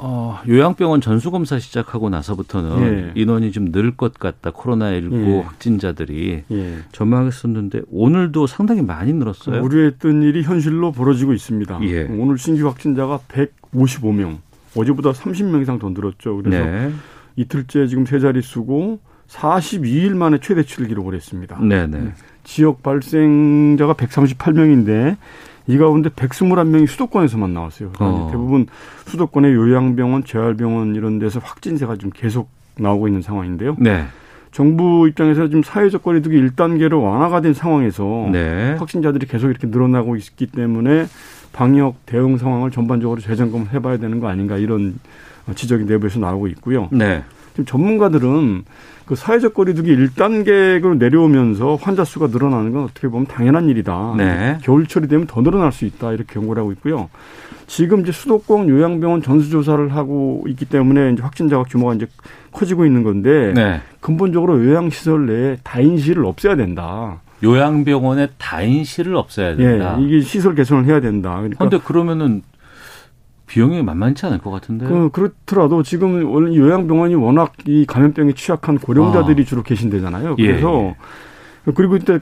어, 0.00 0.38
요양병원 0.48 1.00
전수검사 1.00 1.58
시작하고 1.58 2.08
나서부터는 2.08 3.12
예. 3.16 3.20
인원이 3.20 3.52
좀 3.52 3.72
늘 3.72 3.96
것 3.96 4.14
같다. 4.14 4.50
코로나19 4.50 5.26
예. 5.26 5.40
확진자들이 5.40 6.44
예. 6.50 6.78
전망했었는데 6.92 7.82
오늘도 7.90 8.46
상당히 8.46 8.82
많이 8.82 9.12
늘었어요. 9.12 9.62
우려했던 9.62 10.22
일이 10.22 10.42
현실로 10.42 10.92
벌어지고 10.92 11.32
있습니다. 11.32 11.80
예. 11.82 12.04
오늘 12.04 12.38
신규 12.38 12.66
확진자가 12.66 13.20
155명. 13.28 14.38
어제보다 14.76 15.12
30명 15.12 15.62
이상 15.62 15.78
더 15.78 15.88
늘었죠. 15.90 16.36
그래서 16.42 16.64
네. 16.64 16.92
이틀째 17.36 17.86
지금 17.88 18.06
세 18.06 18.20
자릿수고 18.20 19.00
42일 19.28 20.14
만에 20.14 20.38
최대치를 20.40 20.88
기록을 20.88 21.14
했습니다. 21.14 21.58
네 21.60 21.86
네. 21.86 22.12
지역 22.44 22.82
발생자가 22.82 23.94
138명인데 23.94 25.16
이 25.68 25.76
가운데 25.76 26.08
121명이 26.08 26.86
수도권에서만 26.86 27.52
나왔어요. 27.52 27.90
그러니까 27.94 28.24
어. 28.24 28.30
대부분 28.30 28.66
수도권의 29.06 29.52
요양병원, 29.52 30.24
재활병원 30.24 30.94
이런 30.94 31.18
데서 31.18 31.40
확진세가 31.40 31.96
좀 31.96 32.10
계속 32.12 32.48
나오고 32.78 33.06
있는 33.06 33.20
상황인데요. 33.20 33.76
네. 33.78 34.04
정부 34.50 35.06
입장에서 35.06 35.46
지금 35.46 35.62
사회적 35.62 36.02
거리두기 36.02 36.40
1단계로 36.40 37.02
완화가 37.02 37.42
된 37.42 37.52
상황에서 37.52 38.28
네. 38.32 38.76
확진자들이 38.78 39.26
계속 39.26 39.50
이렇게 39.50 39.66
늘어나고 39.66 40.16
있기 40.16 40.46
때문에 40.46 41.06
방역 41.52 42.06
대응 42.06 42.38
상황을 42.38 42.70
전반적으로 42.70 43.20
재점검을 43.20 43.72
해봐야 43.74 43.98
되는 43.98 44.20
거 44.20 44.28
아닌가 44.28 44.56
이런 44.56 44.98
지적이 45.54 45.84
내부에서 45.84 46.18
나오고 46.18 46.48
있고요. 46.48 46.88
네. 46.92 47.22
지금 47.58 47.64
전문가들은 47.64 48.64
그 49.04 49.16
사회적 49.16 49.54
거리두기 49.54 49.96
1단계로 49.96 50.96
내려오면서 50.96 51.74
환자 51.74 52.04
수가 52.04 52.28
늘어나는 52.28 52.72
건 52.72 52.84
어떻게 52.84 53.08
보면 53.08 53.26
당연한 53.26 53.68
일이다. 53.68 54.14
네. 54.16 54.58
겨울철이 54.62 55.08
되면 55.08 55.26
더 55.26 55.42
늘어날 55.42 55.72
수 55.72 55.84
있다 55.84 56.12
이렇게 56.12 56.34
경고를 56.34 56.60
하고 56.60 56.70
있고요. 56.72 57.08
지금 57.66 58.02
이제 58.02 58.12
수도권 58.12 58.68
요양병원 58.68 59.22
전수조사를 59.22 59.88
하고 59.94 60.44
있기 60.46 60.66
때문에 60.66 61.12
이제 61.12 61.22
확진자가 61.22 61.64
규모가 61.64 61.94
이제 61.94 62.06
커지고 62.52 62.86
있는 62.86 63.02
건데 63.02 63.52
네. 63.54 63.80
근본적으로 63.98 64.64
요양시설 64.64 65.26
내에 65.26 65.56
다인실을 65.64 66.24
없애야 66.24 66.54
된다. 66.54 67.20
요양병원에 67.42 68.28
다인실을 68.38 69.16
없애야 69.16 69.56
된다. 69.56 69.96
예, 69.98 70.04
이게 70.04 70.20
시설 70.20 70.54
개선을 70.54 70.84
해야 70.84 71.00
된다. 71.00 71.34
그러니까 71.36 71.56
그런데 71.58 71.78
그러면은 71.84 72.42
비용이 73.48 73.82
만만치 73.82 74.24
않을 74.26 74.38
것 74.38 74.50
같은데. 74.50 74.86
그, 74.86 75.10
그렇더라도 75.10 75.82
지금 75.82 76.32
원래 76.32 76.54
요양병원이 76.54 77.16
워낙 77.16 77.52
이 77.66 77.84
감염병에 77.86 78.34
취약한 78.34 78.78
고령자들이 78.78 79.42
아. 79.42 79.44
주로 79.44 79.62
계신데잖아요. 79.62 80.36
예, 80.38 80.46
그래서 80.46 80.94
그리고 81.74 81.96
이때 81.96 82.20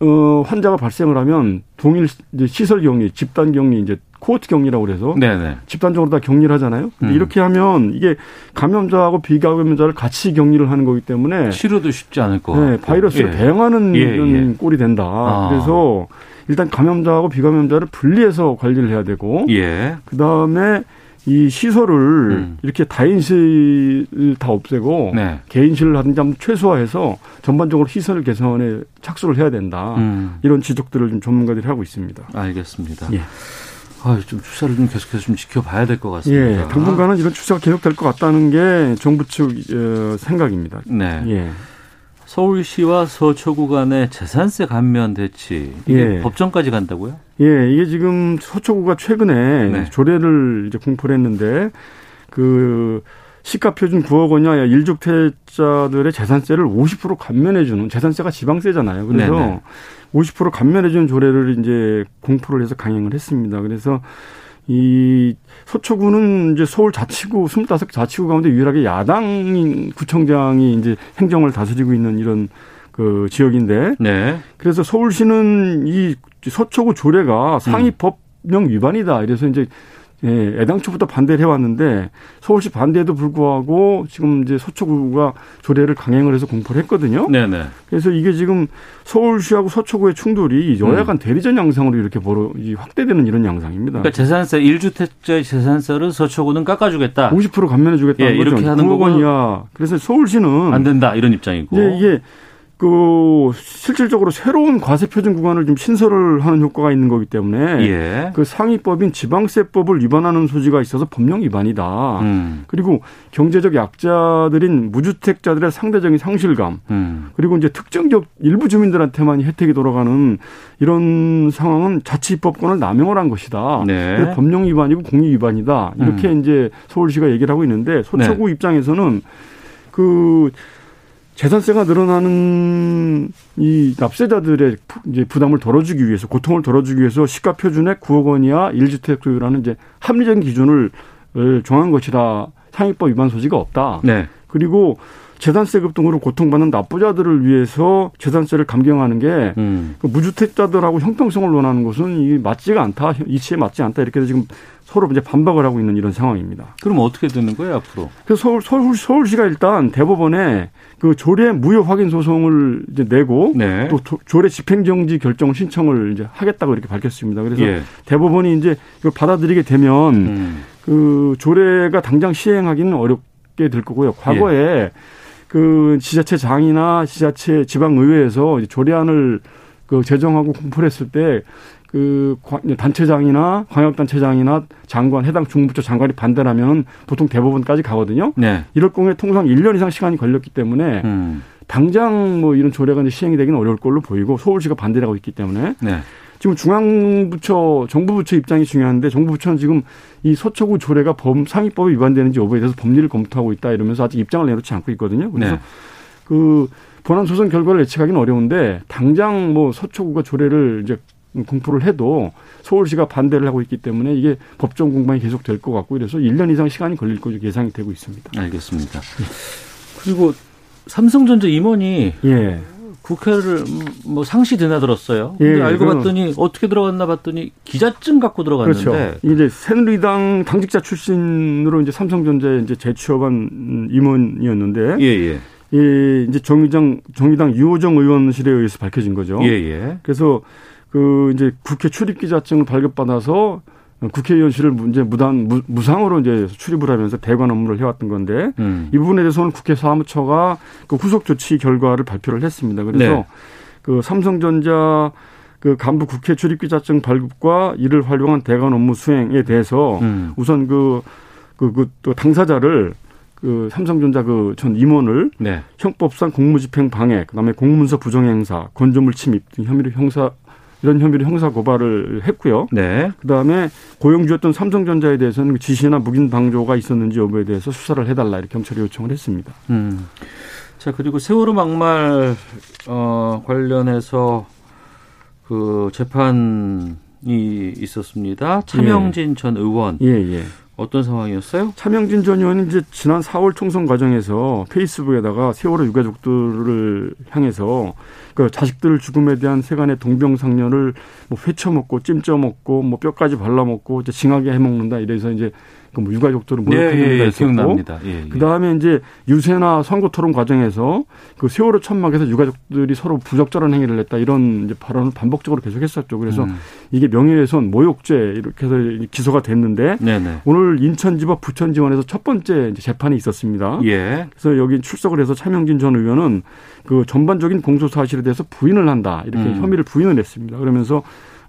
어 0.00 0.42
환자가 0.46 0.76
발생을 0.76 1.16
하면 1.16 1.62
동일 1.76 2.08
시설 2.46 2.82
격리, 2.82 3.12
집단 3.12 3.52
격리 3.52 3.80
이제 3.80 3.96
코호트 4.18 4.48
격리라고 4.48 4.84
그래서 4.84 5.14
네네. 5.18 5.58
집단적으로 5.66 6.10
다 6.10 6.18
격리를 6.18 6.52
하잖아요. 6.54 6.90
근데 6.98 7.12
음. 7.12 7.16
이렇게 7.16 7.40
하면 7.40 7.92
이게 7.94 8.16
감염자하고 8.54 9.22
비감염자를 9.22 9.94
같이 9.94 10.32
격리를 10.34 10.70
하는 10.70 10.84
거기 10.84 11.00
때문에 11.00 11.50
치료도 11.50 11.90
쉽지 11.90 12.20
않을 12.20 12.42
것 12.42 12.58
네. 12.58 12.80
바이러스를 12.80 13.32
예. 13.32 13.36
대응하는 13.36 13.94
예, 13.94 14.00
예. 14.00 14.54
꼴이 14.58 14.78
된다. 14.78 15.04
아. 15.04 15.48
그래서 15.50 16.08
일단 16.48 16.68
감염자하고 16.70 17.28
비감염자를 17.28 17.88
분리해서 17.90 18.56
관리를 18.60 18.88
해야 18.90 19.02
되고 19.02 19.46
예. 19.50 19.96
그 20.04 20.16
다음에 20.16 20.82
이 21.26 21.48
시설을 21.48 21.94
음. 22.32 22.58
이렇게 22.62 22.84
다인실 22.84 24.36
다 24.38 24.48
없애고 24.50 25.12
네. 25.14 25.40
개인실을 25.48 25.96
하든지 25.96 26.20
한번 26.20 26.36
최소화해서 26.38 27.16
전반적으로 27.40 27.88
시설 27.88 28.22
개선에 28.22 28.80
착수를 29.00 29.38
해야 29.38 29.48
된다. 29.50 29.94
음. 29.96 30.36
이런 30.42 30.60
지적들을 30.60 31.08
좀 31.08 31.20
전문가들이 31.22 31.66
하고 31.66 31.82
있습니다. 31.82 32.22
알겠습니다. 32.34 33.08
예. 33.14 33.22
아, 34.02 34.20
좀 34.26 34.38
추세를 34.42 34.76
좀 34.76 34.86
계속해서 34.86 35.24
좀 35.24 35.34
지켜봐야 35.34 35.86
될 35.86 35.98
것 35.98 36.10
같습니다. 36.10 36.64
예, 36.64 36.68
당분간은 36.68 37.16
이런 37.16 37.32
추세가 37.32 37.58
계속될 37.58 37.96
것 37.96 38.04
같다는 38.04 38.50
게 38.50 38.94
정부 39.00 39.24
측 39.26 39.48
어, 39.72 40.16
생각입니다. 40.18 40.82
네. 40.84 41.22
예. 41.28 41.50
서울시와 42.26 43.06
서초구 43.06 43.68
간의 43.68 44.10
재산세 44.10 44.66
감면 44.66 45.14
대치 45.14 45.74
예. 45.88 46.20
법정까지 46.20 46.70
간다고요? 46.70 47.18
예, 47.40 47.70
이게 47.72 47.86
지금 47.86 48.38
서초구가 48.40 48.96
최근에 48.96 49.68
네. 49.68 49.84
조례를 49.90 50.66
이제 50.68 50.78
공포를 50.78 51.16
했는데 51.16 51.70
그 52.30 53.02
시가 53.42 53.74
표준 53.74 54.02
9억 54.02 54.30
원이야 54.30 54.66
1주택자들의 54.66 56.12
재산세를 56.12 56.64
50% 56.64 57.16
감면해주는 57.18 57.88
재산세가 57.88 58.30
지방세잖아요. 58.30 59.06
그래서 59.06 59.32
네네. 59.32 59.60
50% 60.14 60.50
감면해주는 60.50 61.06
조례를 61.08 61.58
이제 61.58 62.04
공포를 62.20 62.62
해서 62.62 62.74
강행을 62.74 63.12
했습니다. 63.12 63.60
그래서 63.60 64.00
이 64.66 65.34
서초구는 65.66 66.54
이제 66.54 66.64
서울 66.64 66.92
자치구 66.92 67.46
25개 67.46 67.90
자치구 67.90 68.28
가운데 68.28 68.48
유일하게 68.48 68.84
야당 68.84 69.90
구청장이 69.94 70.74
이제 70.74 70.96
행정을 71.18 71.52
다스리고 71.52 71.92
있는 71.92 72.18
이런 72.18 72.48
그 72.92 73.26
지역인데 73.30 73.96
네. 74.00 74.38
그래서 74.56 74.82
서울시는 74.82 75.86
이 75.86 76.14
서초구 76.48 76.94
조례가 76.94 77.58
상위 77.58 77.90
법 77.90 78.24
령 78.44 78.68
위반이다. 78.68 79.22
이래서 79.22 79.46
이제 79.46 79.66
예, 80.24 80.56
애당초부터 80.62 81.06
반대를 81.06 81.44
해왔는데 81.44 82.10
서울시 82.40 82.70
반대에도 82.70 83.14
불구하고 83.14 84.06
지금 84.08 84.42
이제 84.42 84.56
서초구가 84.56 85.34
조례를 85.62 85.94
강행을 85.94 86.34
해서 86.34 86.46
공포를 86.46 86.82
했거든요. 86.82 87.28
네네. 87.28 87.64
그래서 87.88 88.10
이게 88.10 88.32
지금 88.32 88.66
서울시하고 89.04 89.68
서초구의 89.68 90.14
충돌이 90.14 90.80
여야 90.80 91.00
음. 91.00 91.04
간 91.04 91.18
대리전 91.18 91.58
양상으로 91.58 91.98
이렇게 91.98 92.18
벌어 92.18 92.50
이 92.56 92.74
확대되는 92.74 93.26
이런 93.26 93.44
양상입니다. 93.44 93.98
그러니까 94.00 94.10
재산세 94.10 94.60
1주택자의 94.60 95.44
재산세를 95.44 96.12
서초구는 96.12 96.64
깎아주겠다. 96.64 97.30
50% 97.30 97.68
감면해주겠다는 97.68 98.32
예. 98.32 98.36
이렇게 98.36 98.64
하는 98.66 98.86
9억 98.86 99.00
원이야. 99.00 99.64
그래서 99.74 99.98
서울시는 99.98 100.72
안 100.72 100.82
된다 100.82 101.14
이런 101.14 101.32
입장이고. 101.34 101.76
이제 101.76 101.96
이게 101.98 102.20
그 102.76 103.52
실질적으로 103.54 104.30
새로운 104.30 104.80
과세 104.80 105.06
표준 105.06 105.34
구간을 105.34 105.64
좀 105.64 105.76
신설을 105.76 106.44
하는 106.44 106.60
효과가 106.60 106.90
있는 106.90 107.08
거기 107.08 107.24
때문에 107.24 107.86
예. 107.86 108.30
그 108.34 108.44
상위법인 108.44 109.12
지방세법을 109.12 110.02
위반하는 110.02 110.48
소지가 110.48 110.80
있어서 110.80 111.06
법령 111.08 111.42
위반이다. 111.42 112.20
음. 112.22 112.64
그리고 112.66 113.00
경제적 113.30 113.76
약자들인 113.76 114.90
무주택자들의 114.90 115.70
상대적인 115.70 116.18
상실감 116.18 116.80
음. 116.90 117.30
그리고 117.36 117.56
이제 117.56 117.68
특정 117.68 118.08
지역 118.08 118.26
일부 118.40 118.68
주민들한테만 118.68 119.42
혜택이 119.42 119.72
돌아가는 119.72 120.38
이런 120.80 121.50
상황은 121.52 122.02
자치법권을 122.02 122.80
남용을 122.80 123.16
한 123.16 123.28
것이다. 123.28 123.84
네. 123.86 124.34
법령 124.34 124.64
위반이고 124.64 125.02
공익 125.02 125.30
위반이다. 125.30 125.94
이렇게 125.98 126.28
음. 126.28 126.40
이제 126.40 126.70
서울시가 126.88 127.30
얘기를 127.30 127.52
하고 127.52 127.62
있는데 127.62 128.02
서초구 128.02 128.50
입장에서는 128.50 129.22
그 129.92 130.50
재산세가 131.34 131.84
늘어나는 131.84 133.30
이 133.56 133.94
납세자들의 133.98 134.76
부- 134.86 135.00
이제 135.10 135.24
부담을 135.24 135.58
덜어주기 135.58 136.06
위해서 136.06 136.28
고통을 136.28 136.62
덜어주기 136.62 137.00
위해서 137.00 137.26
시가 137.26 137.54
표준액 137.54 138.00
9억 138.00 138.24
원이야 138.26 138.70
1주택 138.72 139.22
소유라는 139.22 139.60
이제 139.60 139.76
합리적인 140.00 140.42
기준을 140.42 140.90
을 141.36 141.62
정한 141.64 141.90
것이다. 141.90 142.46
상위법 142.70 143.08
위반 143.08 143.28
소지가 143.28 143.56
없다. 143.56 144.00
네. 144.04 144.28
그리고 144.46 144.98
재산세급 145.48 145.92
등으로 145.92 146.20
고통받는 146.20 146.70
납부자들을 146.70 147.44
위해서 147.44 148.12
재산세를 148.16 148.64
감경하는 148.64 149.18
게 149.18 149.52
음. 149.58 149.94
그 149.98 150.06
무주택자들하고 150.06 151.00
형평성을 151.00 151.46
논하는 151.50 151.84
것은 151.84 152.18
이게 152.22 152.38
맞지가 152.38 152.80
않다, 152.82 153.12
이치에 153.26 153.58
맞지 153.58 153.82
않다 153.82 154.00
이렇게 154.00 154.20
해서 154.20 154.26
지금 154.26 154.44
서로 154.84 155.06
이제 155.10 155.20
반박을 155.20 155.62
하고 155.66 155.80
있는 155.80 155.98
이런 155.98 156.12
상황입니다. 156.12 156.76
그럼 156.82 156.98
어떻게 157.00 157.28
되는 157.28 157.54
거예요 157.54 157.74
앞으로? 157.76 158.08
그래서 158.24 158.40
서울, 158.40 158.62
서울 158.62 158.96
서울시가 158.96 159.44
일단 159.44 159.90
대법원에 159.90 160.70
그 160.98 161.14
조례 161.14 161.52
무효 161.52 161.82
확인 161.82 162.08
소송을 162.08 162.84
이제 162.92 163.04
내고 163.06 163.52
네. 163.54 163.88
또 163.88 164.00
조- 164.02 164.18
조례 164.24 164.48
집행정지 164.48 165.18
결정 165.18 165.52
신청을 165.52 166.12
이제 166.14 166.26
하겠다고 166.32 166.72
이렇게 166.72 166.88
밝혔습니다. 166.88 167.42
그래서 167.42 167.62
예. 167.64 167.82
대법원이 168.06 168.56
이제 168.56 168.76
이걸 169.00 169.12
받아들이게 169.14 169.60
되면 169.62 170.14
음. 170.14 170.62
그 170.86 171.34
조례가 171.38 172.00
당장 172.00 172.32
시행하기는 172.32 172.94
어렵게 172.94 173.68
될 173.68 173.82
거고요. 173.82 174.12
과거에 174.12 174.56
예. 174.56 174.90
그 175.54 175.98
지자체 176.00 176.36
장이나 176.36 177.06
지자체 177.06 177.64
지방의회에서 177.64 178.62
조례안을 178.68 179.38
그 179.86 180.02
제정하고 180.02 180.52
공포를 180.52 180.86
했을 180.88 181.08
때 181.08 181.42
그 181.94 182.36
단체장이나 182.76 183.66
광역단체장이나 183.70 184.64
장관 184.88 185.24
해당 185.26 185.46
중부처 185.46 185.80
장관이 185.80 186.14
반대를 186.14 186.50
하면 186.50 186.86
보통 187.06 187.28
대법원까지 187.28 187.84
가거든요. 187.84 188.32
네. 188.34 188.64
이럴 188.74 188.92
경우에 188.92 189.14
통상 189.14 189.46
1년 189.46 189.76
이상 189.76 189.90
시간이 189.90 190.16
걸렸기 190.16 190.50
때문에 190.50 191.02
음. 191.04 191.44
당장 191.68 192.40
뭐 192.40 192.56
이런 192.56 192.72
조례가 192.72 193.02
이제 193.02 193.10
시행이 193.10 193.36
되기는 193.36 193.56
어려울 193.56 193.76
걸로 193.76 194.00
보이고 194.00 194.36
서울시가 194.36 194.74
반대를 194.74 195.06
하고 195.06 195.14
있기 195.14 195.30
때문에 195.30 195.76
네. 195.80 196.00
지금 196.44 196.56
중앙부처, 196.56 197.86
정부부처 197.88 198.36
입장이 198.36 198.66
중요한데 198.66 199.08
정부부처는 199.08 199.56
지금 199.56 199.80
이 200.22 200.34
서초구 200.34 200.78
조례가 200.78 201.14
범 201.14 201.46
상위법에 201.46 201.92
위반되는지 201.92 202.38
여부에 202.38 202.60
대해서 202.60 202.76
법리를 202.78 203.08
검토하고 203.08 203.54
있다 203.54 203.72
이러면서 203.72 204.04
아직 204.04 204.18
입장을 204.18 204.44
내놓지 204.44 204.74
않고 204.74 204.90
있거든요. 204.92 205.32
그래서 205.32 205.54
네. 205.54 205.60
그 206.26 206.68
본안 207.02 207.24
소송 207.24 207.48
결과를 207.48 207.80
예측하기는 207.80 208.20
어려운데 208.20 208.82
당장 208.88 209.54
뭐 209.54 209.72
서초구가 209.72 210.22
조례를 210.22 210.82
이제 210.84 210.98
공포를 211.46 211.82
해도 211.82 212.30
서울시가 212.60 213.08
반대를 213.08 213.46
하고 213.46 213.62
있기 213.62 213.78
때문에 213.78 214.12
이게 214.12 214.36
법정 214.58 214.92
공방이 214.92 215.20
계속 215.20 215.44
될 215.44 215.58
것 215.58 215.72
같고 215.72 215.96
이래서 215.96 216.18
1년 216.18 216.52
이상 216.52 216.68
시간이 216.68 216.96
걸릴 216.96 217.22
것으로 217.22 217.40
예상이 217.42 217.70
되고 217.70 217.90
있습니다. 217.90 218.38
알겠습니다. 218.38 219.00
그리고 220.02 220.34
삼성전자 220.88 221.48
임원이 221.48 222.12
예. 222.26 222.60
국회를 223.04 223.58
음, 223.68 223.84
뭐 224.06 224.24
상시 224.24 224.56
드나들었어요. 224.56 225.36
예, 225.40 225.44
근데 225.44 225.62
알고 225.62 225.78
그건- 225.84 225.98
봤더니 225.98 226.32
어떻게 226.38 226.68
들어갔나 226.68 227.04
봤더니 227.06 227.52
기자증 227.64 228.18
갖고 228.18 228.44
들어갔는데 228.44 228.82
그렇죠. 228.82 229.18
이제 229.22 229.48
새누리당 229.50 230.44
당직자 230.46 230.80
출신으로 230.80 231.82
이제 231.82 231.90
삼성전자에 231.92 232.60
이제 232.60 232.74
재취업한 232.74 233.32
음, 233.52 233.88
임원이었는데 233.90 234.96
예, 235.00 235.04
예. 235.04 235.38
이 235.70 236.26
이제 236.30 236.38
정의당 236.38 237.02
정의당 237.14 237.54
유호정 237.54 237.98
의원실에 237.98 238.50
의해서 238.50 238.78
밝혀진 238.78 239.12
거죠. 239.12 239.38
예, 239.42 239.48
예. 239.48 239.98
그래서 240.02 240.40
그 240.88 241.30
이제 241.34 241.52
국회 241.62 241.90
출입 241.90 242.18
기자증을 242.20 242.64
발급받아서 242.64 243.60
국회의원실을 244.00 244.76
이제 244.90 245.02
무단 245.02 245.48
무, 245.48 245.62
무상으로 245.66 246.20
이제 246.20 246.46
출입을 246.46 246.90
하면서 246.90 247.16
대관 247.16 247.50
업무를 247.50 247.78
해왔던 247.78 248.08
건데 248.08 248.52
음. 248.58 248.90
이 248.92 248.98
부분에 248.98 249.22
대해서는 249.22 249.50
국회 249.52 249.74
사무처가 249.74 250.58
그 250.86 250.96
후속 250.96 251.24
조치 251.24 251.58
결과를 251.58 252.04
발표를 252.04 252.42
했습니다. 252.42 252.84
그래서 252.84 253.14
네. 253.14 253.26
그 253.82 254.02
삼성전자 254.02 255.10
그 255.60 255.76
간부 255.76 256.06
국회 256.06 256.34
출입 256.34 256.60
기자증 256.60 257.00
발급과 257.00 257.74
이를 257.78 258.02
활용한 258.02 258.42
대관 258.42 258.72
업무 258.74 258.94
수행에 258.94 259.42
대해서 259.44 259.98
음. 260.00 260.32
우선 260.36 260.66
그 260.66 261.02
그 261.56 261.72
그 261.72 261.88
또 262.02 262.12
당사자를 262.12 262.94
그 263.36 263.68
삼성전자 263.70 264.22
그 264.24 264.54
전 264.56 264.74
임원을 264.76 265.30
네. 265.38 265.62
형법상 265.78 266.32
공무집행 266.32 266.90
방해, 266.90 267.24
그다음에 267.26 267.52
공문서 267.52 267.98
부정행사, 267.98 268.68
건조물 268.74 269.14
침입 269.14 269.50
등 269.52 269.64
혐의로 269.64 269.90
형사 269.92 270.32
이런 270.84 271.00
혐의로 271.00 271.24
형사 271.24 271.48
고발을 271.48 272.24
했고요. 272.24 272.66
네. 272.70 273.10
그다음에 273.20 273.70
고용주였던 274.00 274.52
삼성전자에 274.52 275.16
대해서는 275.16 275.54
그 275.54 275.58
지시나 275.58 275.98
묵인 275.98 276.28
방조가 276.28 276.76
있었는지 276.76 277.18
여부에 277.18 277.44
대해서 277.44 277.70
수사를 277.70 278.06
해달라 278.06 278.38
이렇게 278.38 278.52
경찰에 278.52 278.82
요청을 278.82 279.10
했습니다. 279.10 279.50
음. 279.70 280.06
자, 280.76 280.92
그리고 280.92 281.18
세월호 281.18 281.54
막말 281.54 282.36
어 282.86 283.42
관련해서 283.46 284.46
그 285.44 285.88
재판이 285.94 286.92
있었습니다. 287.78 288.60
차명진 288.66 289.36
전 289.36 289.56
의원 289.56 289.96
예, 290.02 290.08
예. 290.08 290.42
어떤 290.76 291.04
상황이었어요? 291.04 291.72
차명진 291.76 292.24
전 292.24 292.40
의원은 292.40 292.66
이제 292.66 292.82
지난 292.90 293.20
4월 293.20 293.54
총선 293.54 293.86
과정에서 293.86 294.64
페이스북에다가 294.70 295.52
세월호 295.52 295.86
유가족들을 295.86 297.14
향해서 297.30 297.94
그 298.34 298.50
자식들 298.50 298.98
죽음에 298.98 299.36
대한 299.36 299.62
세간의 299.62 300.00
동병상련을 300.00 300.94
뭐 301.28 301.38
회쳐먹고 301.46 302.00
찜쪄먹고 302.00 302.82
뭐 302.82 302.98
뼈까지 302.98 303.38
발라먹고 303.38 304.00
이제 304.00 304.10
징하게 304.10 304.52
해먹는다 304.52 304.98
이래서 304.98 305.30
이제 305.30 305.52
그 305.52 305.83
뭐 306.00 306.12
유가족들을 306.12 306.64
예, 306.64 306.64
모욕했는 306.64 306.98
예, 306.98 307.08
데가 307.08 307.24
예, 307.24 307.28
있었고 307.28 307.52
기억납니다. 307.52 307.98
예, 308.04 308.24
예. 308.24 308.28
그 308.28 308.38
다음에 308.38 308.74
이제 308.74 309.00
유세나 309.28 309.82
선거 309.82 310.08
토론 310.08 310.32
과정에서 310.32 311.04
그 311.38 311.48
세월호 311.48 311.80
천막에서 311.80 312.28
유가족들이 312.28 312.94
서로 312.94 313.18
부적절한 313.18 313.72
행위를 313.74 313.98
했다 314.00 314.18
이런 314.18 314.64
이제 314.64 314.74
발언을 314.78 315.12
반복적으로 315.14 315.60
계속했었죠. 315.62 316.18
그래서 316.18 316.44
음. 316.44 316.56
이게 316.90 317.08
명예훼손, 317.08 317.70
모욕죄 317.70 318.14
이렇게 318.36 318.66
해서 318.66 318.76
기소가 319.10 319.42
됐는데 319.42 319.96
네네. 320.00 320.40
오늘 320.44 320.82
인천지법 320.82 321.40
부천지원에서 321.40 322.02
첫 322.02 322.24
번째 322.24 322.72
재판이 322.74 323.16
있었습니다. 323.16 323.80
예. 323.84 324.26
그래서 324.30 324.58
여기 324.58 324.80
출석을 324.80 325.20
해서 325.20 325.34
차명진 325.34 325.78
전 325.78 325.96
의원은 325.96 326.42
그 326.86 327.04
전반적인 327.06 327.62
공소 327.62 327.88
사실에 327.88 328.22
대해서 328.22 328.44
부인을 328.48 328.88
한다 328.88 329.22
이렇게 329.26 329.44
음. 329.44 329.60
혐의를 329.60 329.84
부인을 329.84 330.18
했습니다. 330.18 330.58
그러면서 330.58 331.02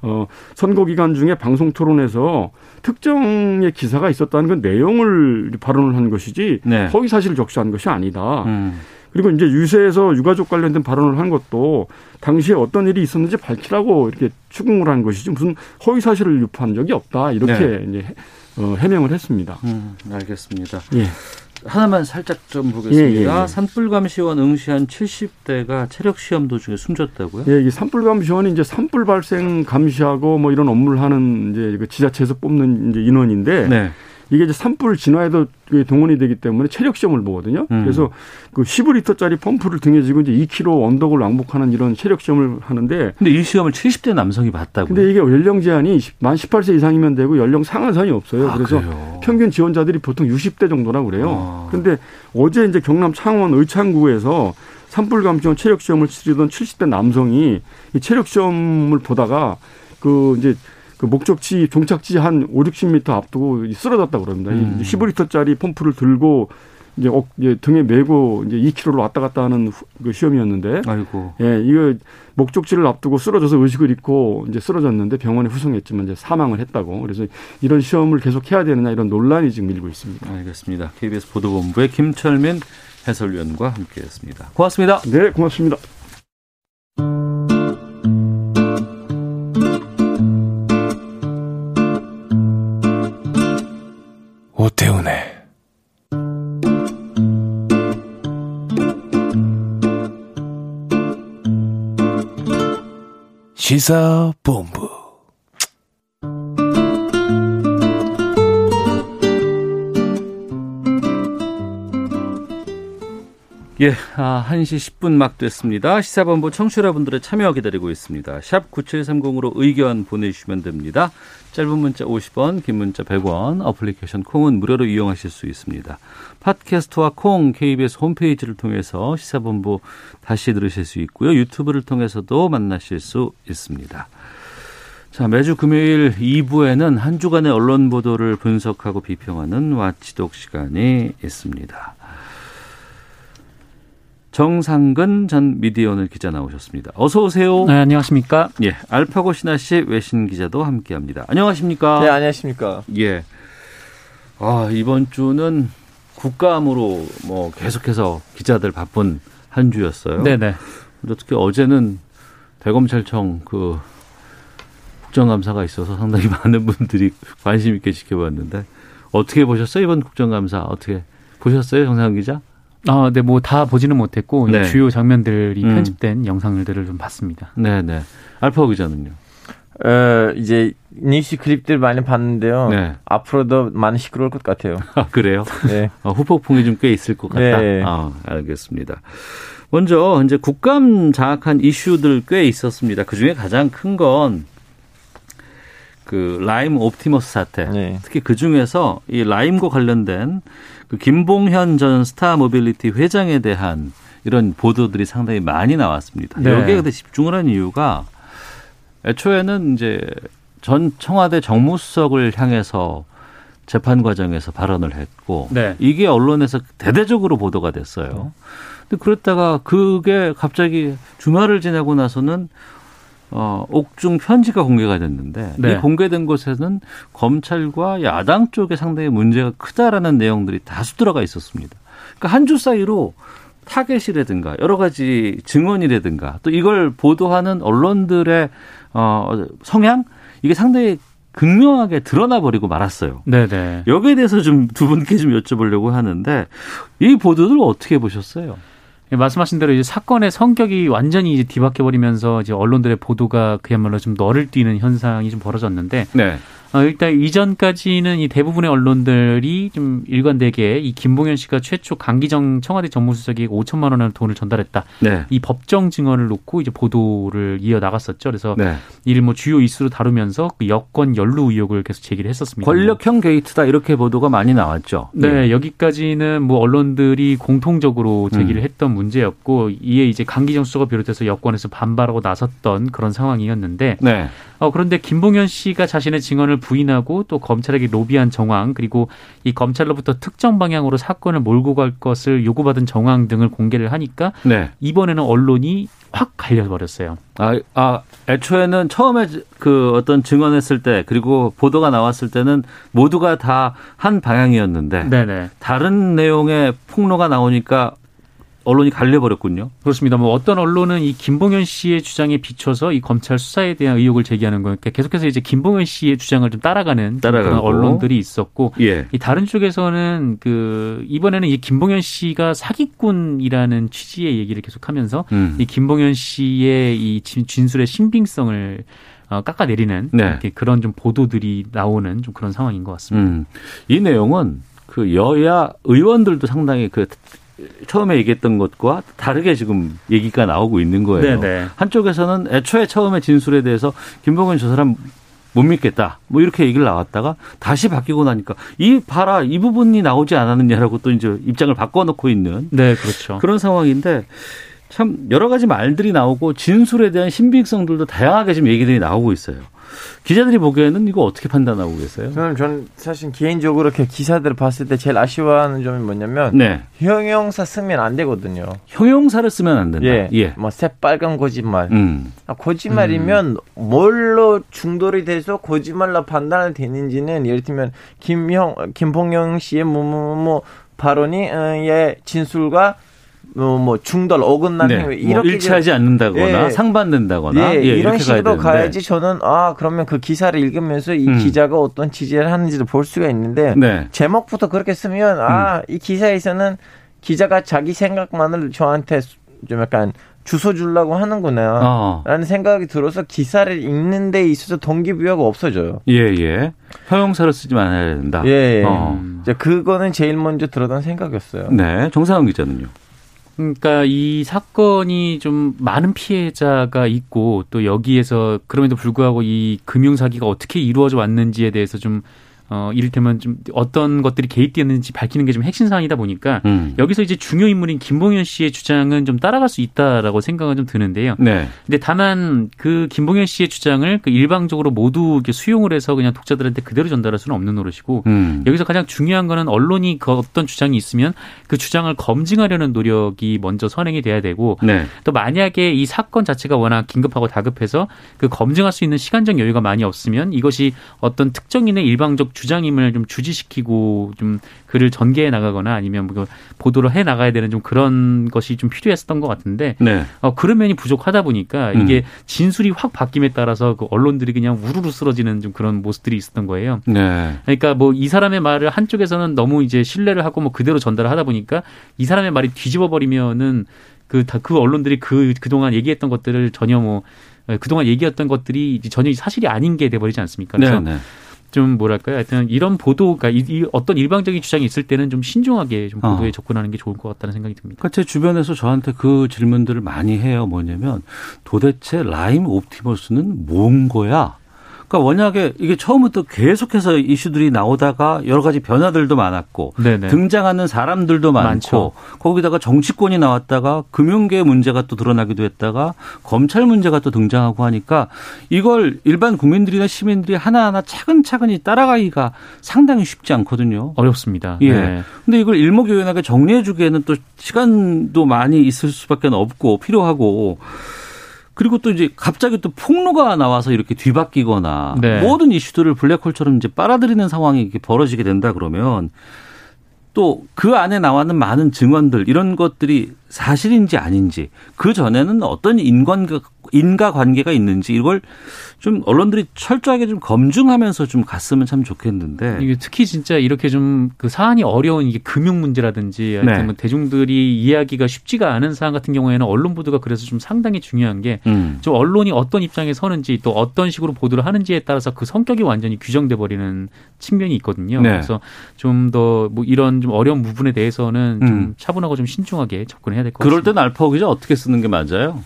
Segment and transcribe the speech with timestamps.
[0.05, 2.51] 어 선거 기간 중에 방송 토론에서
[2.83, 6.87] 특정의 기사가 있었다는 그 내용을 발언을 한 것이지 네.
[6.87, 8.43] 허위 사실을 적시한 것이 아니다.
[8.43, 8.79] 음.
[9.11, 11.87] 그리고 이제 유세에서 유가족 관련된 발언을 한 것도
[12.19, 15.55] 당시에 어떤 일이 있었는지 밝히라고 이렇게 추궁을 한 것이지 무슨
[15.87, 18.13] 허위 사실을 유포한 적이 없다 이렇게 이제 해-
[18.57, 19.57] 어, 해명을 했습니다.
[19.63, 20.79] 음, 알겠습니다.
[20.95, 21.05] 예.
[21.65, 23.21] 하나만 살짝 좀 보겠습니다.
[23.21, 23.47] 예, 예, 예.
[23.47, 27.45] 산불감 시원 응시한 70대가 체력 시험 도중에 숨졌다고요?
[27.47, 31.87] 예, 이게 산불 감 시원이 이제 산불 발생 감시하고 뭐 이런 업무를 하는 이제 그
[31.87, 33.91] 지자체에서 뽑는 이제 인원인데 네.
[34.29, 37.67] 이게 이제 산불 진화에도 그 동원이 되기 때문에 체력 시험을 보거든요.
[37.71, 37.81] 음.
[37.83, 38.09] 그래서
[38.53, 43.43] 그 15리터짜리 펌프를 등에 지고 이제 2km 언덕을 왕복하는 이런 체력 시험을 하는데 근데 이
[43.43, 44.93] 시험을 70대 남성이 봤다고요?
[44.93, 48.49] 근데 이게 연령 제한이 만 18세 이상이면 되고 연령 상한선이 없어요.
[48.49, 49.19] 아, 그래서 그래요?
[49.23, 51.29] 평균 지원자들이 보통 60대 정도라고 그래요.
[51.29, 51.67] 아.
[51.69, 51.97] 그런데
[52.33, 54.53] 어제 이제 경남 창원 의창구에서
[54.89, 57.61] 산불 감시원 체력 시험을 치르던 70대 남성이
[57.93, 59.57] 이 체력 시험을 보다가
[59.99, 60.55] 그 이제
[60.97, 64.51] 그 목적지 종착지 한 5, 60m 앞두고 쓰러졌다고 그럽니다.
[64.51, 64.77] 음.
[64.79, 66.49] 이 15리터짜리 펌프를 들고
[66.97, 71.33] 이제 어, 이제 등에 메고 이제 2km로 왔다 갔다 하는 후- 그 시험이었는데 아이고.
[71.41, 71.93] 예, 이거
[72.35, 77.01] 목적지를 앞두고 쓰러져서 의식을 잃고 이제 쓰러졌는데 병원에 후송했지만 이제 사망을 했다고.
[77.01, 77.25] 그래서
[77.61, 80.31] 이런 시험을 계속 해야 되느냐 이런 논란이 지금 일고 있습니다.
[80.31, 80.91] 알겠습니다.
[80.99, 82.61] KBS 보도본부의 김철민
[83.07, 84.51] 해설위원과 함께했습니다.
[84.53, 84.99] 고맙습니다.
[85.01, 85.75] 네, 고맙습니다.
[94.65, 95.45] 오태훈의
[103.53, 104.94] 시사본부
[113.81, 116.01] 예, 아, 1시 10분 막 됐습니다.
[116.01, 118.39] 시사본부 청취자분들의 참여 기다리고 있습니다.
[118.41, 121.11] 샵 9730으로 의견 보내주시면 됩니다.
[121.51, 125.97] 짧은 문자 50원, 긴 문자 100원, 어플리케이션 콩은 무료로 이용하실 수 있습니다.
[126.39, 129.81] 팟캐스트와 콩, KBS 홈페이지를 통해서 시사본부
[130.21, 131.33] 다시 들으실 수 있고요.
[131.33, 134.07] 유튜브를 통해서도 만나실 수 있습니다.
[135.11, 141.94] 자, 매주 금요일 2부에는 한 주간의 언론 보도를 분석하고 비평하는 와치독 시간이 있습니다.
[144.35, 146.91] 정상근 전 미디어오늘 기자 나오셨습니다.
[146.95, 147.63] 어서 오세요.
[147.63, 148.49] 네, 안녕하십니까?
[148.63, 151.23] 예, 알파고 신하 씨 외신 기자도 함께합니다.
[151.29, 152.01] 안녕하십니까?
[152.01, 152.83] 네, 안녕하십니까?
[152.97, 153.23] 예.
[154.37, 155.69] 아, 이번 주는
[156.15, 160.21] 국감으로 뭐 계속해서 기자들 바쁜 한 주였어요.
[160.23, 160.55] 네네.
[161.17, 161.99] 특히 어제는
[162.59, 163.79] 대검찰청 그
[165.03, 167.11] 국정감사가 있어서 상당히 많은 분들이
[167.41, 168.65] 관심 있게 지켜봤는데
[169.13, 169.85] 어떻게 보셨어요?
[169.85, 171.03] 이번 국정감사 어떻게
[171.39, 172.41] 보셨어요, 정상 기자?
[172.87, 174.63] 아, 네, 뭐 다 보지는 못했고 네.
[174.65, 175.75] 주요 장면들이 음.
[175.75, 177.51] 편집된 영상들을 좀 봤습니다.
[177.55, 178.01] 네, 네.
[178.39, 179.11] 알파고 기자는요?
[179.83, 182.69] 어, 이제 뉴스 클립들 많이 봤는데요.
[182.69, 182.93] 네.
[183.05, 184.77] 앞으로도 많이 시끄러울 것 같아요.
[184.95, 185.43] 아, 그래요?
[185.67, 185.89] 네.
[186.03, 187.59] 어, 후폭풍이 좀 꽤 있을 것 같다.
[187.59, 187.83] 네.
[187.85, 189.01] 아, 알겠습니다.
[189.71, 193.03] 먼저 이제 국감 장악한 이슈들 꽤 있었습니다.
[193.03, 194.45] 그 중에 가장 큰 건
[196.05, 197.65] 그 라임 옵티머스 사태.
[197.65, 197.97] 네.
[198.03, 200.41] 특히 그 중에서 이 라임과 관련된
[200.87, 203.91] 그 김봉현 전 스타 모빌리티 회장에 대한
[204.23, 206.39] 이런 보도들이 상당히 많이 나왔습니다.
[206.41, 206.51] 네.
[206.51, 208.05] 여기에 근데 집중을 한 이유가
[209.05, 210.01] 애초에는 이제
[210.61, 213.05] 전 청와대 정무수석을 향해서
[213.67, 215.75] 재판 과정에서 발언을 했고 네.
[215.79, 218.31] 이게 언론에서 대대적으로 보도가 됐어요.
[218.87, 222.49] 근데 그랬다가 그게 갑자기 주말을 지나고 나서는
[223.31, 225.73] 어, 옥중 편지가 공개가 됐는데 네.
[225.73, 226.79] 이 공개된 곳에는
[227.13, 231.75] 검찰과 야당 쪽에 상당히 문제가 크다라는 내용들이 다수 들어가 있었습니다.
[232.17, 233.13] 그러니까 한 주 사이로
[233.65, 238.49] 타겟이라든가 여러 가지 증언이라든가 또 이걸 보도하는 언론들의
[238.93, 240.03] 어, 성향
[240.43, 240.99] 이게 상당히
[241.31, 243.23] 극명하게 드러나 버리고 말았어요.
[243.25, 243.83] 네네.
[243.87, 246.45] 여기에 대해서 좀 두 분께 좀 여쭤보려고 하는데
[246.99, 248.57] 이 보도들 어떻게 보셨어요?
[249.15, 254.13] 예, 말씀하신 대로 이제 사건의 성격이 완전히 이제 뒤바뀌어 버리면서 이제 언론들의 보도가 그야말로 좀
[254.17, 256.37] 너를 뛰는 현상이 좀 벌어졌는데 네.
[256.75, 263.47] 어, 일단 이전까지는 이 대부분의 언론들이 좀 일관되게 이 김봉현 씨가 최초 강기정 청와대 정무수석에게
[263.47, 264.83] 5천만 원의 돈을 전달했다.
[264.99, 265.25] 네.
[265.29, 268.29] 이 법정 증언을 놓고 이제 보도를 이어 나갔었죠.
[268.29, 268.75] 그래서 네.
[269.05, 272.69] 이를 뭐 주요 이슈로 다루면서 그 여권 연루 의혹을 계속 제기를 했었습니다.
[272.69, 275.09] 권력형 게이트다 이렇게 보도가 많이 나왔죠.
[275.13, 278.63] 네, 여기까지는 뭐 언론들이 공통적으로 제기를 음.
[278.63, 284.29] 했던 문제였고 이에 이제 강기정 수석을 비롯해서 여권에서 반발하고 나섰던 그런 상황이었는데 네.
[284.59, 289.09] 어, 그런데 김봉현 씨가 자신의 증언을 부인하고 또 검찰에게 로비한 정황 그리고
[289.43, 294.71] 이 검찰로부터 특정 방향으로 사건을 몰고 갈 것을 요구받은 정황 등을 공개를 하니까 네.
[294.79, 297.17] 이번에는 언론이 확 갈려버렸어요.
[297.39, 299.27] 아, 아, 애초에는 처음에
[299.59, 305.49] 그 어떤 증언했을 때 그리고 보도가 나왔을 때는 모두가 다 한 방향이었는데 네네.
[305.59, 307.93] 다른 내용의 폭로가 나오니까
[308.65, 309.69] 언론이 갈려버렸군요.
[309.83, 310.17] 그렇습니다.
[310.17, 314.89] 뭐 어떤 언론은 이 김봉현 씨의 주장에 비춰서 이 검찰 수사에 대한 의혹을 제기하는 거니까
[314.89, 317.49] 계속해서 이제 김봉현 씨의 주장을 좀 따라가는 따라가고.
[317.49, 319.05] 그런 언론들이 있었고 예.
[319.11, 325.55] 이 다른 쪽에서는 그 이번에는 이 김봉현 씨가 사기꾼이라는 취지의 얘기를 계속하면서 음.
[325.59, 328.83] 이 김봉현 씨의 이 진- 진술의 신빙성을
[329.29, 330.39] 어, 깎아내리는 네.
[330.53, 333.29] 그런 좀 보도들이 나오는 좀 그런 상황인 것 같습니다.
[333.29, 333.45] 음.
[333.87, 337.07] 이 내용은 그 여야 의원들도 상당히 그
[337.87, 341.39] 처음에 얘기했던 것과 다르게 지금 얘기가 나오고 있는 거예요.
[341.39, 341.67] 네네.
[341.75, 343.93] 한쪽에서는 애초에 처음에 진술에 대해서
[344.23, 344.95] 김봉현 저 사람
[345.53, 346.19] 못 믿겠다.
[346.27, 351.37] 뭐 이렇게 얘기를 나왔다가 다시 바뀌고 나니까 이 봐라 이 부분이 나오지 않았느냐라고 또 이제
[351.45, 353.39] 입장을 바꿔놓고 있는 네, 그렇죠.
[353.39, 354.25] 그런 상황인데
[354.89, 359.57] 참 여러 가지 말들이 나오고 진술에 대한 신빙성들도 다양하게 지금 얘기들이 나오고 있어요.
[360.23, 362.31] 기자들이 보기에는 이거 어떻게 판단하고 계세요?
[362.33, 366.81] 저는, 저는 사실 개인적으로 이렇게 기사들을 봤을 때 제일 아쉬워하는 점이 뭐냐면 네.
[366.99, 368.65] 형용사 쓰면 안 되거든요.
[368.87, 370.07] 형용사를 쓰면 안 된다.
[370.07, 370.29] 예.
[370.33, 370.53] 예.
[370.57, 371.89] 뭐 새빨간 거짓말.
[371.91, 372.33] 음.
[372.47, 380.61] 아, 거짓말이면 뭘로 중돌이 돼서 거짓말로 판단을 되는지는 예를 들면 김형 김봉영 씨의 뭐뭐뭐
[380.97, 382.95] 발언이 어, 예 진술과
[383.55, 385.01] 뭐, 뭐 중돌 어긋나는 네.
[385.01, 386.69] 행위 뭐 이렇게 일치하지 않는다거나 예.
[386.69, 388.73] 상반된다거나 예, 예, 이런 식으로 가야.
[388.73, 391.37] 가야 지 저는 아 그러면 그 기사를 읽으면서 이 음.
[391.37, 393.99] 기자가 어떤 취재를 하는지를 볼 수가 있는데 네.
[393.99, 394.07] 음.
[394.11, 396.75] 제목부터 그렇게 쓰면 아이 기사에서는
[397.21, 399.21] 기자가 자기 생각만을 저한테
[399.67, 400.11] 좀 약간
[400.43, 402.23] 주소 주려고 하는구나 어.
[402.25, 406.01] 라는 생각이 들어서 기사를 읽는 데 있어서 동기부여가 없어져요.
[406.09, 406.73] 예, 예.
[407.07, 408.43] 형용사를 쓰지 말아야 된다.
[408.45, 408.83] 예, 예.
[408.85, 409.19] 어.
[409.41, 411.69] 이제 그거는 제일 먼저 들었던 생각이었어요.
[411.71, 412.09] 네.
[412.11, 412.87] 정상훈 기자는요.
[413.55, 420.81] 그러니까 이 사건이 좀 많은 피해자가 있고 또 여기에서 그럼에도 불구하고 이 금융 사기가 어떻게
[420.81, 422.21] 이루어져 왔는지에 대해서 좀
[422.69, 426.95] 어, 이를테면 좀 어떤 것들이 개입되었는지 밝히는 게 좀 핵심 사항이다 보니까 음.
[426.99, 431.35] 여기서 이제 중요 인물인 김봉현 씨의 주장은 좀 따라갈 수 있다라고 생각은 좀 드는데요.
[431.39, 431.69] 네.
[431.85, 437.07] 근데 다만 그 김봉현 씨의 주장을 그 일방적으로 모두 이렇게 수용을 해서 그냥 독자들한테 그대로
[437.07, 438.63] 전달할 수는 없는 노릇이고 음.
[438.67, 441.33] 여기서 가장 중요한 거는 언론이 그 어떤 주장이 있으면
[441.67, 445.05] 그 주장을 검증하려는 노력이 먼저 선행이 돼야 되고 네.
[445.23, 450.03] 또 만약에 이 사건 자체가 워낙 긴급하고 다급해서 그 검증할 수 있는 시간적 여유가 많이
[450.03, 456.47] 없으면 이것이 어떤 특정인의 일방적 주장임을 좀 주지시키고 좀 그를 전개해 나가거나 아니면 뭐
[456.79, 460.23] 보도를 해 나가야 되는 좀 그런 것이 좀 필요했었던 것 같은데 네.
[460.41, 462.01] 어, 그런 면이 부족하다 보니까 음.
[462.01, 467.01] 이게 진술이 확 바뀜에 따라서 그 언론들이 그냥 우르르 쓰러지는 좀 그런 모습들이 있었던 거예요.
[467.05, 467.59] 네.
[467.65, 471.83] 그러니까 뭐 이 사람의 말을 한쪽에서는 너무 이제 신뢰를 하고 뭐 그대로 전달을 하다 보니까
[472.17, 473.85] 이 사람의 말이 뒤집어 버리면은
[474.27, 477.21] 그 다 그 언론들이 그 그동안 얘기했던 것들을 전혀 뭐
[477.69, 480.77] 예, 그동안 얘기했던 것들이 이제 전혀 사실이 아닌 게 돼버리지 않습니까?
[480.77, 481.13] 그래서 네.
[481.13, 481.17] 네.
[481.75, 482.37] 좀 뭐랄까요?
[482.37, 486.51] 하여튼 이런 보도가 이, 이 어떤 일방적인 주장이 있을 때는 좀 신중하게 좀 보도에 어.
[486.51, 487.99] 접근하는 게 좋을 것 같다는 생각이 듭니다.
[487.99, 490.67] 그러니까 제 주변에서 저한테 그 질문들을 많이 해요.
[490.67, 491.21] 뭐냐면
[491.65, 494.55] 도대체 라임 옵티머스는 뭔 거야?
[495.07, 500.27] 그러니까 워낙에 이게 처음부터 계속해서 이슈들이 나오다가 여러 가지 변화들도 많았고 네네.
[500.27, 502.11] 등장하는 사람들도 많고 많죠.
[502.39, 508.27] 거기다가 정치권이 나왔다가 금융계 문제가 또 드러나기도 했다가 검찰 문제가 또 등장하고 하니까
[508.69, 514.13] 이걸 일반 국민들이나 시민들이 하나하나 차근차근히 따라가기가 상당히 쉽지 않거든요.
[514.15, 514.77] 어렵습니다.
[514.81, 514.91] 예.
[514.91, 515.23] 네.
[515.45, 520.79] 근데 이걸 일목요연하게 정리해 주기에는 또 시간도 많이 있을 수밖에 없고 필요하고
[521.75, 525.41] 그리고 또 이제 갑자기 또 폭로가 나와서 이렇게 뒤바뀌거나 네.
[525.41, 529.29] 모든 이슈들을 블랙홀처럼 이제 빨아들이는 상황이 이렇게 벌어지게 된다 그러면
[530.33, 536.59] 또 그 안에 나와는 많은 증언들 이런 것들이 사실인지 아닌지 그 전에는 어떤 인관가
[536.95, 538.41] 인가 관계가 있는지 이걸
[538.99, 544.49] 좀 언론들이 철저하게 좀 검증하면서 좀 갔으면 참 좋겠는데 이게 특히 진짜 이렇게 좀 그
[544.49, 546.83] 사안이 어려운 이게 금융 문제라든지 하여튼 네.
[546.83, 551.59] 뭐 대중들이 이해하기가 쉽지가 않은 사안 같은 경우에는 언론 보도가 그래서 좀 상당히 중요한 게
[551.67, 551.97] 음.
[552.01, 556.55] 좀 언론이 어떤 입장에 서는지 또 어떤 식으로 보도를 하는지에 따라서 그 성격이 완전히 규정돼
[556.55, 557.07] 버리는
[557.39, 558.21] 측면이 있거든요.
[558.21, 558.29] 네.
[558.29, 558.59] 그래서
[558.97, 561.93] 좀 더 뭐 이런 좀 어려운 부분에 대해서는 좀 음.
[561.97, 563.91] 차분하고 좀 신중하게 접근해야 될것 그럴 같습니다.
[563.93, 565.63] 땐 알파 기자 어떻게 쓰는 게 맞아요?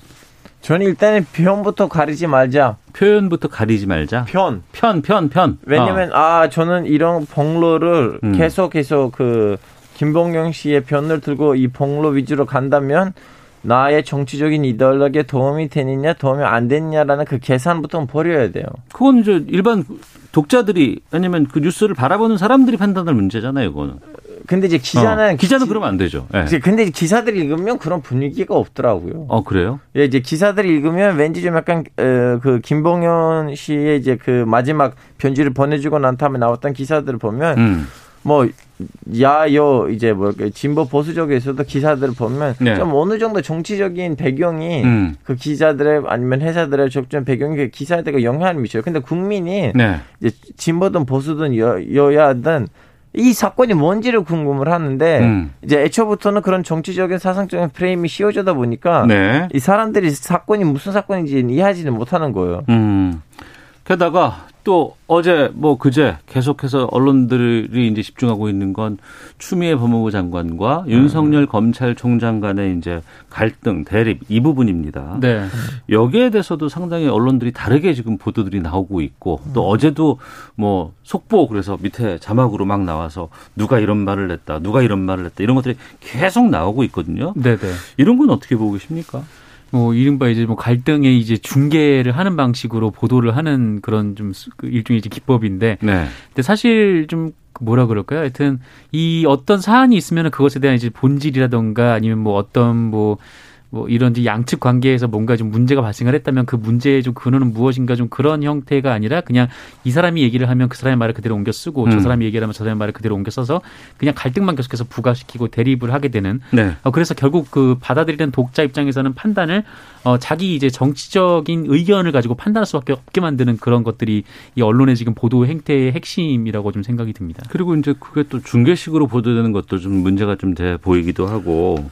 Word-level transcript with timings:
저는 0.62 0.86
일단은 0.86 1.26
편부터 1.32 1.88
가리지 1.88 2.28
말자. 2.28 2.78
표현부터 2.94 3.48
가리지 3.48 3.88
말자. 3.88 4.26
편. 4.26 4.64
편, 4.72 5.02
편, 5.02 5.30
편. 5.30 5.58
왜냐면 5.66 6.12
아 6.14 6.50
저는 6.50 6.86
이런 6.86 7.26
폭로를 7.26 8.20
음. 8.24 8.34
계속해서 8.34 9.12
그 9.14 9.58
김봉영 9.96 10.52
씨의 10.52 10.84
편을 10.84 11.22
들고 11.22 11.56
이 11.56 11.68
폭로 11.68 12.10
위주로 12.10 12.46
간다면 12.46 13.14
나의 13.62 14.06
정치적인 14.06 14.64
이데올로기에 14.64 15.24
도움이 15.24 15.68
되느냐 15.70 16.14
도움이 16.14 16.44
안 16.44 16.68
되느냐라는 16.68 17.26
그 17.26 17.40
계산부터 17.40 18.06
버려야 18.06 18.52
돼요. 18.52 18.66
어. 18.70 18.82
그건 18.94 19.20
이제 19.20 19.44
일반 19.48 19.84
독자들이 20.32 21.02
아니면 21.12 21.48
그 21.48 21.60
뉴스를 21.60 21.96
바라보는 21.96 22.38
사람들이 22.38 22.78
판단할 22.78 23.14
문제잖아요, 23.16 23.74
그거는. 23.74 23.96
근데 24.48 24.68
이제 24.68 24.78
기자는 24.78 25.34
어, 25.34 25.38
기자는 25.38 25.66
기- 25.66 25.70
그러면 25.70 25.90
안 25.90 25.98
되죠. 25.98 26.28
예. 26.36 26.44
이제 26.44 26.60
근데 26.60 26.84
이제 26.84 26.92
기사들이 26.92 27.40
읽으면 27.40 27.78
그런 27.78 28.02
분위기가 28.02 28.56
없더라고요. 28.56 29.26
어, 29.30 29.44
그래요? 29.44 29.80
예, 29.96 30.06
이제 30.06 30.20
기사들이 30.20 30.70
읽으면 30.70 31.18
왠지 31.18 31.42
좀 31.42 31.56
약간 31.56 31.84
어, 31.98 32.40
그 32.42 32.60
김봉현 32.64 33.56
씨의 33.56 34.00
이제 34.00 34.16
그 34.18 34.44
마지막 34.48 34.96
편지를 35.18 35.52
보내주고 35.54 36.00
난 36.00 36.18
다음에 36.18 36.40
나왔던 36.40 36.74
기사들을 36.74 37.20
보면 37.20 37.58
음. 37.58 37.88
뭐 38.22 38.48
야요 39.22 39.88
이제 39.90 40.12
뭐 40.14 40.34
진보 40.54 40.86
보수 40.88 41.14
쪽에서도 41.14 41.62
기사들을 41.64 42.14
보면 42.16 42.56
네. 42.60 42.76
좀 42.76 42.92
어느 42.94 43.18
정도 43.18 43.42
정치적인 43.42 44.16
배경이 44.18 44.84
음. 44.84 45.16
그 45.24 45.36
기자들의 45.36 46.04
아니면 46.08 46.42
회사들의 46.42 46.90
적정 46.90 47.24
배경이 47.26 47.56
그 47.56 47.68
기사들과 47.70 48.24
영향을 48.24 48.56
미쳐요. 48.62 48.84
근데 48.84 49.00
국민이 49.00 49.72
네. 49.74 50.00
이제 50.22 50.36
진보든 50.58 51.06
보수든 51.06 51.58
여, 51.58 51.78
여야든 51.94 52.68
이 53.20 53.34
사건이 53.34 53.74
뭔지를 53.74 54.24
궁금을 54.24 54.70
하는데 54.70 55.20
음. 55.20 55.54
이제 55.64 55.82
애초부터는 55.82 56.42
그런 56.42 56.64
정치적인 56.64 57.18
사상적인 57.20 57.70
프레임이 57.70 58.08
씌워져다 58.08 58.54
보니까 58.54 59.06
네. 59.08 59.48
이 59.54 59.60
사람들이 59.60 60.10
사건이 60.12 60.64
무슨 60.64 60.94
사건인지 60.94 61.46
이해하지는 61.50 61.94
못하는 61.94 62.32
거예요. 62.32 62.64
음. 62.70 63.22
게다가 63.84 64.46
또 64.64 64.96
어제 65.08 65.50
뭐 65.54 65.78
그제 65.78 66.18
계속해서 66.28 66.90
언론들이 66.92 67.88
이제 67.88 68.02
집중하고 68.02 68.50
있는 68.50 68.74
건 68.74 68.98
추미애 69.38 69.76
법무부 69.76 70.12
장관과 70.12 70.86
윤석열 70.88 71.46
검찰총장 71.46 72.40
간의 72.40 72.78
이제 72.78 73.02
갈등, 73.30 73.86
대립 73.86 74.22
이 74.30 74.40
부분입니다. 74.42 75.18
네. 75.22 75.46
여기에 75.90 76.30
대해서도 76.32 76.70
상당히 76.70 77.08
언론들이 77.08 77.52
다르게 77.52 77.94
지금 77.94 78.18
보도들이 78.18 78.62
나오고 78.62 79.02
있고 79.02 79.42
또 79.54 79.68
어제도 79.68 80.20
뭐 80.56 80.94
속보 81.04 81.48
그래서 81.48 81.78
밑에 81.82 82.20
자막으로 82.20 82.66
막 82.66 82.84
나와서 82.84 83.30
누가 83.56 83.80
이런 83.80 83.98
말을 83.98 84.30
했다, 84.32 84.60
누가 84.60 84.82
이런 84.82 85.00
말을 85.00 85.26
했다 85.26 85.44
이런 85.44 85.56
것들이 85.56 85.76
계속 86.00 86.50
나오고 86.50 86.84
있거든요. 86.86 87.34
네, 87.36 87.58
네. 87.58 87.72
이런 87.98 88.18
건 88.18 88.30
어떻게 88.30 88.56
보고 88.56 88.74
계십니까? 88.74 89.24
뭐 89.72 89.94
이른바 89.94 90.30
이제 90.30 90.46
뭐 90.46 90.56
갈등의 90.56 91.20
이제 91.20 91.38
중계를 91.38 92.18
하는 92.18 92.36
방식으로 92.36 92.92
보도를 92.92 93.36
하는 93.36 93.82
그런 93.82 94.16
좀그 94.16 94.68
일종의 94.68 95.00
이제 95.00 95.10
기법인데 95.10 95.78
네. 95.82 96.06
근데 96.28 96.42
사실 96.42 97.06
좀 97.08 97.32
뭐라 97.60 97.86
그럴까요? 97.86 98.20
하여튼 98.20 98.60
이 98.92 99.26
어떤 99.28 99.60
사안이 99.60 99.96
있으면 99.96 100.32
그것에 100.32 100.60
대한 100.60 100.76
이제 100.76 100.90
본질이라던가 100.90 101.94
아니면 101.94 102.20
뭐 102.20 102.36
어떤 102.36 102.78
뭐 102.78 103.18
뭐 103.72 103.88
이런 103.88 104.14
양측 104.24 104.60
관계에서 104.60 105.08
뭔가 105.08 105.36
좀 105.38 105.50
문제가 105.50 105.82
발생을 105.82 106.14
했다면 106.16 106.46
그 106.46 106.56
문제의 106.56 107.02
좀 107.02 107.14
근원은 107.14 107.54
무엇인가 107.54 107.96
좀 107.96 108.10
그런 108.10 108.44
형태가 108.44 108.92
아니라 108.92 109.22
그냥 109.22 109.48
이 109.84 109.92
사람이 109.92 110.22
얘기를 110.22 110.50
하면 110.50 110.70
그 110.70 110.78
사람의 110.78 110.98
말을 110.98 111.14
그대로 111.14 111.36
옮겨 111.36 111.52
쓰고 111.52 111.86
음. 111.86 111.92
저 111.92 112.00
사람이 112.00 112.26
얘기를 112.26 112.44
하면 112.44 112.54
저 112.54 112.60
사람의 112.60 112.78
말을 112.78 112.94
그대로 112.94 113.16
옮겨 113.16 113.32
써서 113.32 113.62
그냥 113.98 114.14
갈등만 114.18 114.56
계속해서 114.56 114.84
부각시키고 114.90 115.48
대립을 115.48 115.94
하게 115.94 116.10
되는 116.10 116.42
네. 116.52 116.76
어, 116.84 116.92
그래서 116.92 117.14
결국 117.14 117.50
그 117.50 117.78
받아들이는 117.80 118.32
독자 118.32 118.64
입장에서는 118.64 119.14
판단을 119.14 119.64
어, 120.04 120.18
자기 120.18 120.56
이제 120.56 120.70
정치적인 120.70 121.66
의견을 121.68 122.12
가지고 122.12 122.36
판단할 122.36 122.66
수밖에 122.66 122.94
없게 122.94 123.22
만드는 123.22 123.58
그런 123.58 123.84
것들이 123.84 124.24
이 124.56 124.62
언론의 124.62 124.96
지금 124.96 125.14
보도 125.14 125.46
행태의 125.46 125.94
핵심이라고 125.94 126.72
좀 126.72 126.84
생각이 126.84 127.14
듭니다. 127.14 127.44
그리고 127.50 127.76
이제 127.76 127.94
그게 128.00 128.24
또 128.30 128.40
중계식으로 128.42 129.08
보도되는 129.08 129.52
것도 129.52 129.80
좀 129.80 129.94
문제가 129.94 130.36
좀 130.36 130.50
돼 130.60 130.78
보이기도 130.78 131.28
하고. 131.28 131.90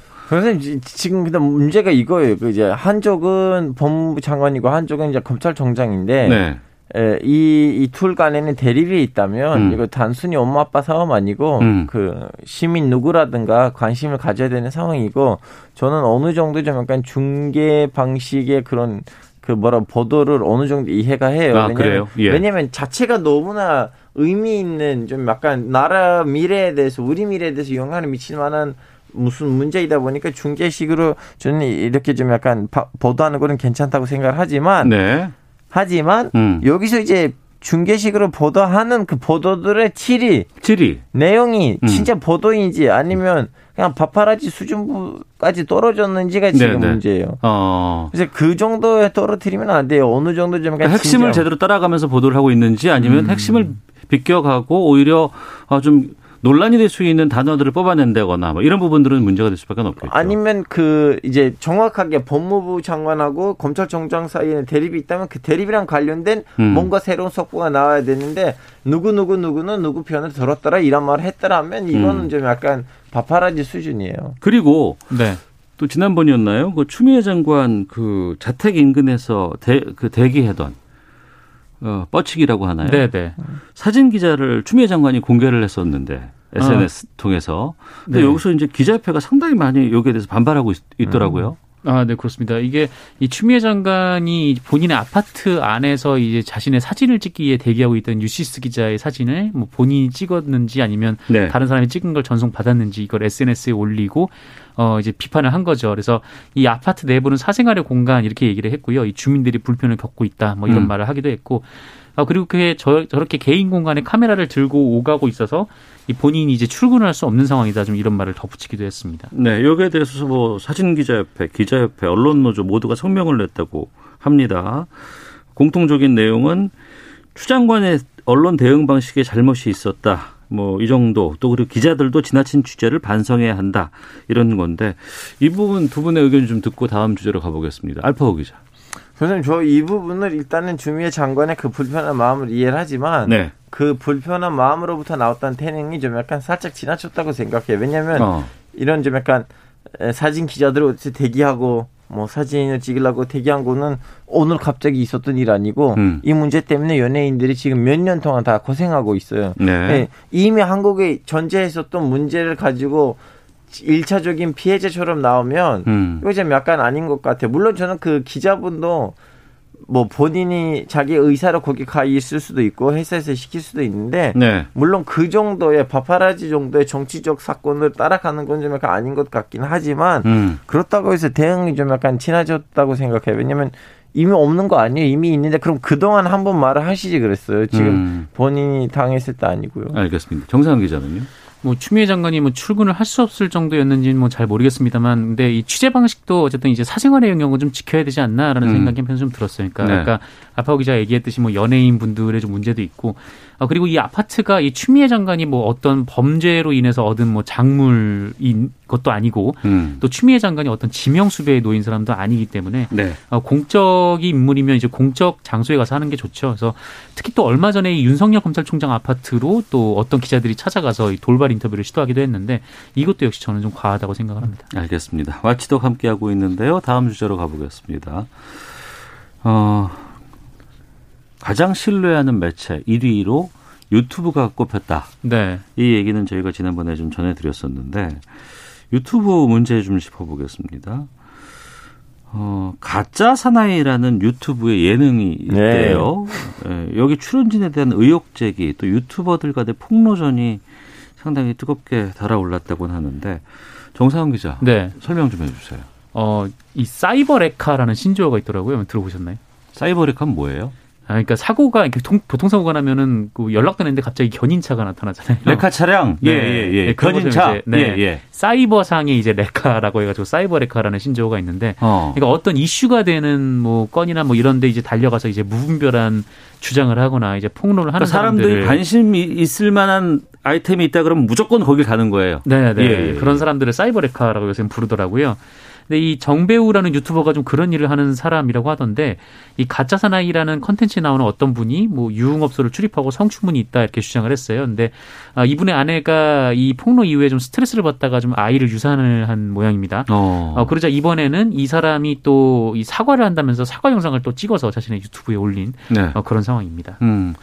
이제 0.56 0.80
지금 0.84 1.24
근데 1.24 1.40
문제가 1.40 1.92
이거예요. 1.92 2.38
그 2.38 2.50
이제 2.50 2.63
한쪽은 2.63 3.76
법무부 3.76 4.22
장관이고 4.22 4.70
한쪽은 4.70 5.10
이제 5.10 5.20
검찰총장인데 5.20 6.28
네. 6.28 6.60
에, 6.96 7.20
이, 7.22 7.84
이툴 7.84 8.16
간에는 8.16 8.56
대립이 8.56 9.04
있다면 9.04 9.62
음. 9.62 9.74
이거 9.74 9.88
단순히 9.88 10.36
엄마 10.36 10.62
아빠 10.62 10.82
싸움 10.82 11.12
아니고 11.12 11.60
음. 11.60 11.88
그 11.88 12.28
시민 12.46 12.90
누구라든가 12.90 13.72
관심을 13.74 14.18
가져야 14.18 14.50
되는 14.50 14.72
상황이고 14.72 15.40
저는 15.74 16.04
어느 16.04 16.34
정도 16.34 16.63
좀 16.63 16.78
약간 16.78 17.04
중계 17.04 17.88
방식의 17.88 18.63
그런 18.63 19.02
그 19.42 19.54
뭐라 19.54 19.82
보도를 19.82 20.42
어느 20.44 20.68
정도 20.68 20.92
이해가 20.92 21.28
해요. 21.28 21.58
아, 21.58 21.68
그래요? 21.74 22.08
예. 22.20 22.30
왜냐면 22.30 22.70
자체가 22.72 23.20
너무나 23.20 23.92
의미 24.16 24.60
있는 24.60 25.08
좀 25.08 25.26
약간 25.28 25.70
나라 25.70 26.24
미래에 26.26 26.74
대해서 26.74 27.02
우리 27.02 27.26
미래에 27.26 27.54
대해서 27.54 27.74
영향을 27.76 28.10
미칠 28.10 28.38
만한 28.38 28.76
무슨 29.18 29.48
문제이다 29.50 30.00
보니까 30.00 30.32
중계식으로 30.32 31.16
저는 31.38 31.62
이렇게 31.68 32.14
좀 32.14 32.32
약간 32.32 32.68
바- 32.70 32.88
보도하는 33.00 33.40
거는 33.40 33.58
괜찮다고 33.58 34.06
생각을 34.06 34.38
하지만 34.40 34.90
네. 34.90 35.30
하지만 35.70 36.32
음. 36.36 36.62
여기서 36.64 37.00
이제 37.00 37.34
중계식으로 37.60 38.30
보도하는 38.32 39.06
그 39.06 39.16
보도들의 39.18 39.92
질이 39.96 40.46
7위. 40.62 41.00
내용이 41.12 41.80
음. 41.82 41.88
진짜 41.88 42.16
보도인지 42.16 42.90
아니면 42.90 43.50
그냥 43.76 43.94
파파라지 43.96 44.50
수준까지 44.50 45.66
떨어졌는지가 45.66 46.52
지금 46.52 46.68
네, 46.74 46.78
네. 46.80 46.88
문제예요. 46.92 47.38
어. 47.42 48.10
그래서 48.12 48.30
그 48.34 48.56
정도에 48.56 49.12
떨어뜨리면 49.14 49.70
안 49.70 49.88
돼요. 49.88 50.12
어느 50.12 50.34
정도 50.36 50.58
좀 50.62 50.76
그러니까 50.76 50.90
핵심을 50.90 51.28
진지하고. 51.28 51.32
제대로 51.34 51.58
따라가면서 51.58 52.08
보도를 52.08 52.38
하고 52.38 52.52
있는지 52.52 52.90
아니면 52.92 53.26
음. 53.26 53.30
핵심을 53.30 53.70
비껴가고 54.08 54.90
오히려 54.90 55.30
어, 55.68 55.82
좀 55.82 56.10
논란이 56.48 56.78
될 56.78 56.88
수 56.88 57.04
있는 57.04 57.28
단어들을 57.28 57.74
뽑아낸다거나 57.74 58.54
뭐 58.54 58.62
이런 58.62 58.80
부분들은 58.80 59.22
문제가 59.22 59.50
될 59.50 59.58
수밖에 59.58 59.82
없겠죠. 59.82 60.10
아니면 60.12 60.64
그 60.70 61.20
이제 61.24 61.54
정확하게 61.60 62.24
법무부 62.24 62.82
장관하고 62.82 63.56
검찰총장 63.56 64.30
사이에 64.30 64.64
대립이 64.64 64.98
있다면 65.00 65.28
그 65.28 65.40
대립이랑 65.40 65.86
관련된 65.86 66.44
음. 66.62 66.64
뭔가 66.64 67.00
새로운 67.00 67.30
속보가 67.30 67.70
나와야 67.72 68.04
되는데 68.04 68.56
누구 68.86 69.12
누구 69.12 69.36
누구는 69.36 69.82
누구 69.82 70.04
편을 70.04 70.32
들었더라 70.32 70.80
이런 70.80 71.04
말을 71.04 71.26
했더라 71.26 71.58
하면 71.58 71.90
이거는 71.90 72.22
음. 72.26 72.30
좀 72.30 72.44
약간 72.46 72.86
바파라지 73.12 73.66
수준이에요. 73.66 74.36
그리고 74.40 74.98
네. 75.10 75.34
또 75.76 75.88
지난번이었나요? 75.88 76.74
그 76.74 76.88
추미애 76.88 77.22
장관 77.22 77.88
그 77.88 78.38
자택 78.40 78.78
인근에서 78.78 79.52
대, 79.60 79.82
그 79.98 80.10
대기하던 80.10 80.74
어, 81.82 82.08
뻗치기라고 82.10 82.66
하나요? 82.66 82.90
네, 82.90 83.10
네. 83.10 83.34
사진 83.76 84.10
기자를 84.10 84.64
추미애 84.64 84.88
장관이 84.88 85.20
공개를 85.20 85.62
했었는데 85.64 86.37
SNS 86.56 87.08
통해서. 87.18 87.74
근데 88.06 88.20
네. 88.20 88.26
여기서 88.26 88.52
이제 88.52 88.68
기자협회가 88.68 89.20
상당히 89.20 89.56
많이 89.56 89.92
여기에 89.92 90.14
대해서 90.14 90.28
반발하고 90.28 90.72
있, 90.98 91.10
더라고요 91.10 91.58
아, 91.88 92.04
네, 92.04 92.16
그렇습니다. 92.16 92.58
이게 92.58 92.90
이 93.20 93.30
추미애 93.30 93.60
장관이 93.60 94.58
본인의 94.66 94.98
아파트 94.98 95.62
안에서 95.62 96.18
이제 96.18 96.42
자신의 96.42 96.82
사진을 96.82 97.20
찍기 97.20 97.44
위해 97.44 97.58
대기하고 97.58 97.96
있던 97.98 98.22
유시스 98.22 98.60
기자의 98.60 98.98
사진을 98.98 99.52
뭐 99.54 99.70
본인이 99.72 100.10
찍었는지 100.10 100.82
아니면 100.82 101.18
네. 101.28 101.48
다른 101.48 101.68
사람이 101.68 101.88
찍은 101.88 102.12
걸 102.12 102.24
전송 102.24 102.52
받았는지 102.52 103.04
이걸 103.04 103.24
SNS에 103.24 103.72
올리고 103.72 104.30
어 104.76 105.00
이제 105.00 105.12
비판을 105.12 105.54
한 105.54 105.64
거죠. 105.64 105.90
그래서 105.90 106.22
이 106.56 106.68
아파트 106.68 107.06
내부는 107.06 107.38
사생활의 107.38 107.86
공간 107.86 108.26
이렇게 108.26 108.48
얘기를 108.48 108.72
했고요. 108.72 109.06
이 109.06 109.14
주민들이 109.14 109.58
불편을 109.58 109.96
겪고 109.96 110.26
있다 110.26 110.56
뭐 110.56 110.68
이런 110.68 110.84
음. 110.84 110.88
말을 110.88 111.08
하기도 111.08 111.30
했고 111.30 111.64
아 112.18 112.26
그리고 112.26 112.46
그게 112.46 112.76
저, 112.78 113.06
저렇게 113.08 113.38
개인 113.38 113.70
공간에 113.70 114.02
카메라를 114.02 114.48
들고 114.48 114.98
오가고 114.98 115.28
있어서 115.30 115.68
이 116.08 116.14
본인이 116.14 116.52
이제 116.52 116.66
출근을 116.68 117.06
할 117.06 117.14
수 117.14 117.26
없는 117.28 117.46
상황이다 117.46 117.84
좀 117.86 117.96
이런 117.96 118.14
말을 118.14 118.34
덧붙이기도 118.34 118.84
했습니다. 118.84 119.30
네, 119.32 119.64
여기에 119.64 119.90
대해서 119.90 120.26
뭐 120.26 120.58
사진기자협회, 120.60 121.50
기자협회, 121.54 122.08
언론노조 122.08 122.64
모두가 122.64 122.96
성명을 122.96 123.38
냈다고 123.38 123.90
합니다. 124.20 124.88
공통적인 125.54 126.16
내용은 126.16 126.70
추 127.36 127.48
장관의 127.48 128.00
언론 128.26 128.58
대응 128.58 128.88
방식에 128.88 129.24
잘못이 129.24 129.70
있었다. 129.70 130.36
뭐 130.50 130.80
이 130.82 130.88
정도 130.88 131.36
또 131.40 131.50
그리고 131.50 131.68
기자들도 131.70 132.22
지나친 132.22 132.64
취재를 132.64 133.00
반성해야 133.00 133.58
한다 133.58 133.92
이런 134.28 134.56
건데 134.58 134.96
이 135.40 135.50
부분 135.50 135.90
두 135.90 136.02
분의 136.02 136.24
의견 136.24 136.48
좀 136.48 136.62
듣고 136.62 136.88
다음 136.88 137.16
주제로 137.16 137.40
가보겠습니다. 137.42 138.02
알파고 138.04 138.36
기자. 138.36 138.56
선생님 139.18 139.44
저 139.44 139.64
이 139.64 139.82
부분을 139.84 140.32
일단은 140.34 140.78
주미애 140.78 141.10
장관의 141.10 141.56
그 141.56 141.70
불편한 141.70 142.16
마음을 142.16 142.50
이해를 142.52 142.78
하지만 142.78 143.30
네. 143.30 143.52
그 143.70 143.96
불편한 143.96 144.54
마음으로부터 144.54 145.16
나왔던 145.16 145.56
태능이 145.56 146.00
좀 146.00 146.16
약간 146.18 146.40
살짝 146.40 146.74
지나쳤다고 146.76 147.32
생각해요. 147.32 147.80
왜냐하면 147.80 148.22
어. 148.22 148.46
이런 148.74 149.02
좀 149.04 149.16
약간 149.16 149.46
에, 150.00 150.12
사진 150.12 150.46
기자들 150.46 150.84
어디서 150.84 151.12
대기하고 151.12 151.88
뭐 152.10 152.28
사진을 152.28 152.80
찍으려고 152.80 153.26
대기한 153.26 153.66
거는 153.66 153.98
오늘 154.28 154.58
갑자기 154.58 155.02
있었던 155.02 155.38
일 155.38 155.50
아니고 155.52 155.96
음. 155.98 156.22
이 156.24 156.34
문제 156.34 156.62
때문에 156.62 157.00
연예인들이 157.00 157.56
지금 157.56 157.84
몇 157.84 158.00
년 158.00 158.22
동안 158.22 158.44
다 158.44 158.60
고생하고 158.60 159.16
있어요. 159.16 159.54
네. 159.58 159.72
예, 159.72 160.08
이미 160.32 160.62
한국에 160.62 161.22
전제했었던 161.26 162.04
문제를 162.08 162.56
가지고 162.56 163.18
일차적인 163.82 164.54
피해자처럼 164.54 165.22
나오면 165.22 165.84
음. 165.88 166.20
이거 166.22 166.34
좀 166.34 166.52
약간 166.52 166.80
아닌 166.80 167.08
것 167.08 167.22
같아요. 167.22 167.52
물론 167.52 167.76
저는 167.76 167.98
그 168.00 168.24
기자분도 168.24 169.14
뭐 169.90 170.08
본인이 170.08 170.86
자기 170.88 171.14
의사로 171.16 171.62
거기 171.62 171.86
가 171.86 172.04
있을 172.04 172.40
수도 172.40 172.62
있고 172.62 172.94
회사에서 172.94 173.34
시킬 173.36 173.62
수도 173.62 173.82
있는데 173.84 174.34
네. 174.36 174.66
물론 174.74 175.06
그 175.06 175.30
정도의 175.30 175.88
파파라지 175.88 176.50
정도의 176.50 176.86
정치적 176.88 177.40
사건을 177.42 177.94
따라가는 177.94 178.46
건 178.46 178.62
좀 178.62 178.74
약간 178.74 178.92
아닌 178.92 179.16
것 179.16 179.30
같긴 179.32 179.64
하지만 179.64 180.24
음. 180.26 180.60
그렇다고 180.66 181.14
해서 181.14 181.30
대응이 181.30 181.76
좀 181.76 181.90
약간 181.90 182.20
친해졌다고 182.20 182.96
생각해요. 182.96 183.38
왜냐면 183.38 183.72
이미 184.14 184.32
없는 184.32 184.68
거 184.68 184.78
아니에요. 184.80 185.08
이미 185.08 185.32
있는데 185.34 185.58
그럼 185.60 185.78
그동안 185.82 186.26
한 186.26 186.44
번 186.44 186.60
말을 186.60 186.86
하시지 186.88 187.20
그랬어요. 187.20 187.68
지금 187.68 187.88
음. 187.88 188.28
본인이 188.34 188.88
당했을 188.88 189.36
때 189.36 189.46
아니고요. 189.46 189.86
알겠습니다. 189.94 190.48
정상훈 190.48 190.80
기자는요? 190.82 191.22
뭐 191.62 191.76
추미애 191.76 192.06
장관이 192.06 192.39
뭐 192.39 192.52
출근을 192.52 192.93
할 192.93 193.06
수 193.06 193.22
없을 193.24 193.50
정도였는지는 193.50 194.17
뭐 194.17 194.30
잘 194.30 194.46
모르겠습니다만, 194.48 195.20
근데 195.30 195.54
이 195.54 195.63
취재 195.63 195.89
방식도 195.89 196.43
어쨌든 196.43 196.70
이제 196.70 196.84
사생활의 196.84 197.30
영역은 197.32 197.60
좀 197.60 197.72
지켜야 197.72 198.04
되지 198.04 198.22
않나라는 198.22 198.67
음. 198.67 198.74
생각이 198.74 199.02
한편 199.02 199.17
좀 199.17 199.32
들었어요. 199.32 199.70
그러니까 199.74 199.96
네. 199.96 200.02
아까 200.02 200.20
아파오 200.56 200.78
기자 200.78 200.93
가 200.93 201.00
얘기했듯이 201.00 201.41
뭐 201.41 201.54
연예인 201.54 202.00
분들의 202.00 202.39
좀 202.41 202.52
문제도 202.52 202.82
있고, 202.82 203.15
아 203.60 203.67
그리고 203.67 203.88
이 203.88 203.98
아파트가 203.98 204.60
이 204.60 204.72
추미애 204.72 205.08
장관이 205.08 205.46
뭐 205.46 205.65
어떤 205.65 206.06
범죄로 206.06 206.74
인해서 206.74 207.04
얻은 207.06 207.28
뭐 207.28 207.43
작물인 207.43 208.72
것도 208.88 209.12
아니고, 209.12 209.56
음. 209.65 209.98
또 210.00 210.08
추미애 210.08 210.39
장관이 210.39 210.70
어떤 210.70 210.91
지명 210.91 211.30
수배에 211.30 211.60
놓인 211.60 211.84
사람도 211.84 212.13
아니기 212.13 212.46
때문에 212.46 212.88
네. 212.91 213.13
어, 213.30 213.39
공적인 213.39 214.30
인물이면 214.30 214.76
이제 214.76 214.88
공적 214.88 215.43
장소에 215.43 215.76
가서 215.78 215.96
하는 215.96 216.10
게 216.10 216.15
좋죠. 216.15 216.50
그래서 216.50 216.74
특히 217.15 217.34
또 217.34 217.43
얼마 217.43 217.72
전에 217.72 217.93
이 217.93 218.06
윤석열 218.06 218.41
검찰총장 218.41 218.91
아파트로 218.91 219.63
또 219.70 219.98
어떤 219.98 220.20
기자들이 220.20 220.56
찾아가서 220.56 221.12
이 221.12 221.17
돌발 221.17 221.52
인터뷰를 221.52 221.84
시도하기도 221.84 222.22
했는데 222.22 222.62
이것도 222.96 223.26
역시 223.26 223.41
저는 223.41 223.62
좀 223.62 223.72
과하다고 223.74 224.13
생각을 224.13 224.43
합니다. 224.43 224.65
알겠습니다. 224.76 225.39
와치독 225.41 225.84
함께하고 225.84 226.32
있는데요. 226.32 226.80
다음 226.80 227.10
주제로 227.10 227.38
가보겠습니다. 227.38 228.28
어, 229.43 229.89
가장 231.48 231.74
신뢰하는 231.74 232.40
매체 232.40 232.84
1위로 232.90 233.48
유튜브가 233.90 234.52
꼽혔다. 234.54 235.06
네. 235.22 235.62
이 235.78 235.94
얘기는 235.94 236.26
저희가 236.26 236.52
지난번에 236.52 236.98
좀 236.98 237.10
전해드렸었는데 237.10 238.20
유튜브 238.92 239.30
문제 239.48 239.82
좀 239.82 239.98
짚어보겠습니다. 239.98 241.06
어, 242.34 242.74
가짜 242.82 243.38
사나이라는 243.38 244.22
유튜브의 244.24 244.84
예능이 244.88 245.38
있대요. 245.40 246.28
예, 246.68 246.92
여기 246.98 247.16
출연진에 247.16 247.70
대한 247.70 247.94
의혹 247.94 248.36
제기 248.36 248.74
또 248.78 248.86
유튜버들 248.86 249.54
간의 249.54 249.76
폭로전이 249.80 250.60
상당히 251.16 251.54
뜨겁게 251.54 252.10
달아올랐다고 252.10 252.88
하는데 252.88 253.40
정상훈 253.94 254.34
기자 254.34 254.58
네. 254.62 254.92
설명 255.00 255.30
좀 255.30 255.44
해주세요. 255.44 255.80
어, 256.12 256.46
이 256.76 256.84
사이버 256.84 257.40
레카라는 257.40 257.96
신조어가 257.96 258.38
있더라고요. 258.40 258.84
들어보셨나요? 258.84 259.38
사이버렉은 259.72 260.36
뭐예요? 260.36 260.74
아, 261.10 261.13
그러니까 261.13 261.36
사고가 261.38 261.84
이렇게 261.84 262.02
통- 262.02 262.20
교통사고가 262.28 262.74
나면은 262.74 263.30
그 263.34 263.54
연락되는데 263.54 264.02
갑자기 264.02 264.30
견인차가 264.30 264.84
나타나잖아요. 264.84 265.39
레카 265.46 265.70
차량 265.70 266.17
네. 266.20 266.32
예 266.32 266.36
예 266.36 266.74
예 266.74 266.86
네, 266.88 266.96
그런 266.96 267.13
견인차 267.13 267.41
것을 267.48 267.58
이제, 267.60 267.63
네. 267.65 267.80
예 267.80 268.04
예 268.04 268.20
사이버상에 268.32 269.13
이제 269.13 269.32
레카라고 269.34 270.02
해가지고 270.02 270.26
사이버 270.26 270.60
레카라는 270.60 271.00
신조어가 271.00 271.39
있는데 271.39 271.76
어 271.80 272.12
그러니까 272.13 272.32
어떤 272.34 272.58
이슈가 272.58 273.04
되는 273.04 273.58
뭐 273.58 273.88
건이나 273.89 274.24
뭐 274.26 274.36
이런데 274.36 274.67
이제 274.67 274.82
달려가서 274.82 275.30
이제 275.30 275.43
무분별한 275.43 276.24
주장을 276.60 276.98
하거나 277.00 277.38
이제 277.38 277.48
폭로를 277.48 277.93
하는 277.93 278.06
그러니까 278.06 278.06
사람들이 278.06 278.65
관심이 278.65 279.22
있을 279.24 279.72
만한 279.72 280.22
아이템이 280.43 280.84
있다 280.86 281.04
그러면 281.04 281.26
무조건 281.26 281.63
거길 281.63 281.86
가는 281.86 282.10
거예요. 282.10 282.41
네 282.46 282.74
네 282.74 282.84
예, 282.84 283.10
예. 283.10 283.13
그런 283.15 283.38
사람들을 283.38 283.72
사이버 283.74 284.02
레카라고 284.02 284.48
요새 284.50 284.63
부르더라고요. 284.67 285.38
근데 285.88 286.00
이 286.00 286.19
정배우라는 286.19 286.93
유튜버가 286.93 287.34
좀 287.34 287.43
그런 287.43 287.73
일을 287.73 287.89
하는 287.89 288.15
사람이라고 288.15 288.69
하던데 288.69 289.17
이 289.58 289.65
가짜 289.65 289.97
사나이라는 289.97 290.62
컨텐츠에 290.62 291.02
나오는 291.02 291.26
어떤 291.26 291.54
분이 291.54 291.88
뭐 291.88 292.12
유흥업소를 292.12 292.71
출입하고 292.71 293.12
성추문이 293.12 293.60
있다 293.60 293.82
이렇게 293.82 294.02
주장을 294.02 294.32
했어요. 294.32 294.62
근데 294.62 294.91
아, 295.34 295.45
이분의 295.45 295.73
아내가 295.73 296.54
이 296.54 296.73
폭로 296.73 297.04
이후에 297.04 297.30
좀 297.30 297.39
스트레스를 297.39 297.84
받다가 297.84 298.19
좀 298.19 298.34
아이를 298.36 298.69
유산을 298.69 299.30
한 299.30 299.52
모양입니다. 299.52 300.06
어. 300.10 300.54
어, 300.58 300.65
그러자 300.65 300.88
이번에는 300.88 301.54
이 301.54 301.67
사람이 301.67 302.21
또 302.23 302.67
이 302.76 302.84
사과를 302.84 303.26
한다면서 303.26 303.65
사과 303.65 303.91
영상을 303.91 304.19
또 304.21 304.34
찍어서 304.34 304.71
자신의 304.71 305.02
유튜브에 305.02 305.36
올린 305.36 305.73
네. 305.89 306.12
어, 306.13 306.21
그런 306.21 306.43
상황입니다. 306.43 306.97
음. 307.02 307.34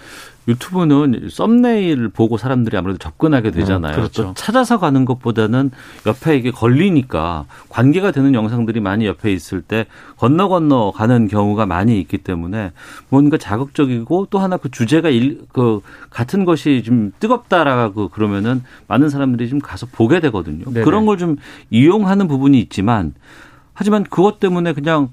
유튜브는 0.47 1.29
썸네일을 1.31 2.11
보고 2.11 2.37
사람들이 2.37 2.77
아무래도 2.77 2.99
접근하게 2.99 3.51
되잖아요. 3.51 3.95
음, 3.95 3.97
그렇죠. 3.97 4.23
또 4.25 4.35
찾아서 4.35 4.79
가는 4.79 5.05
것보다는 5.07 5.71
옆에 6.07 6.37
이게 6.37 6.51
걸리니까 6.51 7.47
관계가 7.71 8.11
되는 8.11 8.35
영상들이 8.35 8.81
많이 8.81 9.07
옆에 9.07 9.33
있을 9.33 9.63
때 9.63 9.87
건너 10.19 10.49
건너 10.49 10.93
가는 10.93 11.29
경우가 11.29 11.65
많이 11.65 11.99
있기 12.01 12.19
때문에 12.19 12.73
뭔가 13.09 13.39
자극적이고 13.39 14.27
또 14.29 14.39
하나 14.39 14.59
그 14.59 14.71
주제가 14.71 15.09
일, 15.09 15.41
그 15.53 15.81
같은 16.11 16.45
것이 16.45 16.83
좀 16.85 17.13
뜨겁다라고 17.21 18.09
그러면은 18.09 18.63
많은 18.87 19.09
사람들이 19.09 19.49
좀 19.49 19.59
가서 19.61 19.87
보게 19.87 20.21
되거든요. 20.21 20.65
네네. 20.67 20.85
그런 20.85 21.07
걸 21.07 21.15
좀 21.15 21.37
이용하는 21.71 22.27
부분이 22.27 22.59
있지만 22.59 23.15
하지만 23.73 24.03
그것 24.03 24.41
때문에 24.41 24.73
그냥 24.73 25.11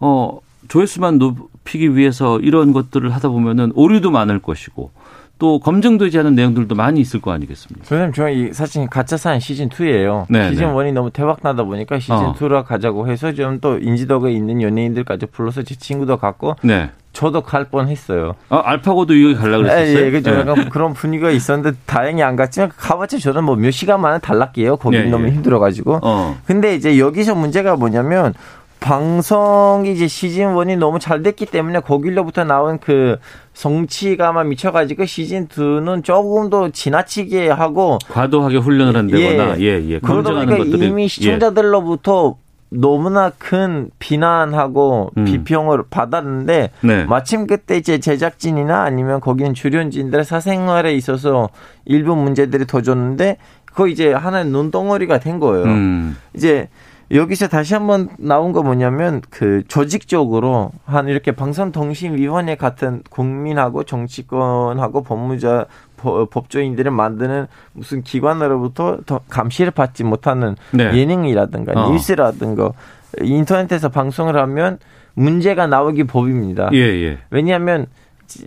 어 0.00 0.40
조회수만 0.68 1.18
높이기 1.18 1.96
위해서 1.96 2.38
이런 2.40 2.72
것들을 2.72 3.08
하다 3.14 3.28
보면은 3.30 3.72
오류도 3.74 4.10
많을 4.10 4.38
것이고 4.40 4.90
또 5.38 5.60
검증되지 5.60 6.18
않은 6.18 6.34
내용들도 6.34 6.74
많이 6.74 7.00
있을 7.00 7.20
거 7.20 7.30
아니겠습니까? 7.30 7.86
선생님, 7.86 8.12
저는 8.12 8.32
이 8.34 8.52
사실 8.52 8.88
가짜사는 8.88 9.38
시즌 9.38 9.68
2예요. 9.68 10.26
네, 10.28 10.50
시즌 10.50 10.66
네. 10.66 10.72
1이 10.74 10.92
너무 10.92 11.10
대박 11.12 11.38
나다 11.42 11.62
보니까 11.62 12.00
시즌 12.00 12.16
어. 12.16 12.34
2로 12.34 12.64
가자고 12.64 13.06
해서 13.08 13.32
좀 13.32 13.60
또 13.60 13.78
인지도가 13.78 14.30
있는 14.30 14.60
연예인들까지 14.62 15.26
불러서 15.26 15.62
제 15.62 15.74
친구도 15.76 16.16
갔고 16.16 16.56
네. 16.62 16.90
저도 17.12 17.40
갈 17.42 17.64
뻔했어요. 17.64 18.34
아, 18.48 18.62
알파고도 18.64 19.14
여기 19.22 19.34
가려고 19.34 19.62
그랬었어요? 19.62 19.96
예, 19.96 20.06
예, 20.06 20.10
그죠. 20.10 20.30
네. 20.32 20.40
약간 20.40 20.68
그런 20.70 20.92
분위기가 20.92 21.30
있었는데 21.30 21.78
다행히 21.86 22.22
안 22.22 22.34
갔지만 22.36 22.70
가봤자 22.76 23.18
저는 23.18 23.44
뭐 23.44 23.54
몇 23.56 23.70
시간 23.70 24.00
만에 24.00 24.18
달랐게요. 24.18 24.76
거기 24.76 24.96
예, 24.96 25.04
너무 25.04 25.26
예. 25.28 25.30
힘들어가지고. 25.32 26.00
어. 26.02 26.36
근데 26.46 26.74
이제 26.74 26.98
여기서 26.98 27.34
문제가 27.36 27.76
뭐냐면 27.76 28.34
방송이 28.80 29.92
이제 29.92 30.06
시즌 30.06 30.54
1이 30.54 30.78
너무 30.78 30.98
잘 30.98 31.22
됐기 31.22 31.46
때문에 31.46 31.80
거기로부터 31.80 32.44
나온 32.44 32.78
그 32.78 33.18
성취감만 33.54 34.48
미쳐가지고 34.48 35.06
시즌 35.06 35.48
2는 35.48 36.04
조금 36.04 36.48
더 36.48 36.70
지나치게 36.70 37.48
하고 37.48 37.98
과도하게 38.08 38.58
훈련을 38.58 38.96
한다거나 38.96 39.58
예, 39.58 39.82
예. 39.88 39.98
그러다 39.98 40.30
검증하는 40.30 40.46
보니까 40.46 40.64
것들이 40.64 40.86
이미 40.86 41.04
예. 41.04 41.08
시청자들로부터 41.08 42.36
너무나 42.70 43.30
큰 43.30 43.90
비난하고 43.98 45.10
음. 45.16 45.24
비평을 45.24 45.84
받았는데 45.90 46.70
네. 46.82 47.04
마침 47.04 47.46
그때 47.46 47.76
이제 47.78 47.98
제작진이나 47.98 48.82
아니면 48.82 49.20
거기는 49.20 49.54
출연진들의 49.54 50.24
사생활에 50.24 50.94
있어서 50.94 51.48
일부 51.86 52.14
문제들이 52.14 52.66
터졌는데 52.66 53.38
그거 53.64 53.86
이제 53.88 54.12
하나의 54.12 54.46
눈덩어리가 54.46 55.18
된 55.18 55.40
거예요. 55.40 55.64
음. 55.64 56.16
이제 56.34 56.68
여기서 57.10 57.48
다시 57.48 57.72
한번 57.74 58.08
나온 58.18 58.52
거 58.52 58.62
뭐냐면 58.62 59.22
그 59.30 59.62
조직적으로 59.66 60.72
한 60.84 61.08
이렇게 61.08 61.32
방송통신위원회 61.32 62.56
같은 62.56 63.02
국민하고 63.08 63.84
정치권하고 63.84 65.02
법무자 65.02 65.64
법- 65.96 66.28
법조인들을 66.30 66.90
만드는 66.90 67.46
무슨 67.72 68.02
기관으로부터 68.02 68.98
더 69.06 69.20
감시를 69.30 69.70
받지 69.72 70.04
못하는 70.04 70.54
네. 70.72 70.92
예능이라든가 70.94 71.72
어. 71.80 71.90
뉴스라든가 71.92 72.72
인터넷에서 73.22 73.88
방송을 73.88 74.36
하면 74.36 74.78
문제가 75.14 75.66
나오기 75.66 76.04
법입니다. 76.04 76.68
예, 76.74 76.78
예. 76.78 77.18
왜냐하면 77.30 77.86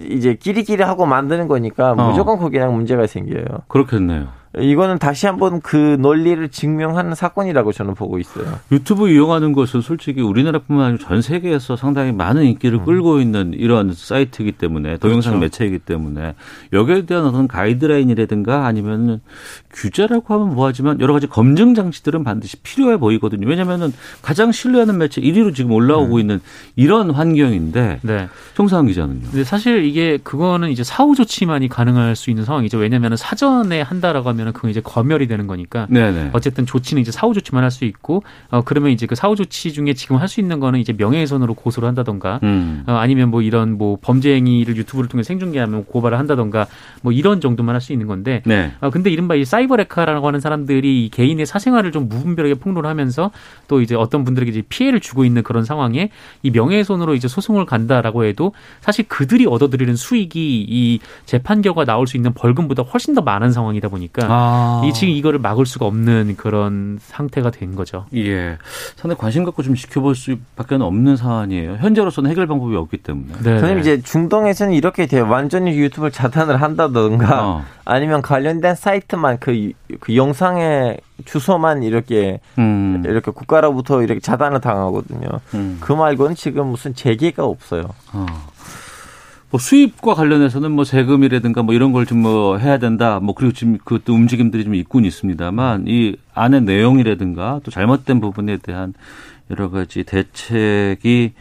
이제 0.08 0.36
끼리끼리 0.36 0.84
하고 0.84 1.08
만드는 1.08 1.48
거니까 1.48 1.94
어. 1.94 1.96
무조건 2.10 2.38
거기랑 2.38 2.74
문제가 2.76 3.08
생겨요. 3.08 3.44
그렇겠네요. 3.68 4.28
이거는 4.60 5.00
다시 5.00 5.28
한번 5.28 5.62
그 5.62 5.96
논리를 6.00 6.50
증명하는 6.50 7.16
사건이라고 7.16 7.72
저는 7.72 7.96
보고 7.96 8.20
있어요. 8.20 8.60
유튜브 8.72 9.10
이용하는 9.10 9.54
것은 9.54 9.80
솔직히 9.82 10.22
우리나라뿐만 10.22 10.86
아니라 10.86 11.08
전 11.08 11.22
세계에서 11.22 11.78
상당히 11.78 12.12
많은 12.12 12.44
인기를 12.44 12.84
끌고 12.84 13.22
있는 13.22 13.54
이런 13.54 13.94
사이트이기 13.94 14.54
때문에 14.54 14.98
동영상 14.98 15.40
매체이기 15.40 15.80
때문에 15.80 16.36
여기에 16.74 17.06
대한 17.06 17.26
어떤 17.26 17.48
가이드라인이라든가 17.48 18.66
아니면 18.66 19.22
규제라고 19.74 20.34
하면 20.34 20.54
뭐하지만 20.56 21.00
여러 21.00 21.14
가지 21.14 21.28
검증 21.28 21.74
장치들은 21.76 22.24
반드시 22.24 22.58
필요해 22.58 22.98
보이거든요. 22.98 23.48
왜냐하면은 23.48 23.94
가장 24.22 24.52
신뢰하는 24.52 24.98
매체 24.98 25.22
1위로 25.22 25.56
지금 25.56 25.72
올라오고 25.72 26.20
있는 26.20 26.40
이런 26.76 27.12
환경인데 27.12 28.00
네. 28.02 28.28
송상훈 28.56 28.88
기자는요. 28.88 29.22
근데 29.32 29.44
사실 29.44 29.86
이게 29.86 30.18
그거는 30.24 30.70
이제 30.70 30.84
사후 30.84 31.16
조치만이 31.16 31.68
가능할 31.70 32.16
수 32.16 32.30
있는 32.30 32.46
상황이죠. 32.46 32.78
왜냐하면 32.78 33.16
사전에 33.16 33.82
한다라고 33.82 34.30
하면은 34.30 34.54
그건 34.54 34.72
이제 34.72 34.82
검열이 34.82 35.28
되는 35.28 35.48
거니까. 35.48 35.88
네네. 35.90 36.30
어쨌든 36.34 36.66
조치는 36.66 37.02
이제 37.02 37.12
사후 37.12 37.34
조치만 37.34 37.64
할 37.64 37.72
수 37.72 37.86
있고, 37.86 38.24
어 38.50 38.62
그러면 38.64 38.92
이제 38.92 39.06
그 39.06 39.16
사후 39.16 39.38
조치 39.38 39.72
중에 39.72 39.94
지금 39.94 40.18
할 40.18 40.28
수 40.28 40.42
있는 40.42 40.60
거는 40.60 40.80
이제 40.80 40.92
명예훼손으로 40.94 41.54
고소를 41.54 41.88
한다던가, 41.88 42.40
음. 42.44 42.84
어, 42.86 42.94
아니면 42.94 43.30
뭐 43.32 43.42
이런 43.42 43.78
뭐 43.78 43.98
범죄 44.02 44.34
행위를 44.36 44.76
유튜브를 44.76 45.08
통해 45.10 45.24
생중계하면 45.24 45.86
고발을 45.86 46.18
한다던가, 46.20 46.68
뭐 47.02 47.12
이런 47.14 47.40
정도만 47.40 47.76
할 47.76 47.82
수 47.82 47.94
있는 47.94 48.08
건데, 48.08 48.42
네. 48.46 48.74
어, 48.82 48.90
근데 48.90 49.10
이른바 49.10 49.36
이 49.36 49.44
사이 49.46 49.61
버 49.68 49.76
레카라고 49.76 50.28
하는 50.28 50.40
사람들이 50.40 51.06
이 51.06 51.10
개인의 51.10 51.46
사생활을 51.46 51.92
좀 51.92 52.10
무분별하게 52.10 52.56
폭로를 52.56 52.90
하면서 52.90 53.32
또 53.68 53.82
이제 53.82 53.96
어떤 53.96 54.24
분들에게 54.24 54.52
이제 54.52 54.62
피해를 54.68 55.00
주고 55.00 55.24
있는 55.24 55.44
그런 55.44 55.64
상황에 55.64 56.10
이 56.44 56.52
명예훼손으로 56.52 57.16
이제 57.16 57.28
소송을 57.28 57.66
간다라고 57.66 58.26
해도 58.26 58.54
사실 58.82 59.08
그들이 59.08 59.46
얻어들이는 59.46 59.96
수익이 59.96 60.66
이 60.68 61.00
재판 61.26 61.62
결과 61.62 61.86
나올 61.86 62.08
수 62.08 62.18
있는 62.18 62.34
벌금보다 62.34 62.84
훨씬 62.84 63.14
더 63.14 63.22
많은 63.22 63.52
상황이다 63.52 63.90
보니까 63.90 64.28
아. 64.30 64.82
이 64.86 64.94
지금 64.94 65.14
이거를 65.14 65.40
막을 65.40 65.66
수가 65.66 65.86
없는 65.86 66.36
그런 66.38 66.98
상태가 67.02 67.52
된 67.52 67.76
거죠. 67.76 68.06
예. 68.16 68.58
상당히 68.96 69.20
관심 69.20 69.44
갖고 69.44 69.64
좀 69.64 69.76
지켜볼 69.76 70.16
수밖에 70.16 70.76
없는 70.76 71.16
사안이에요. 71.16 71.78
현재로서는 71.80 72.30
해결 72.30 72.48
방법이 72.48 72.76
없기 72.76 72.98
때문에. 72.98 73.34
네. 73.44 73.60
선생님 73.60 73.80
이제 73.80 74.02
중동에서는 74.02 74.74
이렇게 74.74 75.06
돼요. 75.06 75.28
완전히 75.30 75.78
유튜브를 75.78 76.12
차단을 76.12 76.62
한다던가 76.62 77.46
어. 77.46 77.66
아니면 77.86 78.22
관련된 78.22 78.76
사이트만 78.76 79.38
그, 79.40 79.51
그 80.00 80.16
영상의 80.16 80.98
주소만 81.26 81.84
이렇게 81.84 82.40
음. 82.58 83.04
이렇게 83.06 83.32
국가로부터 83.32 84.02
이렇게 84.04 84.20
차단을 84.20 84.60
당하거든요. 84.62 85.28
음. 85.54 85.78
그 85.80 85.94
말고는 85.94 86.36
지금 86.36 86.68
무슨 86.68 86.94
재개가 86.94 87.44
없어요. 87.46 87.84
어. 88.14 88.26
뭐 89.50 89.60
수입과 89.60 90.14
관련해서는 90.14 90.72
뭐 90.72 90.86
세금이라든가 90.86 91.62
뭐 91.64 91.74
이런 91.76 91.92
걸 91.92 92.06
좀 92.06 92.22
뭐 92.22 92.58
해야 92.58 92.78
된다. 92.78 93.20
뭐 93.22 93.36
그리고 93.36 93.52
지금 93.54 93.78
그또 93.84 94.14
움직임들이 94.14 94.64
좀 94.64 94.76
있군 94.76 95.04
있습니다만 95.06 95.86
이 95.88 96.16
안의 96.34 96.62
내용이라든가 96.62 97.60
또 97.64 97.70
잘못된 97.72 98.22
부분에 98.22 98.58
대한 98.58 98.94
여러 99.50 99.70
가지 99.70 100.04
대책이 100.06 101.34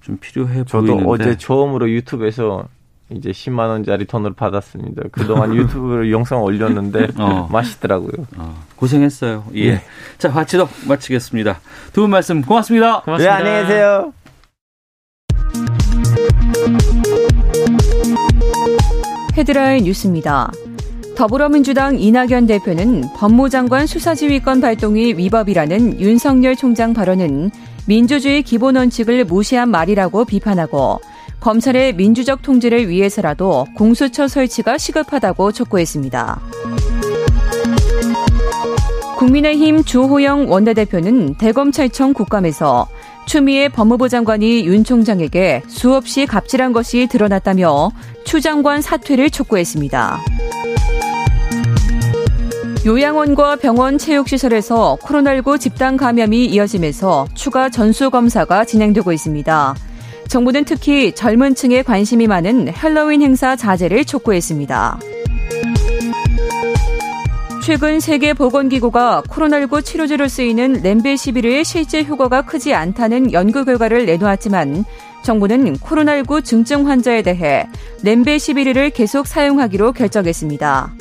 좀 0.00 0.16
필요해 0.20 0.64
저도 0.64 0.96
보이는데. 0.96 1.08
어제 1.08 1.36
처음으로 1.36 1.88
유튜브에서 1.90 2.66
이제 3.16 3.30
10만 3.30 3.68
원짜리 3.68 4.04
돈을 4.06 4.32
받았습니다. 4.34 5.02
그동안 5.12 5.54
유튜브로 5.56 6.10
영상 6.10 6.42
올렸는데 6.42 7.08
어. 7.18 7.48
맛있더라고요. 7.50 8.26
어, 8.36 8.62
고생했어요. 8.76 9.44
예. 9.56 9.60
예. 9.66 9.82
자, 10.18 10.28
화치덕 10.30 10.70
마치겠습니다. 10.88 11.60
두 11.92 12.02
분 12.02 12.10
말씀 12.10 12.42
고맙습니다. 12.42 12.96
네, 12.98 13.02
고맙습니다. 13.04 13.34
안녕히 13.36 13.62
계세요. 13.62 14.12
헤드라인 19.36 19.84
뉴스입니다. 19.84 20.50
더불어민주당 21.16 21.98
이낙연 21.98 22.46
대표는 22.46 23.02
법무장관 23.16 23.86
수사지휘권 23.86 24.60
발동이 24.60 25.14
위법이라는 25.14 26.00
윤석열 26.00 26.56
총장 26.56 26.94
발언은 26.94 27.50
민주주의 27.86 28.42
기본 28.42 28.76
원칙을 28.76 29.24
무시한 29.24 29.70
말이라고 29.70 30.24
비판하고 30.24 31.00
검찰의 31.42 31.94
민주적 31.96 32.40
통제를 32.40 32.88
위해서라도 32.88 33.66
공수처 33.74 34.28
설치가 34.28 34.78
시급하다고 34.78 35.50
촉구했습니다. 35.50 36.40
국민의힘 39.18 39.82
주호영 39.82 40.48
원내대표는 40.48 41.34
대검찰청 41.34 42.12
국감에서 42.12 42.88
추미애 43.26 43.68
법무부 43.68 44.08
장관이 44.08 44.66
윤 44.66 44.84
총장에게 44.84 45.62
수없이 45.66 46.26
갑질한 46.26 46.72
것이 46.72 47.08
드러났다며 47.08 47.90
추 48.24 48.40
장관 48.40 48.80
사퇴를 48.80 49.30
촉구했습니다. 49.30 50.20
요양원과 52.86 53.56
병원 53.56 53.98
체육시설에서 53.98 54.96
코로나19 55.02 55.58
집단 55.58 55.96
감염이 55.96 56.46
이어지면서 56.46 57.26
추가 57.34 57.68
전수검사가 57.68 58.64
진행되고 58.64 59.12
있습니다. 59.12 59.74
정부는 60.32 60.64
특히 60.64 61.12
젊은 61.12 61.54
층에 61.54 61.82
관심이 61.82 62.26
많은 62.26 62.72
헬로윈 62.72 63.20
행사 63.20 63.54
자제를 63.54 64.06
촉구했습니다. 64.06 64.98
최근 67.62 68.00
세계보건기구가 68.00 69.24
코로나19 69.28 69.84
치료제로 69.84 70.28
쓰이는 70.28 70.80
렘베시비르의 70.82 71.66
실제 71.66 72.02
효과가 72.02 72.46
크지 72.46 72.72
않다는 72.72 73.34
연구 73.34 73.66
결과를 73.66 74.06
내놓았지만 74.06 74.86
정부는 75.22 75.76
코로나19 75.76 76.42
증증 76.42 76.88
환자에 76.88 77.20
대해 77.20 77.68
렘베시비르를 78.02 78.88
계속 78.88 79.26
사용하기로 79.26 79.92
결정했습니다. 79.92 80.94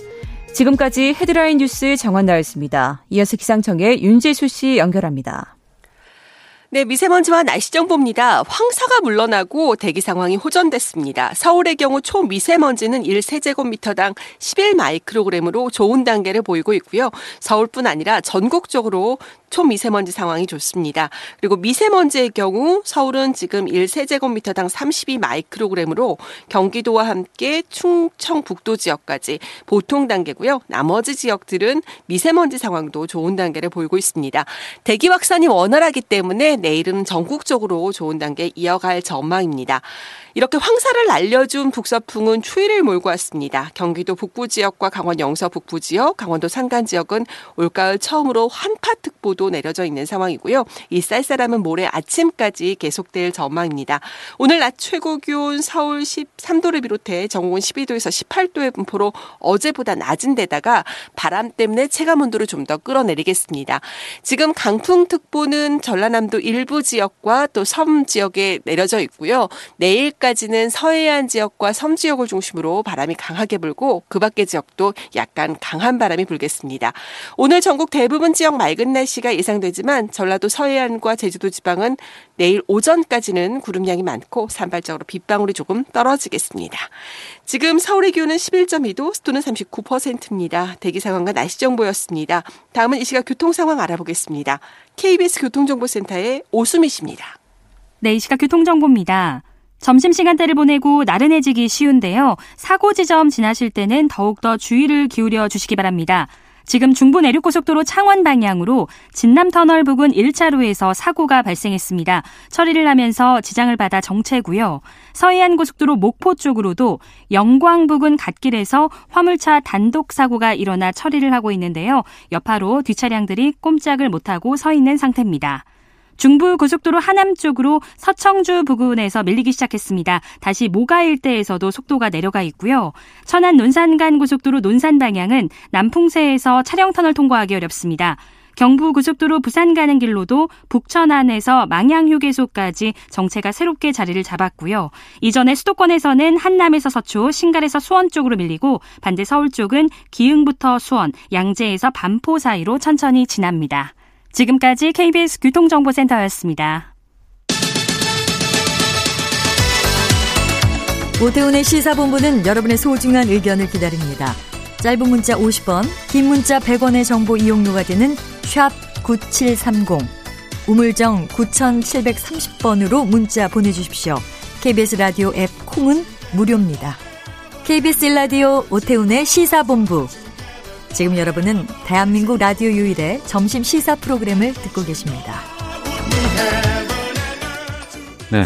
지금까지 0.54 1.14
헤드라인 1.14 1.60
뉴스 1.60 1.96
정원 1.96 2.26
나였습니다. 2.26 3.06
이어서 3.10 3.38
기상청의 3.38 4.04
윤재수 4.04 4.50
씨 4.50 4.78
연결합니다. 4.78 5.56
네, 6.74 6.86
미세먼지와 6.86 7.44
날씨 7.44 7.70
정보입니다. 7.70 8.44
황사가 8.48 9.02
물러나고 9.02 9.76
대기 9.76 10.00
상황이 10.00 10.38
호전됐습니다. 10.38 11.34
서울의 11.36 11.76
경우 11.76 12.00
초미세먼지는 12.00 13.04
1세제곱미터당 13.04 14.16
11 14.40 14.76
마이크로그램으로 14.76 15.70
좋은 15.70 16.06
단계를 16.06 16.42
보이고 16.42 16.72
있고요. 16.72 17.10
서울뿐 17.42 17.88
아니라 17.88 18.22
전국적으로 18.22 19.18
초미세먼지 19.50 20.14
상황이 20.14 20.48
좋습니다. 20.48 21.10
그리고 21.42 21.58
미세먼지의 21.58 22.30
경우 22.30 22.82
서울은 22.86 23.34
지금 23.34 23.66
1세제곱미터당 23.66 24.70
32 24.70 25.18
마이크로그램으로 25.18 26.18
경기도와 26.48 27.06
함께 27.06 27.62
충청북도 27.68 28.78
지역까지 28.78 29.40
보통 29.66 30.08
단계고요. 30.08 30.62
나머지 30.68 31.18
지역들은 31.18 31.82
미세먼지 32.06 32.58
상황도 32.58 33.08
좋은 33.08 33.36
단계를 33.36 33.70
보이고 33.70 33.98
있습니다. 33.98 34.46
대기 34.86 35.10
확산이 35.10 35.48
원활하기 35.48 36.00
때문에 36.00 36.56
내일은 36.62 37.04
전국적으로 37.04 37.92
좋은 37.92 38.18
단계 38.18 38.52
이어갈 38.56 39.02
전망입니다. 39.02 39.82
이렇게 40.34 40.58
황사를 40.58 41.08
날려준 41.08 41.72
북서풍은 41.72 42.42
추위를 42.42 42.84
몰고 42.84 43.10
왔습니다. 43.10 43.70
경기도 43.74 44.16
북부 44.16 44.48
지역과 44.48 44.90
강원 44.90 45.20
영서 45.20 45.50
북부 45.50 45.82
지역, 45.82 46.16
강원도 46.16 46.48
산간 46.48 46.86
지역은 46.86 47.26
올가을 47.58 48.00
처음으로 48.00 48.48
환파특보도 48.48 49.50
내려져 49.50 49.84
있는 49.84 50.06
상황이고요. 50.06 50.64
이 50.90 51.02
쌀쌀함은 51.02 51.62
모레 51.62 51.88
아침까지 51.92 52.76
계속될 52.80 53.34
전망입니다. 53.34 54.00
오늘 54.38 54.60
낮 54.60 54.76
최고 54.78 55.18
기온 55.18 55.62
서울 55.62 56.04
13도를 56.04 56.82
비롯해 56.82 57.28
전국은 57.28 57.60
12도에서 57.60 58.10
18도의 58.10 58.74
분포로 58.74 59.12
어제보다 59.40 59.96
낮은 59.96 60.36
데다가 60.36 60.86
바람 61.16 61.52
때문에 61.52 61.88
체감 61.90 62.22
온도를 62.22 62.48
좀 62.48 62.62
더 62.62 62.78
끌어내리겠습니다. 62.78 63.82
지금 64.22 64.54
강풍특보는 64.54 65.82
전라남도 65.82 66.40
일부 66.52 66.84
지역과 66.84 67.48
또 67.48 67.62
섬 67.64 68.06
지역에 68.06 68.60
내려져 68.66 69.00
있고요. 69.00 69.48
내일 69.78 70.12
내일까지는 70.12 70.70
서해안 70.70 71.28
지역과 71.28 71.74
섬 71.74 71.96
지역을 71.96 72.28
중심으로 72.28 72.84
바람이 72.84 73.16
강하게 73.16 73.58
불고 73.58 74.04
그 74.08 74.20
밖의 74.20 74.46
지역도 74.46 74.94
약간 75.16 75.56
강한 75.60 75.98
바람이 75.98 76.26
불겠습니다. 76.26 76.94
오늘 77.38 77.62
전국 77.62 77.90
대부분 77.90 78.34
지역 78.34 78.58
맑은 78.58 78.94
날씨가 78.94 79.36
예상되지만 79.36 80.12
전라도 80.12 80.50
서해안과 80.50 81.16
제주도 81.16 81.50
지방은 81.50 81.98
내일 82.36 82.62
오전까지는 82.68 83.62
구름량이 83.62 84.04
많고 84.04 84.48
산발적으로 84.50 85.06
빗방울이 85.06 85.54
조금 85.54 85.84
떨어지겠습니다. 85.86 86.78
지금 87.46 87.80
서울의 87.80 88.12
기온은 88.12 88.38
11.2도, 88.38 89.14
습도는 89.14 89.42
39%입니다. 89.42 90.76
대기 90.80 91.00
상황과 91.00 91.34
날씨 91.34 91.60
정보였습니다. 91.60 92.44
다음은 92.72 93.00
이 93.00 93.06
시각 93.06 93.26
교통 93.26 93.52
상황 93.52 93.80
알아보겠습니다. 93.82 94.60
KBS 94.96 95.42
교통정보센터의 95.42 96.44
오수미 96.52 96.88
씨입니다. 96.90 97.38
네, 98.00 98.16
이 98.16 98.20
시각 98.20 98.38
교통정보입니다. 98.38 99.44
점심시간대를 99.80 100.56
보내고 100.56 101.04
나른해지기 101.04 101.68
쉬운데요. 101.68 102.38
사고 102.56 102.94
지점 102.94 103.30
지나실 103.30 103.72
때는 103.72 104.08
더욱더 104.08 104.56
주의를 104.56 105.08
기울여 105.08 105.48
주시기 105.48 105.76
바랍니다. 105.76 106.28
지금 106.72 106.94
중부 106.94 107.20
내륙고속도로 107.20 107.84
창원 107.84 108.24
방향으로 108.24 108.88
진남터널 109.12 109.84
부근 109.84 110.12
1차로에서 110.12 110.94
사고가 110.94 111.42
발생했습니다. 111.42 112.24
처리를 112.48 112.88
하면서 112.88 113.42
지장을 113.42 113.76
받아 113.76 114.00
정체고요. 114.00 114.80
서해안 115.12 115.58
고속도로 115.58 115.98
목포 115.98 116.36
쪽으로도 116.36 117.02
영광 117.32 117.88
부근 117.88 118.16
갓길에서 118.16 118.90
화물차 119.10 119.60
단독 119.60 120.14
사고가 120.14 120.54
일어나 120.54 120.94
처리를 120.94 121.34
하고 121.34 121.52
있는데요. 121.52 122.04
여파로 122.32 122.84
뒷차량들이 122.84 123.56
꼼짝을 123.60 124.08
못하고 124.08 124.56
서 124.56 124.72
있는 124.72 124.96
상태입니다. 124.96 125.66
중부 126.22 126.56
고속도로 126.56 127.00
하남 127.00 127.34
쪽으로 127.34 127.82
서청주 127.98 128.66
부근에서 128.66 129.24
밀리기 129.24 129.52
시작했습니다. 129.54 130.22
다시 130.40 130.68
모가 130.68 131.02
일대에서도 131.02 131.72
속도가 131.72 132.12
내려가 132.12 132.44
있고요. 132.44 132.94
천안 133.26 133.58
논산간 133.58 134.20
고속도로 134.20 134.60
논산 134.60 135.00
방향은 135.00 135.50
남풍세에서 135.72 136.62
차량 136.62 136.94
터널 136.94 137.16
통과하기 137.16 137.56
어렵습니다. 137.56 138.18
경부 138.56 138.94
고속도로 138.94 139.40
부산 139.40 139.74
가는 139.74 139.98
길로도 139.98 140.50
북천안에서 140.70 141.66
망양 141.66 142.08
휴게소까지 142.10 142.94
정체가 143.10 143.52
새롭게 143.52 143.92
자리를 143.92 144.22
잡았고요. 144.22 144.92
이전에 145.22 145.56
수도권에서는 145.56 146.38
한남에서 146.38 146.92
서초, 146.92 147.32
신갈에서 147.32 147.80
수원 147.80 148.12
쪽으로 148.12 148.36
밀리고 148.36 148.80
반대 149.02 149.24
서울 149.24 149.50
쪽은 149.50 149.90
기흥부터 150.12 150.78
수원, 150.78 151.14
양재에서 151.32 151.90
반포 151.90 152.38
사이로 152.38 152.78
천천히 152.78 153.26
지납니다. 153.26 153.96
지금까지 154.32 154.92
KBS 154.92 155.40
교통정보센터였습니다. 155.40 156.96
오태훈의 161.24 161.64
시사본부는 161.64 162.46
여러분의 162.48 162.78
소중한 162.78 163.30
의견을 163.30 163.70
기다립니다. 163.70 164.34
짧은 164.78 165.08
문자 165.08 165.36
50원, 165.36 165.84
긴 166.10 166.26
문자 166.26 166.60
100원의 166.60 167.06
정보 167.06 167.38
이용료가 167.38 167.84
되는 167.84 168.16
샵 168.42 168.72
9730, 169.04 170.00
우물정 170.68 171.28
9730번으로 171.28 173.08
문자 173.08 173.48
보내주십시오. 173.48 174.16
KBS 174.62 174.96
라디오 174.96 175.32
앱 175.36 175.50
콩은 175.68 176.04
무료입니다. 176.34 176.98
KBS 177.66 178.06
라디오 178.06 178.66
오태훈의 178.72 179.26
시사본부 179.26 180.08
지금 180.94 181.18
여러분은 181.18 181.66
대한민국 181.86 182.38
라디오 182.38 182.70
유일의 182.70 183.22
점심 183.26 183.64
시사 183.64 183.96
프로그램을 183.96 184.54
듣고 184.54 184.84
계십니다. 184.84 185.40
네. 188.30 188.46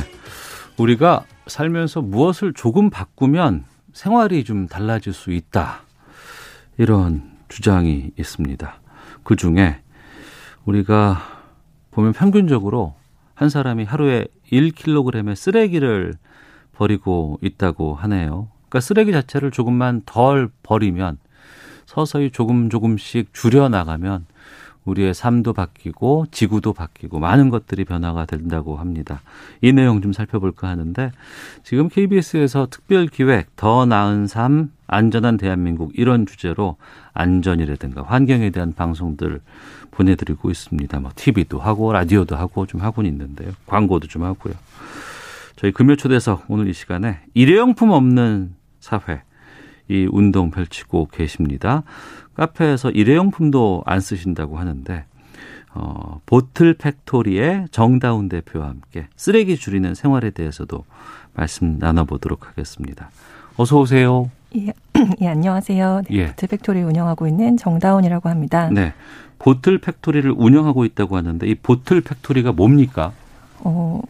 우리가 0.77 1.25
살면서 1.47 2.01
무엇을 2.01 2.53
조금 2.53 2.91
바꾸면 2.91 3.65
생활이 3.93 4.43
좀 4.43 4.67
달라질 4.67 5.11
수 5.11 5.31
있다. 5.31 5.81
이런 6.77 7.31
주장이 7.49 8.11
있습니다. 8.17 8.79
그 9.23 9.35
중에 9.35 9.81
우리가 10.65 11.21
보면 11.91 12.13
평균적으로 12.13 12.93
한 13.33 13.49
사람이 13.49 13.85
하루에 13.85 14.27
1kg의 14.51 15.35
쓰레기를 15.35 16.13
버리고 16.73 17.39
있다고 17.41 17.95
하네요. 17.95 18.49
그러니까 18.69 18.81
쓰레기 18.81 19.11
자체를 19.11 19.49
조금만 19.49 20.03
덜 20.05 20.49
버리면 20.61 21.17
서서히 21.95 22.29
조금 22.29 22.69
조금씩 22.69 23.33
줄여 23.33 23.69
나가면 23.69 24.25
우리의 24.83 25.13
삶도 25.13 25.53
바뀌고 25.53 26.25
지구도 26.29 26.73
바뀌고 26.73 27.19
많은 27.19 27.49
것들이 27.49 27.85
변화가 27.85 28.25
된다고 28.25 28.75
합니다. 28.75 29.21
이 29.61 29.71
내용 29.71 30.01
좀 30.01 30.11
살펴볼까 30.11 30.67
하는데 30.67 31.11
지금 31.63 31.87
KBS에서 31.87 32.67
특별 32.69 33.07
기획 33.07 33.55
더 33.55 33.85
나은 33.85 34.27
삶 34.27 34.71
안전한 34.87 35.37
대한민국 35.37 35.93
이런 35.95 36.25
주제로 36.25 36.75
안전이라든가 37.13 38.03
환경에 38.03 38.49
대한 38.49 38.73
방송들 38.73 39.39
보내드리고 39.91 40.51
있습니다. 40.51 40.99
뭐 40.99 41.11
TV도 41.15 41.59
하고 41.59 41.93
라디오도 41.93 42.35
하고 42.35 42.65
좀 42.67 42.81
하고는 42.81 43.09
있는데요. 43.09 43.53
광고도 43.67 44.07
좀 44.07 44.23
하고요. 44.23 44.53
저희 45.55 45.71
금요 45.71 45.95
초대석 45.95 46.45
오늘 46.49 46.67
이 46.67 46.73
시간에 46.73 47.21
일회용품 47.33 47.91
없는 47.91 48.53
사회 48.81 49.21
이 49.87 50.07
운동 50.11 50.51
펼치고 50.51 51.09
계십니다. 51.11 51.83
카페에서 52.35 52.91
일회용품도 52.91 53.83
안 53.85 53.99
쓰신다고 53.99 54.57
하는데 54.57 55.05
어, 55.73 56.21
보틀 56.25 56.73
팩토리의 56.73 57.67
정다운 57.71 58.29
대표와 58.29 58.69
함께 58.69 59.07
쓰레기 59.15 59.57
줄이는 59.57 59.93
생활에 59.93 60.29
대해서도 60.31 60.85
말씀 61.33 61.77
나눠보도록 61.79 62.47
하겠습니다. 62.47 63.09
어서 63.57 63.79
오세요. 63.79 64.31
예, 64.55 64.73
예 65.21 65.27
안녕하세요. 65.27 66.03
네, 66.09 66.15
예. 66.15 66.27
보틀 66.27 66.47
팩토리 66.47 66.81
운영하고 66.81 67.27
있는 67.27 67.57
정다운이라고 67.57 68.29
합니다. 68.29 68.69
네. 68.69 68.93
보틀 69.37 69.79
팩토리를 69.79 70.33
운영하고 70.35 70.85
있다고 70.85 71.17
하는데 71.17 71.45
이 71.45 71.55
보틀 71.55 72.01
팩토리가 72.01 72.53
뭡니까? 72.53 73.11
어, 73.59 74.01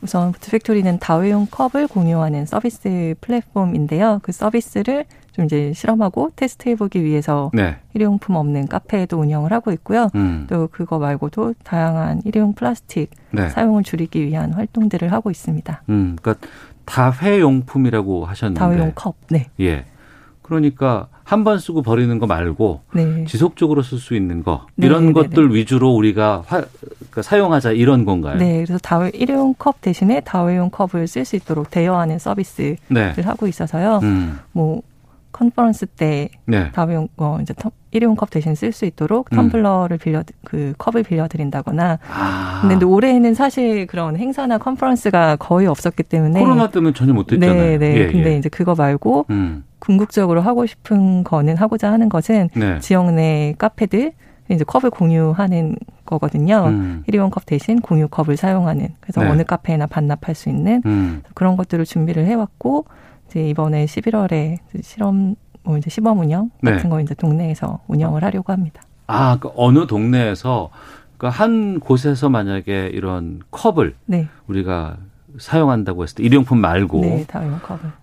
우선 0.00 0.30
보틀 0.32 0.52
팩토리는 0.52 0.98
다회용 1.00 1.46
컵을 1.50 1.88
공유하는 1.88 2.46
서비스 2.46 3.14
플랫폼인데요. 3.20 4.20
그 4.22 4.30
서비스를 4.30 5.04
좀 5.38 5.44
이제 5.44 5.72
실험하고 5.72 6.32
테스트해보기 6.34 7.04
위해서 7.04 7.52
네. 7.54 7.76
일회용품 7.94 8.34
없는 8.34 8.66
카페도 8.66 9.16
운영을 9.20 9.52
하고 9.52 9.70
있고요. 9.70 10.08
음. 10.16 10.48
또 10.50 10.68
그거 10.72 10.98
말고도 10.98 11.54
다양한 11.62 12.22
일회용 12.24 12.54
플라스틱 12.54 13.10
네. 13.30 13.48
사용을 13.48 13.84
줄이기 13.84 14.26
위한 14.26 14.52
활동들을 14.52 15.12
하고 15.12 15.30
있습니다. 15.30 15.82
음, 15.90 16.16
그러니까 16.20 16.48
다회용품이라고 16.86 18.24
하셨는데 18.26 18.58
다회용 18.58 18.92
컵, 18.96 19.14
네. 19.30 19.46
예. 19.60 19.84
그러니까 20.42 21.06
한 21.22 21.44
번 21.44 21.58
쓰고 21.60 21.82
버리는 21.82 22.18
거 22.18 22.26
말고 22.26 22.80
네. 22.94 23.24
지속적으로 23.26 23.82
쓸 23.82 23.98
수 23.98 24.16
있는 24.16 24.42
거 24.42 24.66
네, 24.74 24.86
이런 24.88 25.08
네, 25.08 25.12
것들 25.12 25.54
위주로 25.54 25.90
우리가 25.94 26.42
화, 26.46 26.62
그러니까 26.62 27.22
사용하자 27.22 27.72
이런 27.72 28.04
건가요? 28.06 28.38
네, 28.38 28.64
그래서 28.64 28.78
다회 28.78 29.10
일회용 29.14 29.54
컵 29.56 29.80
대신에 29.82 30.20
다회용 30.20 30.70
컵을 30.70 31.06
쓸 31.06 31.24
수 31.24 31.36
있도록 31.36 31.70
대여하는 31.70 32.18
서비스를 32.18 32.78
네. 32.88 33.12
하고 33.22 33.46
있어서요. 33.46 34.00
음. 34.02 34.40
뭐 34.50 34.82
컨퍼런스 35.32 35.86
때 35.86 36.28
네. 36.46 36.70
다회용 36.72 37.08
어 37.16 37.38
이제 37.42 37.54
텀- 37.54 37.70
일회용 37.90 38.16
컵 38.16 38.30
대신 38.30 38.54
쓸 38.54 38.72
수 38.72 38.84
있도록 38.84 39.32
음. 39.32 39.38
텀블러를 39.50 39.98
빌려 40.00 40.22
그 40.44 40.74
컵을 40.78 41.02
빌려 41.04 41.26
드린다거나. 41.28 41.98
아. 42.10 42.58
근데, 42.60 42.74
근데 42.74 42.84
올해는 42.86 43.34
사실 43.34 43.86
그런 43.86 44.16
행사나 44.16 44.58
컨퍼런스가 44.58 45.36
거의 45.36 45.66
없었기 45.66 46.02
때문에 46.02 46.40
코로나 46.40 46.70
때문에 46.70 46.92
전혀 46.92 47.12
못 47.12 47.26
됐잖아요. 47.26 47.54
네, 47.54 47.78
네. 47.78 47.94
예, 47.96 48.06
근데 48.12 48.32
예. 48.34 48.36
이제 48.38 48.48
그거 48.48 48.74
말고 48.74 49.26
음. 49.30 49.64
궁극적으로 49.78 50.40
하고 50.40 50.66
싶은 50.66 51.24
거는 51.24 51.56
하고자 51.56 51.90
하는 51.92 52.08
것은 52.08 52.50
네. 52.54 52.78
지역 52.80 53.12
내 53.12 53.54
카페들 53.58 54.12
이제 54.50 54.64
컵을 54.64 54.90
공유하는 54.90 55.76
거거든요. 56.04 56.64
음. 56.68 57.04
일회용 57.06 57.30
컵 57.30 57.44
대신 57.46 57.80
공유 57.80 58.08
컵을 58.08 58.36
사용하는 58.36 58.88
그래서 59.00 59.22
네. 59.22 59.28
어느 59.28 59.44
카페나 59.44 59.86
반납할 59.86 60.34
수 60.34 60.48
있는 60.48 60.82
음. 60.86 61.22
그런 61.34 61.56
것들을 61.56 61.84
준비를 61.84 62.24
해왔고 62.26 62.86
이제 63.28 63.48
이번에 63.48 63.84
11월에 63.84 64.58
실험 64.82 65.36
뭐 65.62 65.76
이제 65.76 65.90
시범 65.90 66.18
운영 66.18 66.50
네. 66.62 66.72
같은 66.72 66.88
거 66.90 67.00
이제 67.00 67.14
동네에서 67.14 67.80
운영을 67.88 68.24
하려고 68.24 68.52
합니다. 68.52 68.82
아, 69.06 69.38
그 69.38 69.50
어느 69.54 69.86
동네에서 69.86 70.70
그러니까 71.16 71.42
한 71.42 71.80
곳에서 71.80 72.28
만약에 72.28 72.90
이런 72.92 73.40
컵을 73.50 73.94
네, 74.06 74.28
우리가 74.46 74.96
사용한다고 75.38 76.02
했을 76.04 76.16
때 76.16 76.22
일용품 76.22 76.58
말고 76.58 77.00
네. 77.00 77.26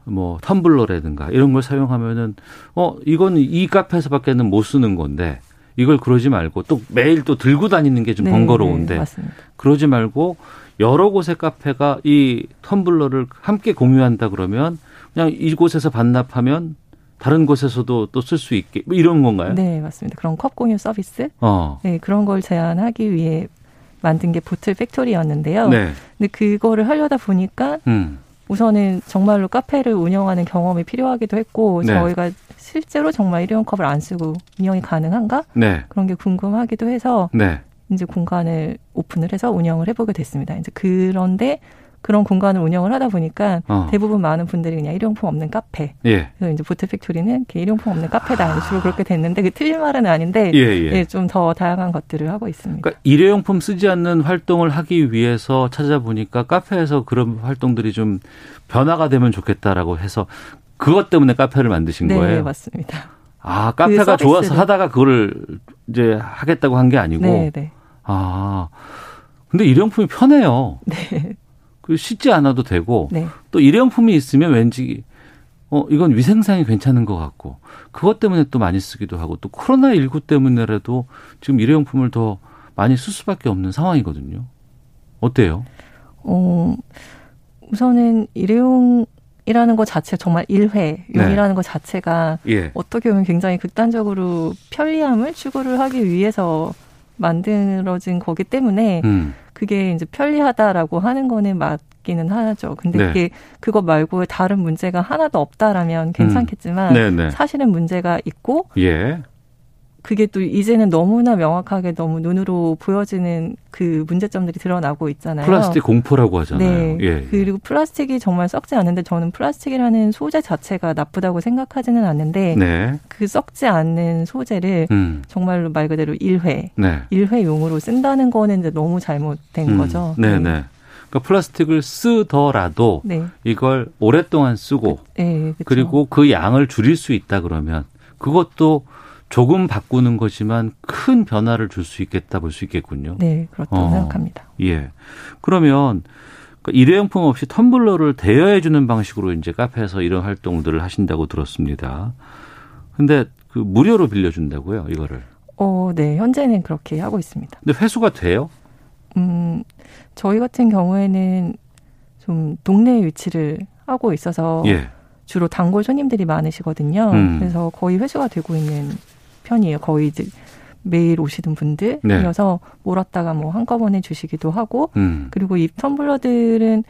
뭐 0.03 0.37
텀블러라든가 0.37 1.33
이런 1.33 1.53
걸 1.53 1.63
사용하면은 1.63 2.35
어 2.75 2.95
이건 3.05 3.37
이 3.37 3.67
카페에서밖에는 3.67 4.45
못 4.45 4.63
쓰는 4.63 4.95
건데 4.95 5.39
이걸 5.75 5.97
그러지 5.97 6.29
말고 6.29 6.63
또 6.63 6.81
매일 6.89 7.23
또 7.23 7.35
들고 7.35 7.67
다니는 7.67 8.03
게좀 8.03 8.25
네, 8.25 8.31
번거로운데 8.31 8.99
네. 8.99 9.05
그러지 9.57 9.87
말고 9.87 10.37
여러 10.79 11.09
곳의 11.09 11.35
카페가 11.35 11.99
이 12.03 12.47
텀블러를 12.61 13.27
함께 13.41 13.73
공유한다 13.73 14.29
그러면 14.29 14.77
그냥 15.15 15.31
이곳에서 15.33 15.89
반납하면 15.89 16.75
다른 17.17 17.45
곳에서도 17.45 18.07
또 18.07 18.21
쓸 18.21 18.37
수 18.37 18.53
있게 18.55 18.83
뭐 18.85 18.95
이런 18.95 19.23
건가요? 19.23 19.53
네, 19.55 19.79
맞습니다. 19.79 20.15
그런 20.19 20.37
컵 20.37 20.55
공유 20.55 20.77
서비스 20.77 21.29
어. 21.41 21.79
네, 21.83 21.97
그런 21.97 22.25
걸 22.25 22.41
제안하기 22.41 23.11
위해 23.11 23.47
만든 24.01 24.31
게 24.31 24.39
보틀 24.41 24.73
팩토리였는데요. 24.75 25.69
네. 25.69 25.91
근데 26.17 26.27
그거를 26.27 26.87
하려다 26.87 27.17
보니까 27.17 27.79
음. 27.87 28.19
우선은 28.49 29.01
정말로 29.07 29.47
카페를 29.47 29.93
운영하는 29.93 30.45
경험이 30.45 30.83
필요하기도 30.83 31.37
했고 31.37 31.81
네. 31.83 31.93
저희가 31.93 32.29
실제로 32.57 33.11
정말 33.11 33.43
일회용 33.43 33.63
컵을 33.63 33.85
안 33.85 33.99
쓰고 33.99 34.33
운영이 34.59 34.81
가능한가 34.81 35.43
네. 35.53 35.83
그런 35.89 36.05
게 36.05 36.13
궁금하기도 36.13 36.87
해서 36.89 37.29
네. 37.33 37.61
이제 37.89 38.05
공간을 38.05 38.77
오픈을 38.93 39.31
해서 39.33 39.49
운영을 39.51 39.87
해보게 39.87 40.13
됐습니다. 40.13 40.55
이제 40.57 40.69
그런데 40.75 41.59
그런 42.05 42.23
공간을 42.23 42.61
운영을 42.61 42.93
하다 42.93 43.07
보니까 43.07 43.63
어. 43.67 43.87
대부분 43.89 44.21
많은 44.21 44.45
분들이 44.45 44.75
그냥 44.75 44.93
일용품 44.93 45.27
없는 45.27 45.49
카페. 45.49 45.95
예. 46.05 46.29
그래서 46.37 46.53
이제 46.53 46.61
보트 46.61 46.85
팩토리는 46.85 47.45
일용품 47.51 47.91
없는 47.93 48.09
카페다. 48.11 48.59
주로 48.67 48.79
그렇게 48.81 49.03
됐는데 49.03 49.41
그 49.41 49.49
틀린 49.49 49.79
말은 49.79 50.05
아닌데 50.05 50.51
예, 50.53 50.59
예. 50.59 51.05
좀더 51.05 51.55
다양한 51.55 51.91
것들을 51.91 52.29
하고 52.29 52.47
있습니다. 52.47 52.79
그러니까 52.83 53.01
일회용품 53.03 53.59
쓰지 53.59 53.89
않는 53.89 54.21
활동을 54.21 54.69
하기 54.69 55.11
위해서 55.11 55.71
찾아보니까 55.71 56.43
카페에서 56.43 57.05
그런 57.05 57.39
활동들이 57.41 57.91
좀 57.91 58.19
변화가 58.67 59.09
되면 59.09 59.31
좋겠다라고 59.31 59.97
해서 59.97 60.27
그것 60.77 61.09
때문에 61.09 61.33
카페를 61.33 61.71
만드신 61.71 62.05
네, 62.05 62.15
거예요. 62.17 62.43
맞습니다. 62.43 63.09
아, 63.41 63.71
카페가 63.71 64.17
그 64.17 64.23
좋아서. 64.23 64.53
하다가 64.53 64.89
그거를 64.89 65.33
이제 65.87 66.19
하겠다고 66.21 66.77
한 66.77 66.89
게 66.89 66.99
아니고. 66.99 67.23
네, 67.25 67.49
네. 67.51 67.71
아. 68.03 68.67
근데 69.49 69.65
일회용품이 69.65 70.05
편해요. 70.07 70.79
네. 70.85 71.33
그 71.85 71.97
씻지 71.97 72.31
않아도 72.31 72.63
되고 72.63 73.09
네. 73.11 73.27
또 73.51 73.59
일회용품이 73.59 74.15
있으면 74.15 74.53
왠지 74.53 75.03
어 75.69 75.85
이건 75.91 76.15
위생상이 76.15 76.65
괜찮은 76.65 77.05
것 77.05 77.15
같고 77.15 77.57
그것 77.91 78.19
때문에 78.19 78.45
또 78.49 78.57
많이 78.57 78.79
쓰기도 78.79 79.19
하고 79.19 79.35
또 79.35 79.49
코로나 79.49 79.93
19 79.93 80.21
때문에라도 80.21 81.05
지금 81.41 81.59
일회용품을 81.59 82.09
더 82.09 82.39
많이 82.73 82.97
쓸 82.97 83.13
수밖에 83.13 83.49
없는 83.49 83.71
상황이거든요. 83.71 84.45
어때요? 85.19 85.63
어, 86.23 86.75
우선은 87.71 88.29
일회용이라는 88.33 89.75
것 89.75 89.85
자체 89.85 90.17
정말 90.17 90.43
일회 90.47 91.05
용이라는 91.13 91.53
것 91.53 91.61
자체가 91.61 92.39
예. 92.47 92.71
어떻게 92.73 93.09
보면 93.09 93.25
굉장히 93.25 93.59
극단적으로 93.59 94.53
편리함을 94.71 95.35
추구를 95.35 95.79
하기 95.81 96.03
위해서 96.03 96.73
만들어진 97.17 98.17
거기 98.17 98.43
때문에 98.43 99.03
음. 99.05 99.35
그게 99.55 99.91
이제 99.93 100.05
편리하다라고 100.05 100.99
하는 100.99 101.27
거는 101.27 101.57
맞기는 101.57 102.29
하죠. 102.29 102.75
근데 102.75 102.99
네. 102.99 103.07
그게 103.07 103.29
그거 103.61 103.81
말고 103.81 104.25
다른 104.25 104.59
문제가 104.59 105.01
하나도 105.01 105.39
없다라면 105.39 106.11
괜찮겠지만 106.11 106.93
네, 106.93 107.09
네. 107.09 107.31
사실은 107.31 107.71
문제가 107.71 108.19
있고 108.25 108.67
예. 108.77 109.23
그게 110.05 110.27
또 110.27 110.39
이제는 110.39 110.91
너무나 110.91 111.35
명확하게 111.35 111.93
너무 111.95 112.19
눈으로 112.19 112.77
보여지는 112.79 113.55
그 113.71 114.05
문제점들이 114.07 114.59
드러나고 114.59 115.09
있잖아요. 115.09 115.47
플라스틱 115.47 115.81
공포라고 115.81 116.37
하잖아요. 116.41 116.69
네. 116.69 116.97
예. 117.01 117.27
그리고 117.31 117.57
플라스틱이 117.57 118.19
정말 118.19 118.47
썩지 118.47 118.75
않는데 118.75 119.01
저는 119.01 119.31
플라스틱이라는 119.31 120.11
소재 120.11 120.41
자체가 120.41 120.93
나쁘다고 120.93 121.41
생각하지는 121.41 122.05
않는데 122.05 122.55
네. 122.55 122.99
그 123.07 123.25
썩지 123.25 123.65
않는 123.65 124.27
소재를 124.27 124.85
음. 124.91 125.23
정말로 125.27 125.71
말 125.71 125.87
그대로 125.87 126.13
일회, 126.19 126.69
네. 126.75 127.01
일회용으로 127.09 127.79
쓴다는 127.79 128.29
거는 128.29 128.59
이제 128.59 128.69
너무 128.69 128.99
잘못된 128.99 129.69
음. 129.69 129.77
거죠. 129.79 130.13
네, 130.19 130.37
네. 130.37 130.65
그러니까 131.09 131.19
플라스틱을 131.27 131.81
쓰더라도 131.81 133.01
네. 133.03 133.23
이걸 133.43 133.87
오랫동안 133.99 134.55
쓰고 134.55 134.99
네, 135.17 135.53
그쵸. 135.57 135.63
그리고 135.65 136.05
그 136.07 136.29
양을 136.29 136.67
줄일 136.67 136.95
수 136.95 137.11
있다 137.11 137.41
그러면 137.41 137.85
그것도 138.19 138.83
조금 139.29 139.67
바꾸는 139.67 140.17
거지만 140.17 140.73
큰 140.81 141.25
변화를 141.25 141.67
줄 141.69 141.83
수 141.83 142.01
있겠다 142.03 142.39
볼 142.39 142.51
수 142.51 142.63
있겠군요. 142.65 143.15
네, 143.19 143.47
그렇다고 143.51 143.77
어. 143.77 143.89
생각합니다. 143.91 144.43
예. 144.61 144.91
그러면 145.41 146.03
그 146.61 146.71
일회용품 146.71 147.23
없이 147.23 147.45
텀블러를 147.45 148.15
대여해 148.17 148.61
주는 148.61 148.87
방식으로 148.87 149.33
이제 149.33 149.51
카페에서 149.51 150.01
이런 150.01 150.23
활동들을 150.23 150.81
하신다고 150.81 151.25
들었습니다. 151.27 152.13
근데 152.95 153.25
그 153.49 153.59
무료로 153.59 154.07
빌려 154.07 154.31
준다고요, 154.31 154.87
이거를. 154.89 155.23
어, 155.57 155.91
네, 155.95 156.17
현재는 156.17 156.63
그렇게 156.63 156.99
하고 156.99 157.19
있습니다. 157.19 157.59
근데 157.63 157.77
회수가 157.79 158.09
돼요? 158.13 158.49
음, 159.17 159.63
저희 160.15 160.39
같은 160.39 160.69
경우에는 160.69 161.55
좀 162.25 162.57
동네에 162.63 163.05
위치를 163.05 163.59
하고 163.85 164.13
있어서 164.13 164.63
예. 164.65 164.89
주로 165.25 165.47
단골 165.47 165.83
손님들이 165.83 166.25
많으시거든요. 166.25 167.11
음. 167.11 167.39
그래서 167.39 167.69
거의 167.69 167.97
회수가 167.99 168.27
되고 168.29 168.55
있는 168.55 168.89
편이에요. 169.45 169.77
거의 169.79 170.07
이제 170.07 170.25
매일 170.81 171.19
오시는 171.19 171.55
분들이어서 171.55 172.59
몰았다가 172.83 173.33
뭐 173.33 173.51
한꺼번에 173.51 174.01
주시기도 174.01 174.51
하고 174.51 174.91
음. 174.97 175.27
그리고 175.31 175.57
이 175.57 175.67
텀블러들은 175.69 176.83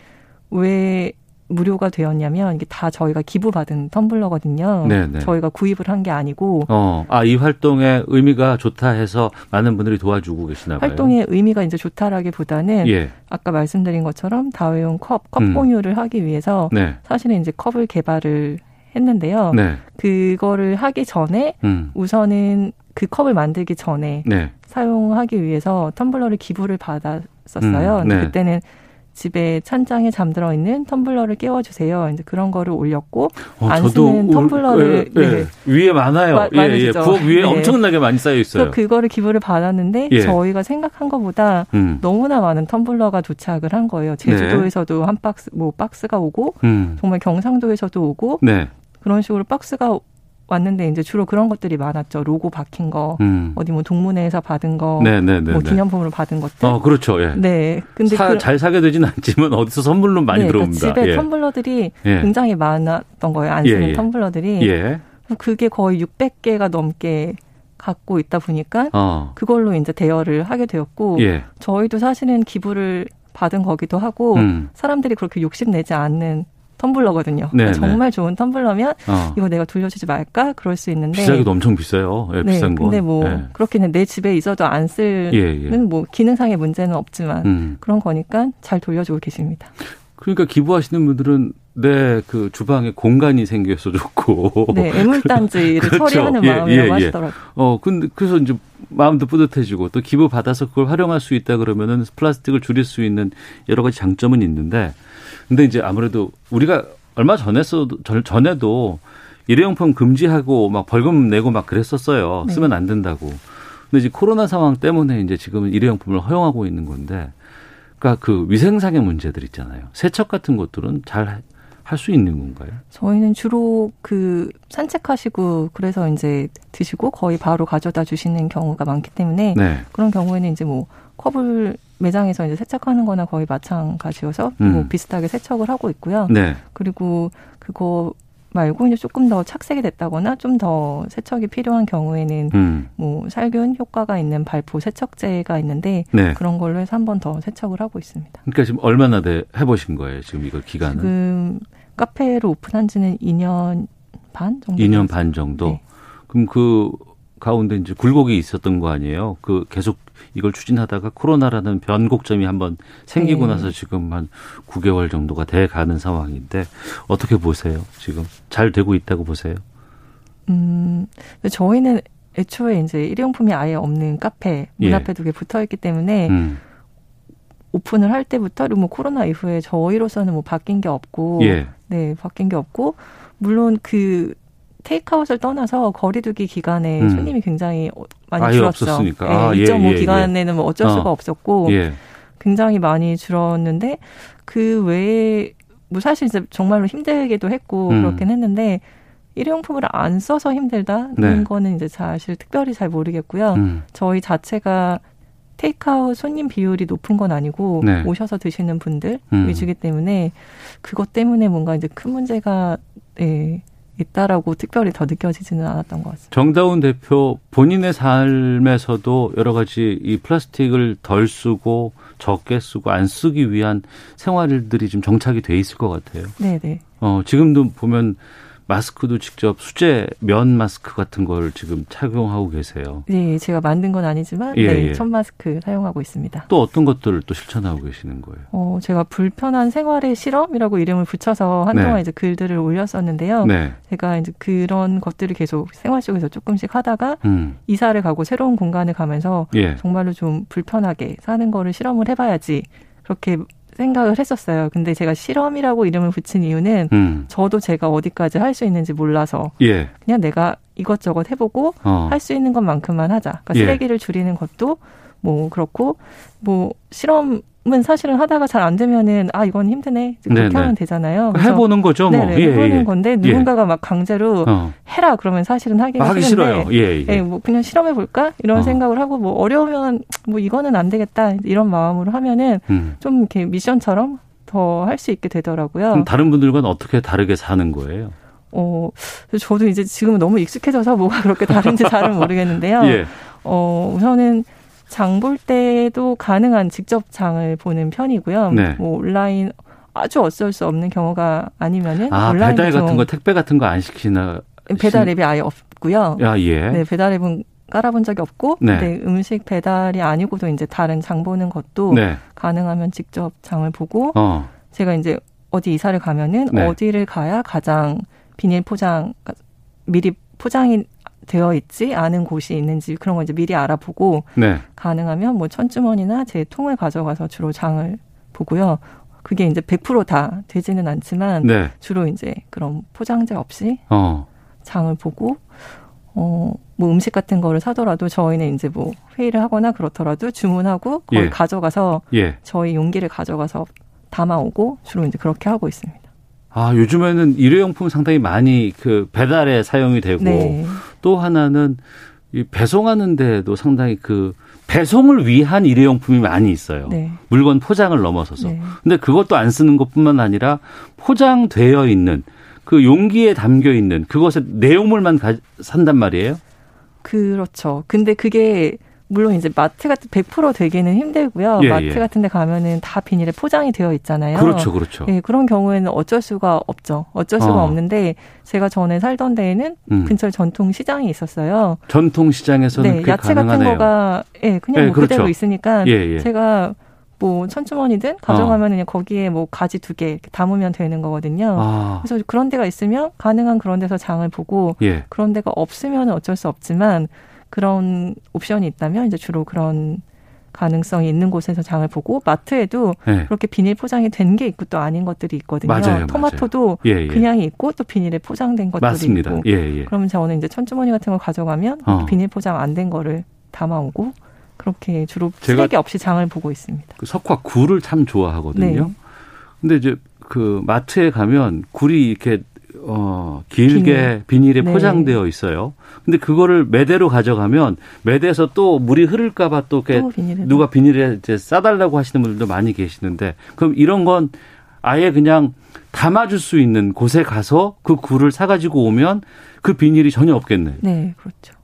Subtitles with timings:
[0.52, 1.12] 왜
[1.48, 4.88] 무료가 되었냐면 이게 다 저희가 기부받은 텀블러거든요.
[4.88, 5.20] 네네.
[5.20, 10.48] 저희가 구입을 한 게 아니고 어, 아, 이 활동에 의미가 좋다 해서 많은 분들이 도와주고
[10.48, 10.90] 계시나 봐요.
[10.90, 13.10] 활동의 의미가 이제 좋다라기보다는 예.
[13.30, 15.54] 아까 말씀드린 것처럼 다회용 컵, 컵 음.
[15.54, 16.96] 공유를 하기 위해서 네.
[17.04, 18.58] 사실은 이제 컵을 개발을
[18.96, 19.52] 했는데요.
[19.56, 19.76] 네.
[19.98, 21.92] 그거를 하기 전에 음.
[21.94, 24.52] 우선은 그 컵을 만들기 전에 네.
[24.68, 28.04] 사용하기 위해서 텀블러를 기부를 받았었어요.
[28.04, 28.20] 음, 네.
[28.22, 28.62] 그때는
[29.14, 32.10] 집에 찬장에 잠들어 있는 텀블러를 깨워주세요.
[32.14, 33.30] 이제 그런 거를 올렸고
[33.62, 35.46] 어, 안 쓰는 올- 텀블러를 예, 예.
[35.66, 36.36] 위에 많아요.
[36.36, 36.92] 마- 예, 예.
[36.92, 37.44] 부엌 위에 네.
[37.44, 38.72] 엄청나게 많이 쌓여 있어요.
[38.72, 40.20] 그거를 기부를 받았는데 예.
[40.22, 42.00] 저희가 생각한 것보다 음.
[42.02, 44.18] 너무나 많은 텀블러가 도착을 한 거예요.
[44.18, 46.98] 제주도에서도 한 박스 뭐 박스가 오고 음.
[47.00, 48.68] 정말 경상도에서도 오고 네.
[49.06, 50.00] 그런 식으로 박스가
[50.48, 52.24] 왔는데 이제 주로 그런 것들이 많았죠.
[52.24, 53.52] 로고 박힌 거, 음.
[53.56, 55.70] 어디 뭐 동문회에서 받은 거, 네, 네, 네, 뭐 네.
[55.70, 56.68] 기념품으로 받은 것들.
[56.68, 57.22] 어, 그렇죠.
[57.22, 57.36] 예.
[57.36, 57.82] 네.
[57.94, 61.02] 근데 사- 그- 잘 사게 되진 않지만 어디서 선물로 많이 네, 그러니까 들어옵니다.
[61.02, 61.18] 집에 예.
[61.18, 62.22] 텀블러들이 예.
[62.22, 63.54] 굉장히 많았던 거예요.
[63.54, 63.94] 안 예, 쓰는 예.
[63.94, 64.62] 텀블러들이.
[64.68, 65.00] 예.
[65.38, 67.34] 그게 거의 600개가 넘게
[67.78, 69.34] 갖고 있다 보니까 어.
[69.36, 71.44] 그걸로 이제 대여를 하게 되었고 예.
[71.60, 74.70] 저희도 사실은 기부를 받은 거기도 하고 음.
[74.74, 76.46] 사람들이 그렇게 욕심내지 않는
[76.78, 77.50] 텀블러거든요.
[77.54, 79.34] 네, 정말 좋은 텀블러면 어.
[79.38, 82.30] 이거 내가 돌려주지 말까 그럴 수 있는데 비싸기도 엄청 비싸요.
[82.34, 82.86] 예, 네, 비싼 거.
[82.86, 83.46] 근데 뭐 예.
[83.54, 85.40] 그렇게는 내 집에 있어도 안 쓰는 예,
[85.72, 85.78] 예.
[85.78, 87.78] 뭐 기능상의 문제는 없지만 음.
[87.80, 89.68] 그런 거니까 잘 돌려주고 계십니다.
[90.16, 94.68] 그러니까 기부하시는 분들은 내 그 주방에 공간이 생겨서 좋고.
[94.74, 96.08] 네, 애물단지를 그렇죠.
[96.10, 96.92] 처리하는 예, 마음이라고 예, 예.
[96.92, 97.34] 하시더라고요.
[97.56, 98.56] 어, 근데 그래서 이제
[98.90, 103.32] 마음도 뿌듯해지고 또 기부 받아서 그걸 활용할 수 있다 그러면은 플라스틱을 줄일 수 있는
[103.68, 104.94] 여러 가지 장점은 있는데
[105.48, 106.86] 근데 이제 아무래도 우리가
[107.16, 109.00] 얼마 전에서도 전- 전에도
[109.48, 112.46] 일회용품 금지하고 막 벌금 내고 막 그랬었어요.
[112.48, 112.54] 네.
[112.54, 113.28] 쓰면 안 된다고.
[113.90, 117.32] 근데 이제 코로나 상황 때문에 이제 지금은 일회용품을 허용하고 있는 건데
[118.00, 119.84] 그러니까 그 위생상의 문제들 있잖아요.
[119.94, 121.42] 세척 같은 것들은 잘
[121.86, 122.72] 할 수 있는 건가요?
[122.90, 129.78] 저희는 주로 그 산책하시고 그래서 이제 드시고 거의 바로 가져다 주시는 경우가 많기 때문에 네.
[129.92, 134.72] 그런 경우에는 이제 뭐 컵을 매장에서 이제 세척하는 거나 거의 마찬가지여서 음.
[134.74, 136.28] 뭐 비슷하게 세척을 하고 있고요.
[136.32, 136.56] 네.
[136.74, 137.30] 그리고
[137.60, 138.14] 그거
[138.52, 142.90] 말고 이제 조금 더 착색이 됐다거나 좀 더 세척이 필요한 경우에는 음.
[142.96, 146.34] 뭐 살균 효과가 있는 발포 세척제가 있는데 네.
[146.34, 148.32] 그런 걸로 해서 한 번 더 세척을 하고 있습니다.
[148.44, 150.22] 그러니까 지금 얼마나 돼 해보신 거예요?
[150.22, 150.96] 지금 이거 기간은?
[150.98, 151.60] 지금
[151.96, 153.88] 카페를 오픈한 지는 2년
[154.34, 155.68] 반 정도 2년 반 정도.
[155.68, 155.82] 네.
[156.28, 156.92] 그럼 그
[157.40, 159.38] 가운데 이제 굴곡이 있었던 거 아니에요?
[159.42, 159.98] 그 계속
[160.34, 163.54] 이걸 추진하다가 코로나라는 변곡점이 한번 생기고 네.
[163.54, 164.30] 나서 지금 한
[164.68, 166.66] 9개월 정도가 돼 가는 상황인데
[167.08, 167.86] 어떻게 보세요?
[168.00, 169.56] 지금 잘 되고 있다고 보세요?
[170.50, 171.08] 음,
[171.50, 172.02] 저희는
[172.38, 174.94] 애초에 이제 일회용품이 아예 없는 카페 문 예.
[174.94, 176.58] 앞에 두개 붙어 있기 때문에 음.
[177.72, 181.68] 오픈을 할 때부터 뭐 코로나 이후에 저희로서는 뭐 바뀐 게 없고 예.
[181.88, 182.96] 네 바뀐 게 없고
[183.38, 184.34] 물론 그
[184.84, 187.10] 테이크아웃을 떠나서 거리두기 기간에 음.
[187.10, 188.86] 손님이 굉장히 어, 많이 줄었죠.
[188.86, 189.28] 없었으니까.
[189.28, 189.96] 네, 아, 예, 2.5 예, 예.
[189.96, 190.90] 기간에는 뭐 어쩔 어.
[190.92, 191.94] 수가 없었고 예.
[192.40, 193.98] 굉장히 많이 줄었는데
[194.46, 195.54] 그 외에
[195.90, 198.04] 뭐 사실 이제 정말로 힘들기도 했고 음.
[198.04, 198.80] 그렇긴 했는데
[199.34, 201.44] 일회용품을 안 써서 힘들다는 네.
[201.44, 203.54] 거는 이제 사실 특별히 잘 모르겠고요.
[203.54, 203.84] 음.
[203.92, 205.00] 저희 자체가
[205.58, 208.04] 테이크아웃 손님 비율이 높은 건 아니고 네.
[208.04, 209.48] 오셔서 드시는 분들 음.
[209.48, 210.32] 위주기 때문에
[210.82, 212.78] 그것 때문에 뭔가 이제 큰 문제가
[213.22, 213.62] 예,
[214.00, 216.36] 있다라고 특별히 더 느껴지지는 않았던 것 같습니다.
[216.36, 223.84] 정다운 대표 본인의 삶에서도 여러 가지 이 플라스틱을 덜 쓰고 적게 쓰고 안 쓰기 위한
[224.18, 226.26] 생활들이 좀 정착이 돼 있을 것 같아요.
[226.40, 226.80] 네 네.
[227.00, 228.16] 어, 지금도 보면
[228.68, 233.04] 마스크도 직접 수제 면 마스크 같은 걸 지금 착용하고 계세요.
[233.08, 234.94] 네, 제가 만든 건 아니지만 예, 네, 예.
[234.94, 236.46] 천 마스크 사용하고 있습니다.
[236.48, 238.40] 또 어떤 것들을 또 실천하고 계시는 거예요?
[238.52, 242.02] 어, 제가 불편한 생활의 실험이라고 이름을 붙여서 한동안 네.
[242.02, 243.46] 이제 글들을 올렸었는데요.
[243.46, 243.74] 네.
[243.90, 247.58] 제가 이제 그런 것들을 계속 생활 속에서 조금씩 하다가 음.
[247.68, 249.76] 이사를 가고 새로운 공간을 가면서 예.
[249.76, 252.64] 정말로 좀 불편하게 사는 거를 실험을 해봐야지
[253.04, 253.38] 그렇게
[253.76, 254.70] 생각을 했었어요.
[254.72, 257.26] 근데 제가 실험이라고 이름을 붙인 이유는 음.
[257.28, 259.90] 저도 제가 어디까지 할 수 있는지 몰라서 예.
[260.04, 262.08] 그냥 내가 이것저것 해보고 어.
[262.10, 263.42] 할수 있는 것만큼만 하자.
[263.44, 263.60] 그러니까 예.
[263.66, 264.78] 쓰레기를 줄이는 것도
[265.20, 265.98] 뭐 그렇고
[266.40, 270.56] 뭐 실험 은 사실은 하다가 잘 안 되면은 아 이건 힘드네 그렇게 네네.
[270.60, 271.34] 하면 되잖아요.
[271.38, 272.20] 해보는 거죠, 뭐.
[272.20, 272.84] 네네, 예, 해보는 예.
[272.84, 273.16] 건데 예.
[273.16, 274.72] 누군가가 막 강제로 어.
[274.88, 276.66] 해라 그러면 사실은 하기 하기 싫어요.
[276.72, 277.22] 예, 예.
[277.24, 278.62] 뭐 그냥 실험해 볼까 이런 어.
[278.62, 282.98] 생각을 하고 뭐 어려우면 뭐 이거는 안 되겠다 이런 마음으로 하면은 음.
[283.00, 285.90] 좀 이렇게 미션처럼 더 할 수 있게 되더라고요.
[285.90, 288.12] 그럼 다른 분들과는 어떻게 다르게 사는 거예요?
[288.52, 288.90] 어,
[289.40, 292.82] 저도 이제 지금은 너무 익숙해져서 뭐가 그렇게 다른지 잘은 모르겠는데요.
[292.86, 293.06] 예.
[293.44, 294.44] 어, 우선은
[294.88, 298.52] 장 볼 때도 가능한 직접 장을 보는 편이고요.
[298.52, 298.76] 네.
[298.78, 299.52] 뭐 온라인
[299.94, 303.82] 아주 어쩔 수 없는 경우가 아니면은 아, 온라인 배달 같은 거, 택배 같은 거 안
[303.82, 304.42] 시키나?
[304.80, 306.18] 배달 앱이 아예 없고요.
[306.22, 306.70] 야, 예.
[306.70, 308.78] 네, 배달 앱은 깔아본 적이 없고, 네.
[308.78, 312.16] 네, 음식 배달이 아니고도 이제 다른 장 보는 것도 네.
[312.36, 314.48] 가능하면 직접 장을 보고, 어.
[314.72, 315.18] 제가 이제
[315.50, 316.68] 어디 이사를 가면은 네.
[316.68, 318.00] 어디를 가야 가장
[318.38, 319.14] 비닐 포장
[319.86, 320.84] 미리 포장이
[321.26, 324.60] 되어 있지 않은 곳이 있는지 그런 거 이제 미리 알아보고 네.
[324.76, 327.98] 가능하면 뭐 천주머니나 제 통을 가져가서 주로 장을
[328.34, 328.80] 보고요.
[329.24, 331.72] 그게 이제 100%다 되지는 않지만 네.
[331.80, 334.28] 주로 이제 그런 포장재 없이 어.
[334.64, 335.38] 장을 보고
[336.14, 341.30] 어 뭐 음식 같은 거를 사더라도 저희는 이제 뭐 회의를 하거나 그렇더라도 주문하고 거기 예.
[341.30, 342.38] 가져가서 예.
[342.44, 343.66] 저희 용기를 가져가서
[344.10, 346.02] 담아오고 주로 이제 그렇게 하고 있습니다.
[346.50, 350.66] 아, 요즘에는 일회용품 상당히 많이 그 배달에 사용이 되고 네.
[351.06, 351.78] 또 하나는
[352.34, 354.34] 이 배송하는 데도 상당히 그
[354.66, 356.88] 배송을 위한 일회용품이 많이 있어요.
[356.90, 357.12] 네.
[357.30, 358.50] 물건 포장을 넘어서서.
[358.50, 358.60] 네.
[358.82, 360.58] 근데 그것도 안 쓰는 것뿐만 아니라
[360.98, 362.24] 포장되어 있는
[362.64, 366.40] 그 용기에 담겨 있는 그것의 내용물만 가, 산단 말이에요?
[367.04, 367.84] 그렇죠.
[367.86, 371.60] 근데 그게 물론 이제 마트 같은 100% 되기는 힘들고요.
[371.64, 371.94] 예, 마트 예.
[371.94, 374.40] 같은 데 가면은 다 비닐에 포장이 되어 있잖아요.
[374.40, 375.06] 그렇죠, 그렇죠.
[375.10, 377.06] 예, 그런 경우에는 어쩔 수가 없죠.
[377.14, 377.64] 어쩔 수가 어.
[377.66, 380.06] 없는데 제가 전에 살던 데에는 음.
[380.06, 381.78] 근처에 전통 시장이 있었어요.
[381.88, 383.68] 전통 시장에서는 네, 야채 가능하네요.
[383.70, 385.10] 같은 거가 예, 그냥 예, 뭐 그렇죠.
[385.10, 386.20] 그대로 있으니까 예, 예.
[386.20, 386.74] 제가
[387.20, 391.56] 뭐 천주머니든 가져가면 그냥 거기에 뭐 가지 두 개 담으면 되는 거거든요.
[391.60, 392.02] 아.
[392.04, 395.04] 그래서 그런 데가 있으면 가능한 그런 데서 장을 보고 예.
[395.10, 397.08] 그런 데가 없으면 어쩔 수 없지만
[397.50, 400.02] 그런 옵션이 있다면 이제 주로 그런
[400.52, 403.26] 가능성이 있는 곳에서 장을 보고 마트에도 예.
[403.26, 405.68] 그렇게 비닐 포장이 된 게 있고 또 아닌 것들이 있거든요.
[405.74, 406.78] 맞아요, 토마토도 맞아요.
[406.86, 407.08] 예, 예.
[407.08, 409.32] 그냥 있고 또 비닐에 포장된 것들이 맞습니다.
[409.32, 409.42] 있고.
[409.48, 409.84] 예, 예.
[409.86, 412.06] 그러면 저는 이제 천주머니 같은 걸 가져가면 어.
[412.06, 414.14] 비닐 포장 안 된 거를 담아오고
[414.58, 416.96] 그렇게 주로 쓰레기 없이 장을 보고 있습니다.
[416.98, 418.86] 그 석화 굴을 참 좋아하거든요.
[418.88, 418.94] 네.
[419.60, 422.42] 근데 이제 그 마트에 가면 굴이 이렇게
[422.88, 424.58] 어 길게 비닐.
[424.58, 424.72] 에 네.
[424.72, 425.74] 포장되어 있어요.
[426.04, 431.16] 근데 그거를 매대로 가져가면 매대에서 또 물이 흐를까 봐 또 이렇게 또 비닐에 누가 비닐에
[431.18, 434.30] 이제 싸달라고 하시는 분들도 많이 계시는데 그럼 이런 건
[434.84, 435.54] 아예 그냥
[435.92, 439.22] 담아줄 수 있는 곳에 가서 그 굴을 사가지고 오면
[439.62, 440.76] 그 비닐이 전혀 없겠네.
[440.82, 441.56] 네, 그렇죠.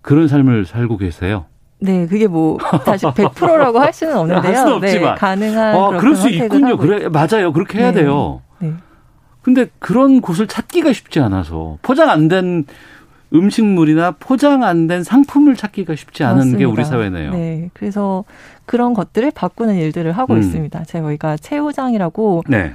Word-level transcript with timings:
그런 0.00 0.28
삶을 0.28 0.64
살고 0.64 0.96
계세요. 0.96 1.44
네, 1.80 2.06
그게 2.06 2.26
뭐 2.26 2.56
다시 2.84 3.04
100%라고 3.04 3.78
할 3.80 3.92
수는 3.92 4.16
없는데요. 4.16 4.48
할 4.52 4.56
수는 4.56 4.72
없지만. 4.74 5.14
네, 5.14 5.18
가능한 5.20 5.74
어, 5.76 5.86
그런 5.88 6.00
그럴 6.00 6.16
수 6.16 6.30
있군요. 6.30 6.78
그래 6.78 7.08
맞아요. 7.08 7.52
그렇게 7.52 7.78
해야 7.80 7.90
네. 7.92 8.02
돼요. 8.02 8.40
네. 9.44 9.54
근데 9.54 9.66
그런 9.78 10.20
곳을 10.20 10.46
찾기가 10.46 10.92
쉽지 10.92 11.20
않아서 11.20 11.78
포장 11.82 12.08
안 12.10 12.28
된 12.28 12.64
음식물이나 13.32 14.12
포장 14.12 14.62
안 14.62 14.86
된 14.86 15.02
상품을 15.02 15.56
찾기가 15.56 15.96
쉽지 15.96 16.24
않은 16.24 16.56
게 16.56 16.64
우리 16.64 16.76
맞습니다. 16.78 16.84
사회네요. 16.84 17.32
네, 17.32 17.70
그래서 17.74 18.24
그런 18.64 18.94
것들을 18.94 19.30
바꾸는 19.32 19.74
일들을 19.76 20.12
하고 20.12 20.34
음. 20.34 20.40
있습니다. 20.40 20.84
저희가 20.84 21.36
채우장이라고 21.38 22.44
네. 22.48 22.72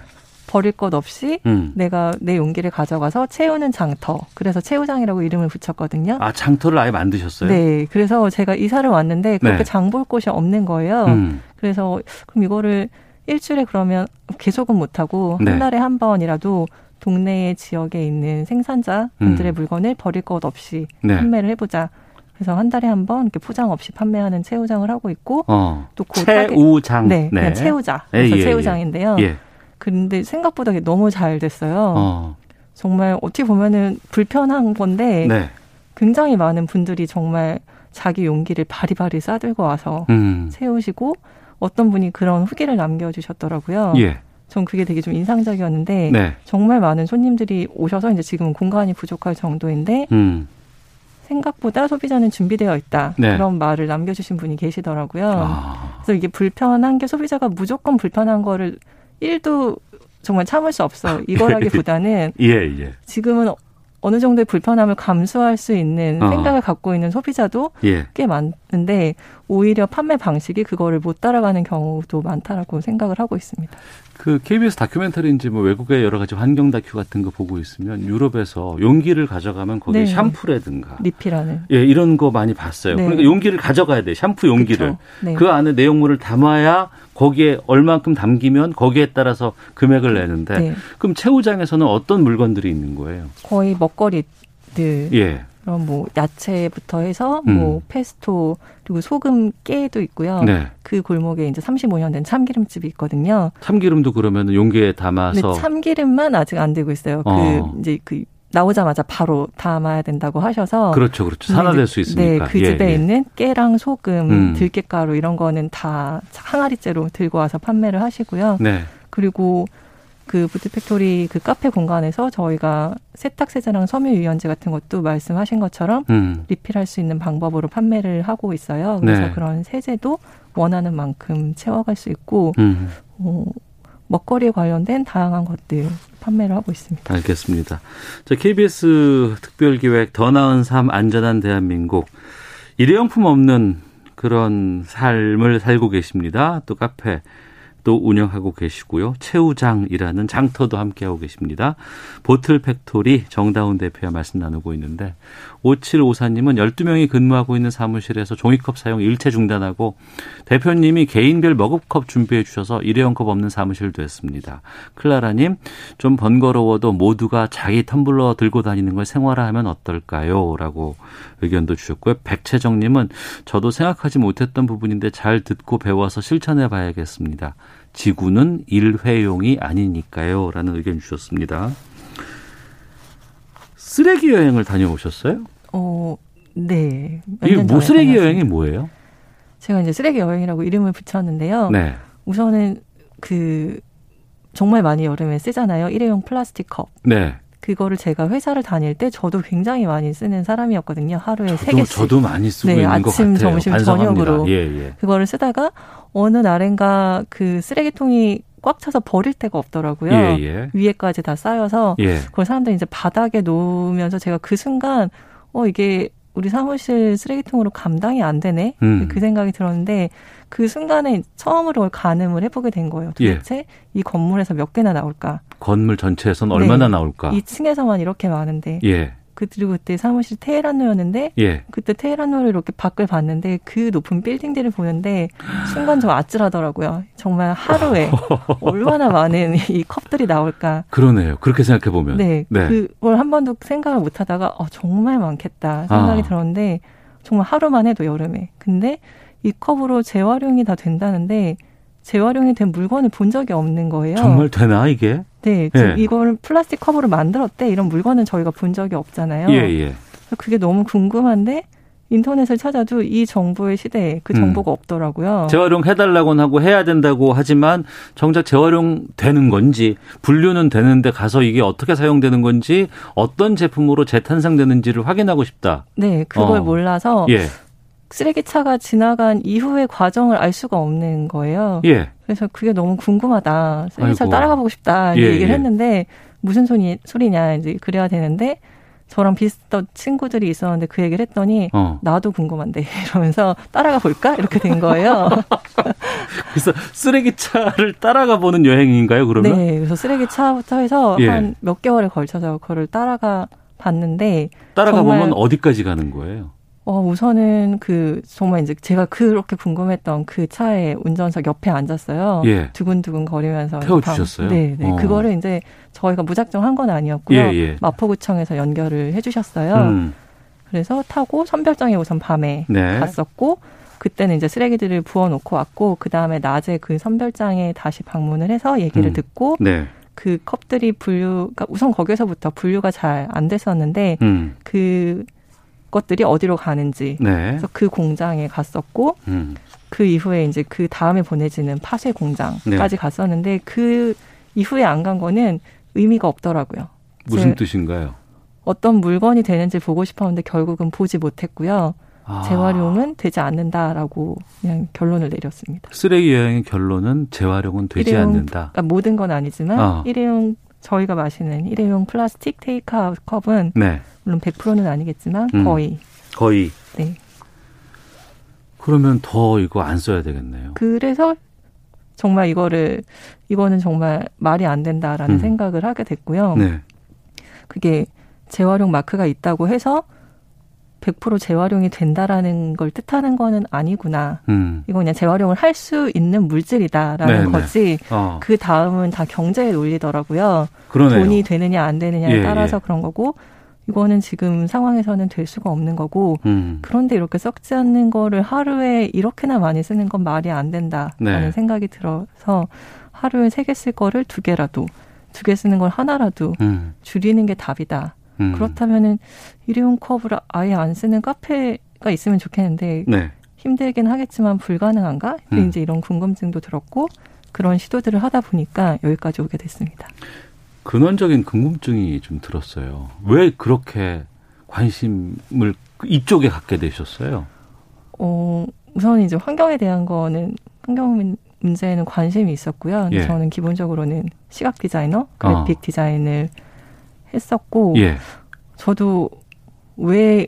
버릴 0.47 0.71
것 0.71 0.93
없이 0.95 1.39
음. 1.45 1.71
내가 1.75 2.11
내 2.19 2.35
용기를 2.35 2.71
가져가서 2.71 3.27
채우는 3.27 3.71
장터. 3.71 4.19
그래서 4.33 4.59
채우장이라고 4.59 5.21
이름을 5.21 5.47
붙였거든요. 5.47 6.17
아 6.19 6.31
장터를 6.31 6.77
아예 6.79 6.91
만드셨어요? 6.91 7.49
네, 7.49 7.85
그래서 7.91 8.29
제가 8.29 8.55
이사를 8.55 8.89
왔는데 8.89 9.37
그렇게 9.37 9.59
네. 9.59 9.63
장볼 9.63 10.05
곳이 10.05 10.29
없는 10.29 10.65
거예요. 10.65 11.05
음. 11.05 11.41
그래서 11.55 11.99
그럼 12.25 12.43
이거를 12.43 12.89
일주일에 13.29 13.65
그러면 13.65 14.07
계속은 14.37 14.75
못하고 14.75 15.37
네. 15.41 15.51
한 15.51 15.59
달에 15.59 15.77
한 15.77 15.99
번이라도 15.99 16.67
동네 16.99 17.53
지역에 17.53 18.05
있는 18.05 18.45
생산자 18.45 19.09
분들의 19.19 19.51
음. 19.51 19.55
물건을 19.55 19.95
버릴 19.95 20.21
것 20.21 20.43
없이 20.43 20.87
네. 21.03 21.15
판매를 21.17 21.49
해보자. 21.51 21.89
그래서 22.35 22.57
한 22.57 22.69
달에 22.69 22.87
한 22.87 23.05
번 23.05 23.23
이렇게 23.23 23.39
포장 23.39 23.71
없이 23.71 23.91
판매하는 23.91 24.43
채우장을 24.43 24.89
하고 24.89 25.09
있고 25.09 25.43
어. 25.47 25.87
또그 25.95 26.25
채우장. 26.25 27.07
네, 27.07 27.29
그냥 27.29 27.53
채우자. 27.53 28.03
그래서 28.11 28.35
예, 28.35 28.39
예, 28.39 28.43
채우장인데요. 28.43 29.17
예. 29.19 29.35
근데 29.77 30.23
생각보다 30.23 30.71
너무 30.83 31.09
잘 31.11 31.39
됐어요. 31.39 31.93
어. 31.97 32.35
정말 32.73 33.17
어떻게 33.21 33.43
보면은 33.43 33.99
불편한 34.09 34.73
건데 34.73 35.25
네. 35.27 35.49
굉장히 35.95 36.37
많은 36.37 36.65
분들이 36.65 37.07
정말 37.07 37.59
자기 37.91 38.25
용기를 38.25 38.65
바리바리 38.69 39.19
싸들고 39.19 39.63
와서 39.63 40.05
음. 40.09 40.49
채우시고 40.51 41.15
어떤 41.59 41.91
분이 41.91 42.11
그런 42.11 42.43
후기를 42.43 42.75
남겨주셨더라고요. 42.75 43.93
예. 43.97 44.19
전 44.47 44.65
그게 44.65 44.83
되게 44.83 45.01
좀 45.01 45.13
인상적이었는데 45.13 46.09
네. 46.11 46.35
정말 46.43 46.79
많은 46.79 47.05
손님들이 47.05 47.67
오셔서 47.73 48.11
이제 48.11 48.21
지금은 48.21 48.53
공간이 48.53 48.93
부족할 48.93 49.35
정도인데 49.35 50.07
음. 50.11 50.47
생각보다 51.23 51.87
소비자는 51.87 52.31
준비되어 52.31 52.75
있다 52.75 53.13
네. 53.19 53.33
그런 53.33 53.59
말을 53.59 53.85
남겨주신 53.85 54.37
분이 54.37 54.55
계시더라고요. 54.55 55.31
아. 55.31 55.99
그래서 56.03 56.13
이게 56.13 56.27
불편한 56.27 56.97
게 56.97 57.05
소비자가 57.05 57.47
무조건 57.49 57.97
불편한 57.97 58.41
거를 58.41 58.77
일도 59.19 59.77
정말 60.23 60.45
참을 60.45 60.73
수 60.73 60.83
없어 60.83 61.21
이거라기보다는 61.29 62.33
예, 62.41 62.53
예. 62.79 62.93
지금은 63.05 63.53
어느 64.01 64.19
정도의 64.19 64.45
불편함을 64.45 64.95
감수할 64.95 65.57
수 65.57 65.75
있는 65.75 66.21
어. 66.21 66.29
생각을 66.29 66.61
갖고 66.61 66.93
있는 66.93 67.11
소비자도 67.11 67.71
예. 67.83 68.07
꽤 68.13 68.27
많은데 68.27 69.15
오히려 69.47 69.85
판매 69.85 70.15
방식이 70.17 70.63
그거를 70.63 70.99
못 70.99 71.21
따라가는 71.21 71.63
경우도 71.63 72.21
많다라고 72.21 72.81
생각을 72.81 73.19
하고 73.19 73.35
있습니다. 73.35 73.77
그 74.19 74.37
KBS 74.43 74.75
다큐멘터리인지 74.75 75.49
뭐 75.49 75.61
외국의 75.61 76.03
여러 76.03 76.19
가지 76.19 76.35
환경 76.35 76.71
다큐 76.71 76.97
같은 76.97 77.21
거 77.21 77.29
보고 77.29 77.57
있으면 77.57 78.03
유럽에서 78.03 78.75
용기를 78.81 79.27
가져가면 79.27 79.79
거기에 79.79 80.03
네. 80.03 80.07
샴푸라든가 80.07 80.97
리필하는 81.01 81.61
예, 81.71 81.85
이런 81.85 82.17
거 82.17 82.29
많이 82.29 82.53
봤어요. 82.53 82.95
네. 82.95 83.03
그러니까 83.03 83.23
용기를 83.23 83.57
가져가야 83.57 84.01
돼. 84.01 84.13
샴푸 84.13 84.47
용기를. 84.47 84.97
네. 85.21 85.35
그 85.35 85.47
안에 85.47 85.71
내용물을 85.71 86.17
담아야 86.17 86.89
거기에 87.13 87.59
얼만큼 87.65 88.13
담기면 88.13 88.73
거기에 88.73 89.11
따라서 89.13 89.53
금액을 89.73 90.13
내는데 90.13 90.59
네. 90.59 90.75
그럼 90.97 91.15
채우장에서는 91.15 91.87
어떤 91.87 92.21
물건들이 92.21 92.69
있는 92.69 92.95
거예요? 92.95 93.23
거의 93.43 93.73
먹거리들 93.79 95.11
예. 95.13 95.45
그럼 95.69 95.85
뭐 95.85 96.07
야채부터 96.17 97.01
해서 97.01 97.43
음. 97.47 97.59
뭐 97.59 97.81
페스토 97.87 98.57
그리고 98.83 99.01
소금 99.01 99.51
깨도 99.63 100.01
있고요. 100.01 100.41
네. 100.43 100.65
그 100.81 101.03
골목에 101.03 101.47
이제 101.47 101.61
35년 101.61 102.11
된 102.11 102.23
참기름집이 102.23 102.87
있거든요. 102.87 103.51
참기름도 103.61 104.13
그러면 104.13 104.51
용기에 104.51 104.93
담아서 104.93 105.41
근데 105.41 105.61
참기름만 105.61 106.33
아직 106.33 106.57
안 106.57 106.73
되고 106.73 106.91
있어요. 106.91 107.21
어. 107.23 107.71
그 107.71 107.79
이제 107.79 107.99
그 108.03 108.23
나오자마자 108.51 109.03
바로 109.03 109.47
담아야 109.57 110.01
된다고 110.01 110.39
하셔서 110.39 110.89
그렇죠, 110.89 111.25
그렇죠. 111.25 111.53
산화될 111.53 111.85
수 111.85 111.99
있으니까. 111.99 112.45
네, 112.45 112.51
그 112.51 112.59
예, 112.61 112.71
집에 112.71 112.89
예. 112.89 112.95
있는 112.95 113.25
깨랑 113.35 113.77
소금, 113.77 114.29
음. 114.31 114.53
들깨가루 114.57 115.15
이런 115.15 115.35
거는 115.35 115.69
다 115.69 116.23
항아리째로 116.35 117.09
들고 117.13 117.37
와서 117.37 117.59
판매를 117.59 118.01
하시고요. 118.01 118.57
네. 118.59 118.85
그리고 119.11 119.67
그 120.29 120.45
부트팩토리 120.45 121.27
그 121.31 121.39
카페 121.39 121.69
공간에서 121.69 122.29
저희가 122.29 122.93
세탁세제랑 123.15 123.87
섬유 123.87 124.13
유연제 124.13 124.47
같은 124.47 124.71
것도 124.71 125.01
말씀하신 125.01 125.59
것처럼 125.59 126.03
음. 126.11 126.45
리필할 126.47 126.85
수 126.85 126.99
있는 126.99 127.17
방법으로 127.17 127.67
판매를 127.67 128.21
하고 128.21 128.53
있어요. 128.53 128.99
그래서 129.01 129.21
네. 129.23 129.31
그런 129.31 129.63
세제도 129.63 130.19
원하는 130.53 130.93
만큼 130.93 131.55
채워갈 131.55 131.95
수 131.95 132.09
있고 132.09 132.53
음. 132.59 132.89
어, 133.17 133.43
먹거리에 134.05 134.51
관련된 134.51 135.03
다양한 135.03 135.45
것들 135.45 135.87
판매를 136.19 136.55
하고 136.55 136.71
있습니다. 136.71 137.11
알겠습니다. 137.11 137.81
자, 138.25 138.35
KBS 138.35 139.35
특별기획 139.41 140.13
더 140.13 140.29
나은 140.29 140.63
삶 140.63 140.91
안전한 140.91 141.39
대한민국 141.39 142.05
일회용품 142.77 143.25
없는 143.25 143.81
그런 144.13 144.83
삶을 144.85 145.59
살고 145.59 145.89
계십니다. 145.89 146.61
또 146.67 146.75
카페 146.75 147.23
또 147.83 147.99
운영하고 148.01 148.53
계시고요. 148.53 149.13
채우장이라는 149.19 150.27
장터도 150.27 150.77
함께하고 150.77 151.19
계십니다. 151.19 151.75
보틀 152.23 152.59
팩토리 152.59 153.25
정다운 153.29 153.77
대표와 153.77 154.11
말씀 154.11 154.39
나누고 154.39 154.73
있는데 154.73 155.15
5754님은 155.63 156.55
12명이 156.73 157.09
근무하고 157.09 157.55
있는 157.55 157.71
사무실에서 157.71 158.35
종이컵 158.35 158.77
사용 158.77 159.01
일체 159.01 159.29
중단하고 159.31 159.95
대표님이 160.45 161.05
개인별 161.05 161.55
머그컵 161.55 162.07
준비해 162.07 162.43
주셔서 162.43 162.81
일회용 162.81 163.13
컵 163.13 163.27
없는 163.27 163.49
사무실도 163.49 164.01
했습니다. 164.01 164.61
클라라님 164.95 165.57
좀 165.97 166.15
번거로워도 166.15 166.93
모두가 166.93 167.47
자기 167.47 167.83
텀블러 167.83 168.37
들고 168.37 168.61
다니는 168.61 168.95
걸 168.95 169.05
생활화하면 169.05 169.67
어떨까요? 169.67 170.55
라고 170.57 170.95
의견도 171.41 171.75
주셨고요. 171.75 172.15
백채정님은 172.23 173.09
저도 173.45 173.71
생각하지 173.71 174.19
못했던 174.19 174.65
부분인데 174.65 175.09
잘 175.09 175.41
듣고 175.41 175.77
배워서 175.77 176.21
실천해 176.21 176.67
봐야겠습니다. 176.67 177.55
지구는 177.93 178.63
일회용이 178.67 179.57
아니니까요. 179.59 180.51
라는 180.51 180.75
의견 180.75 180.99
주셨습니다. 180.99 181.71
쓰레기 183.89 184.31
여행을 184.31 184.65
다녀오셨어요? 184.65 185.39
어, 185.73 186.15
네. 186.53 187.21
년뭐 187.41 187.81
쓰레기. 187.81 188.15
여행이 188.15 188.43
뭐예요? 188.43 188.87
제가 189.57 189.81
이제 189.81 189.91
쓰레기 189.91 190.19
여행이라고 190.19 190.61
이름을 190.61 190.91
붙였는데요. 190.91 191.71
네. 191.71 191.95
우선은 192.25 192.81
그 193.19 193.79
정말 194.53 194.83
많이 194.83 195.05
여름에 195.05 195.39
쓰잖아요. 195.39 195.89
일회용 195.89 196.21
플라스틱 196.21 196.69
컵. 196.69 196.89
네. 197.03 197.33
그거를 197.61 197.97
제가 197.97 198.29
회사를 198.29 198.61
다닐 198.61 198.93
때 198.93 199.09
저도 199.09 199.41
굉장히 199.41 199.87
많이 199.87 200.13
쓰는 200.13 200.43
사람이었거든요. 200.43 201.17
하루에 201.17 201.57
세 201.57 201.71
개씩. 201.71 201.95
저도 201.95 202.19
많이 202.19 202.51
쓰고 202.51 202.67
네, 202.67 202.83
있는 202.83 203.01
것 203.01 203.09
아침, 203.09 203.33
같아요. 203.33 203.49
점심, 203.49 203.71
반성합니다. 203.71 204.23
저녁으로. 204.23 204.49
예, 204.49 204.53
예. 204.85 204.93
그거를 204.99 205.25
쓰다가 205.25 205.71
어느 206.13 206.37
날엔가 206.37 207.25
그 207.29 207.59
쓰레기통이 207.61 208.43
꽉 208.61 208.79
차서 208.79 209.01
버릴 209.01 209.33
데가 209.33 209.57
없더라고요. 209.57 210.11
예, 210.11 210.37
예. 210.39 210.69
위에까지 210.73 211.21
다 211.21 211.35
쌓여서 211.35 211.95
예. 211.99 212.19
그걸 212.19 212.45
사람들이 212.45 212.75
이제 212.75 212.85
바닥에 212.89 213.41
놓으면서 213.41 214.19
제가 214.19 214.37
그 214.39 214.55
순간 214.55 215.09
어 215.53 215.65
이게 215.65 216.09
우리 216.33 216.49
사무실 216.49 217.17
쓰레기통으로 217.17 217.69
감당이 217.71 218.23
안 218.23 218.39
되네 218.39 218.75
음. 218.81 219.07
그 219.11 219.19
생각이 219.19 219.51
들었는데 219.51 220.09
그 220.47 220.67
순간에 220.67 221.21
처음으로 221.35 221.89
가늠을 221.89 222.43
해보게 222.43 222.69
된 222.69 222.89
거예요. 222.89 223.11
예. 223.19 223.33
도대체 223.33 223.65
이 223.93 224.03
건물에서 224.03 224.53
몇 224.53 224.73
개나 224.73 224.93
나올까? 224.93 225.41
건물 225.59 225.97
전체에선 225.97 226.51
얼마나 226.51 226.87
네. 226.87 226.91
나올까? 226.91 227.31
2층에서만 227.31 227.99
이렇게 227.99 228.29
많은데 228.29 228.79
예. 228.83 229.13
그 229.39 229.45
그리고 229.45 229.71
그때 229.71 229.95
사무실 229.95 230.35
테헤란로였는데 230.37 231.31
예. 231.39 231.63
그때 231.71 231.93
테헤란로를 231.93 232.49
이렇게 232.49 232.73
밖을 232.75 233.07
봤는데 233.07 233.59
그 233.63 233.89
높은 233.93 234.21
빌딩들을 234.21 234.69
보는데 234.71 235.29
순간 235.71 236.01
좀 236.01 236.09
아찔하더라고요. 236.09 237.05
정말 237.15 237.53
하루에 237.53 238.11
얼마나 238.59 239.07
많은 239.07 239.55
이 239.69 239.85
컵들이 239.87 240.27
나올까. 240.27 240.83
그러네요. 240.89 241.37
그렇게 241.37 241.63
생각해 241.63 241.89
보면. 241.89 242.17
네, 242.17 242.43
그걸 242.49 243.17
한 243.17 243.31
번도 243.31 243.55
생각을 243.61 243.99
못 243.99 244.19
하다가 244.19 244.55
어, 244.57 244.65
정말 244.69 245.19
많겠다 245.19 245.87
생각이 245.87 246.19
아. 246.19 246.23
들었는데 246.23 246.81
정말 247.23 247.47
하루만 247.47 247.87
해도 247.87 248.03
여름에. 248.03 248.49
근데 248.57 248.99
이 249.43 249.53
컵으로 249.57 250.03
재활용이 250.03 250.65
다 250.65 250.75
된다는데 250.75 251.55
재활용이 252.01 252.53
된 252.55 252.71
물건을 252.71 253.09
본 253.09 253.31
적이 253.31 253.53
없는 253.53 253.89
거예요. 253.89 254.15
정말 254.17 254.49
되나 254.49 254.87
이게? 254.87 255.23
네, 255.41 255.69
예. 255.75 255.95
이거를 255.97 256.37
플라스틱 256.41 256.79
컵으로 256.79 257.07
만들었대 257.07 257.69
이런 257.69 257.87
물건은 257.87 258.25
저희가 258.25 258.51
본 258.51 258.73
적이 258.73 258.95
없잖아요. 258.95 259.49
예, 259.51 259.55
예. 259.79 259.93
그게 260.37 260.57
너무 260.57 260.83
궁금한데 260.83 261.63
인터넷을 262.09 262.57
찾아도 262.57 263.01
이 263.03 263.25
정보의 263.25 263.77
시대에 263.77 264.21
그 264.23 264.33
음. 264.33 264.39
정보가 264.39 264.71
없더라고요. 264.71 265.47
재활용 265.49 265.85
해달라고는 265.85 266.43
하고 266.43 266.61
해야 266.61 266.83
된다고 266.83 267.33
하지만 267.33 267.83
정작 268.15 268.45
재활용 268.45 269.05
되는 269.15 269.49
건지 269.49 269.95
분류는 270.21 270.69
되는데 270.69 271.11
가서 271.11 271.43
이게 271.43 271.61
어떻게 271.61 271.95
사용되는 271.95 272.41
건지 272.41 272.87
어떤 273.15 273.55
제품으로 273.55 274.05
재탄생되는지를 274.05 275.07
확인하고 275.07 275.43
싶다. 275.43 275.85
네, 275.95 276.25
그걸 276.27 276.59
어. 276.59 276.61
몰라서 276.63 277.27
예. 277.29 277.45
쓰레기차가 278.11 278.77
지나간 278.77 279.41
이후의 279.43 279.87
과정을 279.87 280.37
알 280.37 280.51
수가 280.53 280.77
없는 280.77 281.27
거예요. 281.27 281.81
예. 281.85 282.09
그래서 282.25 282.47
그게 282.51 282.73
너무 282.73 282.97
궁금하다. 282.97 283.89
쓰레기차 283.91 284.25
아이고. 284.25 284.31
따라가 284.31 284.55
보고 284.55 284.69
싶다. 284.69 285.15
예, 285.17 285.21
얘기를 285.21 285.49
예. 285.49 285.53
했는데 285.53 286.05
무슨 286.41 286.65
소리, 286.65 286.97
소리냐 287.05 287.55
이제 287.55 287.77
그래야 287.81 288.07
되는데 288.07 288.59
저랑 289.07 289.33
비슷한 289.35 289.87
친구들이 289.93 290.47
있었는데 290.49 290.85
그 290.85 291.01
얘기를 291.01 291.25
했더니 291.25 291.69
어. 291.73 291.99
나도 292.03 292.31
궁금한데 292.31 292.85
이러면서 293.09 293.55
따라가 293.71 293.97
볼까 293.99 294.35
이렇게 294.35 294.59
된 294.59 294.79
거예요. 294.79 295.29
그래서 296.53 296.71
쓰레기차를 296.93 297.93
따라가 297.99 298.37
보는 298.37 298.65
여행인가요, 298.65 299.27
그러면? 299.27 299.53
네, 299.57 299.75
그래서 299.75 299.95
쓰레기차부터 299.95 300.77
해서 300.77 301.17
예. 301.19 301.27
한몇 301.27 301.81
개월에 301.81 302.07
걸쳐서 302.07 302.59
그거를 302.59 302.87
따라가 302.87 303.47
봤는데 303.79 304.49
따라가 304.75 305.01
보면 305.01 305.33
어디까지 305.33 305.83
가는 305.83 306.11
거예요? 306.11 306.51
어, 306.89 307.01
우선은 307.01 307.77
그, 307.79 308.19
정말 308.25 308.63
이제 308.63 308.73
제가 308.73 309.05
그렇게 309.05 309.55
궁금했던 309.55 310.25
그 310.25 310.47
차에 310.47 310.95
운전석 311.03 311.45
옆에 311.45 311.69
앉았어요. 311.69 312.41
예. 312.45 312.69
두근두근 312.73 313.25
거리면서. 313.25 313.79
태워 313.79 314.01
주셨어요? 314.01 314.47
방- 314.47 314.57
네, 314.57 314.75
네. 314.79 314.89
어. 314.89 314.95
그거를 314.95 315.37
이제 315.37 315.61
저희가 315.91 316.23
무작정 316.23 316.63
한 316.63 316.73
건 316.73 316.89
아니었고요. 316.89 317.37
예, 317.37 317.53
예. 317.53 317.75
마포구청에서 317.79 318.57
연결을 318.57 319.13
해 319.13 319.21
주셨어요. 319.21 319.75
음. 319.75 320.13
그래서 320.71 321.03
타고 321.07 321.45
선별장에 321.45 321.93
우선 321.95 322.17
밤에 322.17 322.65
네. 322.69 322.97
갔었고, 322.99 323.59
그때는 323.99 324.35
이제 324.37 324.47
쓰레기들을 324.47 325.01
부어 325.01 325.29
놓고 325.29 325.57
왔고, 325.57 325.97
그 325.99 326.09
다음에 326.09 326.39
낮에 326.39 326.79
그 326.79 326.97
선별장에 326.97 327.73
다시 327.75 328.01
방문을 328.01 328.49
해서 328.49 328.79
얘기를 328.79 329.11
음. 329.11 329.13
듣고, 329.13 329.57
네. 329.59 329.85
그 330.15 330.39
컵들이 330.43 330.93
분류, 330.93 331.51
그러니까 331.53 331.65
우선 331.69 331.91
거기서부터 331.91 332.49
분류가 332.49 332.89
잘 332.89 333.27
안 333.31 333.47
됐었는데, 333.47 334.17
음. 334.23 334.55
그 334.63 335.23
것들이 335.91 336.23
어디로 336.23 336.55
가는지. 336.57 337.17
네. 337.19 337.49
그래서 337.51 337.67
그 337.73 337.89
공장에 337.89 338.47
갔었고, 338.47 339.15
음. 339.27 339.55
그 339.89 340.03
이후에 340.05 340.45
이제 340.45 340.63
그 340.67 340.87
다음에 340.89 341.21
보내지는 341.21 341.79
파쇄 341.81 342.11
공장까지 342.11 342.95
네. 342.95 342.95
갔었는데, 342.97 343.59
그 343.65 344.13
이후에 344.55 344.83
안 344.83 345.03
간 345.03 345.17
거는 345.19 345.59
의미가 345.95 346.27
없더라고요. 346.27 346.87
무슨 347.25 347.49
제- 347.49 347.55
뜻인가요? 347.65 348.13
어떤 348.65 348.95
물건이 348.95 349.41
되는지 349.43 349.79
보고 349.79 350.05
싶었는데 350.05 350.43
결국은 350.43 350.91
보지 350.91 351.17
못했고요. 351.17 351.95
아. 352.25 352.43
재활용은 352.43 353.15
되지 353.15 353.39
않는다라고 353.39 354.37
그냥 354.61 354.87
결론을 354.93 355.29
내렸습니다. 355.29 355.89
쓰레기 355.91 356.33
여행의 356.35 356.63
결론은 356.63 357.27
재활용은 357.31 357.87
되지 357.87 358.15
않는다. 358.15 358.69
그러니까 358.71 358.81
모든 358.83 359.15
건 359.15 359.31
아니지만 359.31 359.79
아. 359.79 360.03
일회용 360.05 360.55
저희가 360.81 361.15
마시는 361.15 361.65
일회용 361.67 362.05
플라스틱 362.05 362.59
테이크아웃 362.59 363.19
컵은 363.25 363.73
네. 363.75 364.01
물론 364.23 364.39
100%는 364.39 364.87
아니겠지만 364.87 365.49
음. 365.53 365.63
거의 365.63 365.99
거의. 366.35 366.71
네. 366.97 367.15
그러면 368.77 369.19
더 369.21 369.59
이거 369.59 369.81
안 369.81 369.97
써야 369.97 370.21
되겠네요. 370.21 370.71
그래서 370.75 371.35
정말 372.15 372.47
이거를 372.49 373.03
이거는 373.49 373.79
정말 373.79 374.27
말이 374.37 374.65
안 374.65 374.83
된다라는 374.83 375.35
음. 375.35 375.39
생각을 375.39 375.83
하게 375.83 376.03
됐고요. 376.03 376.55
네. 376.55 376.81
그게 377.67 378.05
재활용 378.47 378.91
마크가 378.91 379.25
있다고 379.25 379.67
해서 379.67 380.03
100% 381.01 381.39
재활용이 381.39 381.89
된다라는 381.89 382.75
걸 382.75 382.91
뜻하는 382.91 383.35
거는 383.35 383.63
아니구나. 383.71 384.39
음. 384.49 384.83
이거 384.87 384.99
그냥 384.99 385.13
재활용을 385.13 385.55
할 385.55 385.73
수 385.73 386.11
있는 386.13 386.47
물질이다라는 386.47 387.37
네네. 387.45 387.51
거지. 387.51 387.97
어. 388.11 388.39
그 388.41 388.57
다음은 388.57 389.11
다 389.11 389.23
경제에 389.25 389.71
논리더라고요. 389.71 390.67
그러네요. 390.89 391.19
돈이 391.19 391.43
되느냐 391.43 391.83
안 391.83 391.99
되느냐에 391.99 392.37
예, 392.39 392.41
따라서 392.41 392.77
예. 392.77 392.81
그런 392.83 393.01
거고 393.01 393.35
이거는 393.87 394.19
지금 394.19 394.67
상황에서는 394.67 395.29
될 395.29 395.47
수가 395.47 395.69
없는 395.71 395.95
거고 395.95 396.37
음. 396.45 396.79
그런데 396.81 397.15
이렇게 397.15 397.37
썩지 397.37 397.73
않는 397.75 398.09
거를 398.11 398.41
하루에 398.41 399.09
이렇게나 399.13 399.57
많이 399.59 399.81
쓰는 399.81 400.09
건 400.09 400.23
말이 400.23 400.51
안 400.51 400.69
된다라는 400.71 401.15
네. 401.19 401.51
생각이 401.51 401.87
들어서 401.87 402.67
하루에 403.11 403.49
세 403.49 403.63
개 403.63 403.73
쓸 403.73 403.91
거를 403.93 404.23
두 404.25 404.41
개라도 404.41 404.85
두 405.33 405.43
개 405.43 405.55
쓰는 405.55 405.77
걸 405.79 405.89
하나라도 405.89 406.53
음. 406.61 406.93
줄이는 407.03 407.45
게 407.45 407.53
답이다. 407.53 408.15
음. 408.39 408.53
그렇다면은 408.53 409.19
일회용 409.67 409.97
컵을 409.97 410.39
아예 410.47 410.73
안 410.73 410.93
쓰는 410.93 411.21
카페가 411.21 412.11
있으면 412.11 412.39
좋겠는데 412.39 413.05
네. 413.07 413.31
힘들긴 413.57 414.07
하겠지만 414.07 414.57
불가능한가? 414.57 415.37
음. 415.53 415.67
이제 415.67 415.81
이런 415.81 416.01
궁금증도 416.01 416.59
들었고 416.61 417.07
그런 417.51 417.77
시도들을 417.77 418.21
하다 418.23 418.41
보니까 418.41 418.97
여기까지 419.03 419.41
오게 419.41 419.57
됐습니다. 419.57 420.07
근원적인 420.83 421.43
궁금증이 421.43 422.21
좀 422.21 422.39
들었어요. 422.41 423.09
왜 423.25 423.51
그렇게 423.51 424.23
관심을 424.67 425.73
이쪽에 426.05 426.49
갖게 426.49 426.77
되셨어요? 426.77 427.45
어, 428.17 428.65
우선 428.93 429.21
이제 429.21 429.35
환경에 429.35 429.77
대한 429.77 430.05
거는 430.05 430.55
환경 430.83 431.35
문제에는 431.59 432.05
관심이 432.05 432.53
있었고요. 432.53 433.09
예. 433.11 433.23
저는 433.23 433.49
기본적으로는 433.49 434.25
시각 434.49 434.77
디자이너, 434.77 435.27
그래픽 435.37 435.77
어. 435.77 435.81
디자인을 435.81 436.49
했었고 437.33 437.95
예. 437.97 438.17
저도 438.77 439.29
왜 439.97 440.47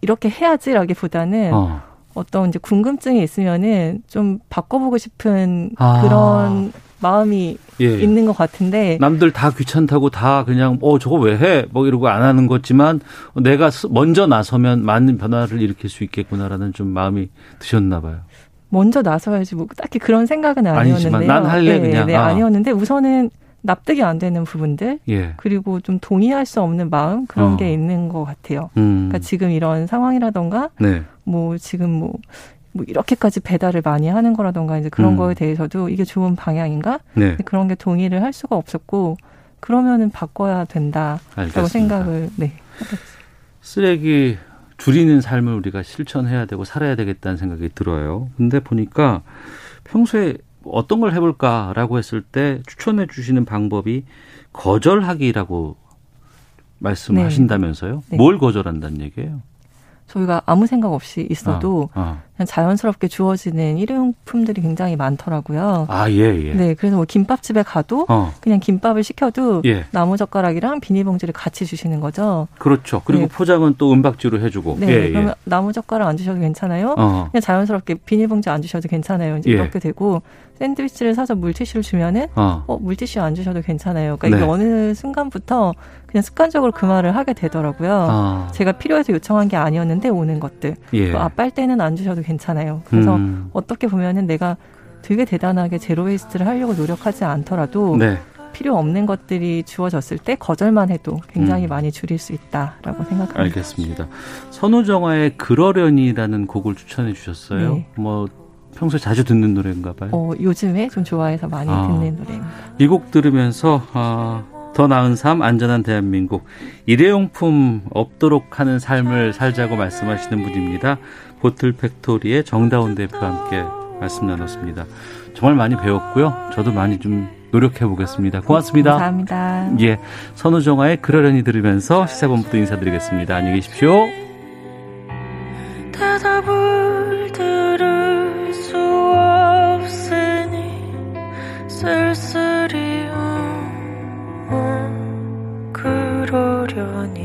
이렇게 0.00 0.28
해야지라기보다는 0.28 1.52
어. 1.54 1.82
어떤 2.14 2.48
이제 2.48 2.58
궁금증이 2.60 3.22
있으면은 3.22 4.02
좀 4.06 4.38
바꿔보고 4.48 4.98
싶은 4.98 5.70
아. 5.78 6.00
그런 6.02 6.72
마음이 7.00 7.58
예. 7.80 8.00
있는 8.00 8.24
것 8.24 8.34
같은데 8.36 8.96
남들 9.00 9.32
다 9.32 9.50
귀찮다고 9.50 10.10
다 10.10 10.44
그냥 10.44 10.78
어 10.80 10.98
저거 10.98 11.16
왜 11.16 11.36
해? 11.36 11.66
뭐 11.70 11.86
이러고 11.86 12.08
안 12.08 12.22
하는 12.22 12.46
거지만 12.46 13.00
내가 13.42 13.70
스- 13.70 13.88
먼저 13.90 14.26
나서면 14.26 14.84
많은 14.84 15.18
변화를 15.18 15.60
일으킬 15.60 15.90
수 15.90 16.04
있겠구나라는 16.04 16.72
좀 16.72 16.88
마음이 16.88 17.28
드셨나 17.58 18.00
봐요. 18.00 18.20
먼저 18.70 19.02
나서야지 19.02 19.54
뭐 19.56 19.66
딱히 19.76 19.98
그런 19.98 20.26
생각은 20.26 20.66
아니지만 20.66 21.22
아니었는데요. 21.22 21.28
난 21.28 21.46
할래, 21.46 21.78
네, 21.78 21.88
그냥. 21.90 22.06
네, 22.06 22.14
아. 22.16 22.26
아니었는데 22.26 22.70
우선은 22.70 23.30
납득이 23.64 24.02
안 24.02 24.18
되는 24.18 24.44
부분들 24.44 24.98
예. 25.08 25.32
그리고 25.38 25.80
좀 25.80 25.98
동의할 25.98 26.44
수 26.44 26.60
없는 26.60 26.90
마음 26.90 27.26
그런 27.26 27.54
어. 27.54 27.56
게 27.56 27.72
있는 27.72 28.10
것 28.10 28.24
같아요. 28.24 28.70
음. 28.76 29.08
그러니까 29.08 29.18
지금 29.20 29.50
이런 29.50 29.86
상황이라던가 29.86 30.68
네. 30.78 31.02
뭐 31.24 31.56
지금 31.56 31.90
뭐, 31.90 32.12
뭐 32.72 32.84
이렇게까지 32.86 33.40
배달을 33.40 33.80
많이 33.82 34.08
하는 34.08 34.34
거라던가 34.34 34.76
이제 34.76 34.90
그런 34.90 35.12
음. 35.12 35.16
거에 35.16 35.32
대해서도 35.32 35.88
이게 35.88 36.04
좋은 36.04 36.36
방향인가 36.36 37.00
네. 37.14 37.36
그런 37.46 37.66
게 37.66 37.74
동의를 37.74 38.22
할 38.22 38.34
수가 38.34 38.54
없었고 38.54 39.16
그러면은 39.60 40.10
바꿔야 40.10 40.66
된다라고 40.66 41.22
알겠습니다. 41.34 41.68
생각을 41.68 42.30
네 42.36 42.52
쓰레기 43.62 44.36
줄이는 44.76 45.22
삶을 45.22 45.54
우리가 45.54 45.82
실천해야 45.82 46.44
되고 46.44 46.64
살아야 46.64 46.96
되겠다는 46.96 47.38
생각이 47.38 47.70
들어요. 47.74 48.28
근데 48.36 48.60
보니까 48.60 49.22
평소에 49.84 50.36
어떤 50.66 51.00
걸 51.00 51.12
해볼까라고 51.12 51.98
했을 51.98 52.22
때 52.22 52.62
추천해 52.66 53.06
주시는 53.06 53.44
방법이 53.44 54.04
거절하기라고 54.52 55.76
말씀하신다면서요? 56.78 58.02
네. 58.10 58.16
뭘 58.16 58.38
거절한다는 58.38 59.00
얘기예요? 59.00 59.40
저희가 60.06 60.42
아무 60.44 60.66
생각 60.66 60.92
없이 60.92 61.26
있어도 61.30 61.88
아, 61.94 62.00
아. 62.00 62.22
그냥 62.36 62.46
자연스럽게 62.46 63.08
주어지는 63.08 63.78
일회용품들이 63.78 64.60
굉장히 64.60 64.96
많더라고요. 64.96 65.86
아, 65.88 66.10
예, 66.10 66.18
예. 66.18 66.54
네, 66.54 66.74
그래서 66.74 66.96
뭐 66.96 67.04
김밥집에 67.04 67.62
가도 67.62 68.06
어. 68.08 68.32
그냥 68.40 68.60
김밥을 68.60 69.02
시켜도 69.02 69.62
예. 69.64 69.86
나무 69.92 70.16
젓가락이랑 70.16 70.80
비닐봉지를 70.80 71.32
같이 71.32 71.64
주시는 71.64 72.00
거죠. 72.00 72.48
그렇죠. 72.58 73.02
그리고 73.04 73.22
네. 73.22 73.28
포장은 73.28 73.76
또 73.78 73.92
은박지로 73.92 74.40
해주고. 74.40 74.76
네, 74.80 74.88
예, 74.88 75.08
그러면 75.10 75.30
예. 75.30 75.34
나무 75.44 75.72
젓가락 75.72 76.06
안 76.06 76.16
주셔도 76.16 76.38
괜찮아요. 76.38 76.94
어. 76.98 77.28
그냥 77.30 77.40
자연스럽게 77.40 77.94
비닐봉지 78.04 78.50
안 78.50 78.62
주셔도 78.62 78.88
괜찮아요. 78.88 79.38
이제 79.38 79.50
예. 79.50 79.54
이렇게 79.54 79.78
되고 79.78 80.22
샌드위치를 80.58 81.14
사서 81.14 81.34
물티슈를 81.34 81.82
주면은 81.82 82.26
어. 82.36 82.64
어, 82.66 82.78
물티슈 82.78 83.20
안 83.20 83.34
주셔도 83.34 83.60
괜찮아요. 83.60 84.16
그러니까 84.16 84.28
네. 84.38 84.44
이게 84.44 84.50
어느 84.50 84.94
순간부터 84.94 85.74
그냥 86.06 86.22
습관적으로 86.22 86.72
그 86.72 86.86
말을 86.86 87.16
하게 87.16 87.32
되더라고요. 87.32 88.06
아. 88.08 88.48
제가 88.52 88.72
필요해서 88.72 89.12
요청한 89.12 89.48
게 89.48 89.56
아니었는데 89.56 90.08
오는 90.08 90.38
것들. 90.38 90.76
예. 90.92 91.12
또 91.12 91.18
아 91.18 91.50
빨대는 91.50 91.80
안 91.80 91.96
주셔도 91.96 92.22
괜찮아요. 92.22 92.82
그래서 92.86 93.16
음. 93.16 93.50
어떻게 93.52 93.86
보면은 93.88 94.26
내가 94.26 94.56
되게 95.02 95.24
대단하게 95.24 95.78
zero 95.78 96.04
waste를 96.04 96.46
하려고 96.46 96.72
노력하지 96.74 97.24
않더라도 97.24 97.96
네. 97.96 98.18
필요 98.52 98.76
없는 98.78 99.04
것들이 99.04 99.64
주어졌을 99.64 100.16
때 100.16 100.36
거절만 100.36 100.90
해도 100.90 101.20
굉장히 101.28 101.66
음. 101.66 101.68
많이 101.68 101.90
줄일 101.90 102.18
수 102.18 102.32
있다라고 102.32 103.02
생각합니다. 103.04 103.40
알겠습니다. 103.40 104.06
선우정아의 104.50 105.36
그러려니라는 105.36 106.46
곡을 106.46 106.76
추천해 106.76 107.12
주셨어요. 107.12 107.74
네. 107.74 107.86
뭐 107.96 108.28
평소에 108.76 108.98
자주 109.00 109.24
듣는 109.24 109.54
노래인가 109.54 109.92
봐요. 109.92 110.10
어, 110.12 110.32
요즘에 110.40 110.88
좀 110.88 111.04
좋아해서 111.04 111.48
많이 111.48 111.70
아. 111.70 111.82
듣는 111.86 112.16
노래입니다. 112.16 112.52
이 112.78 112.86
곡 112.86 113.10
들으면서 113.10 113.82
아, 113.92 114.42
더 114.74 114.86
나은 114.88 115.14
삶, 115.16 115.42
안전한 115.42 115.82
대한민국, 115.82 116.44
일회용품 116.86 117.82
없도록 117.90 118.58
하는 118.58 118.78
삶을 118.78 119.32
살자고 119.32 119.76
말씀하시는 119.76 120.42
분입니다. 120.42 120.98
보틀 121.40 121.72
팩토리의 121.72 122.44
정다운 122.44 122.94
대표와 122.94 123.24
함께 123.24 123.62
말씀 124.00 124.26
나눴습니다. 124.26 124.84
정말 125.34 125.56
많이 125.56 125.76
배웠고요. 125.76 126.34
저도 126.54 126.72
많이 126.72 126.98
좀 126.98 127.28
노력해 127.52 127.86
보겠습니다. 127.86 128.40
고맙습니다. 128.40 128.92
감사합니다. 128.98 129.70
예, 129.82 129.98
선우정아의 130.34 130.96
그러려니 131.02 131.44
들으면서 131.44 132.06
시사본부도 132.06 132.56
인사드리겠습니다. 132.56 133.36
안녕히 133.36 133.56
계십시오. 133.60 133.92
수 138.74 138.78
없으니 139.16 140.52
쓸쓸히 141.68 143.06
음, 143.06 144.48
음, 144.50 145.70
그러려니 145.72 147.23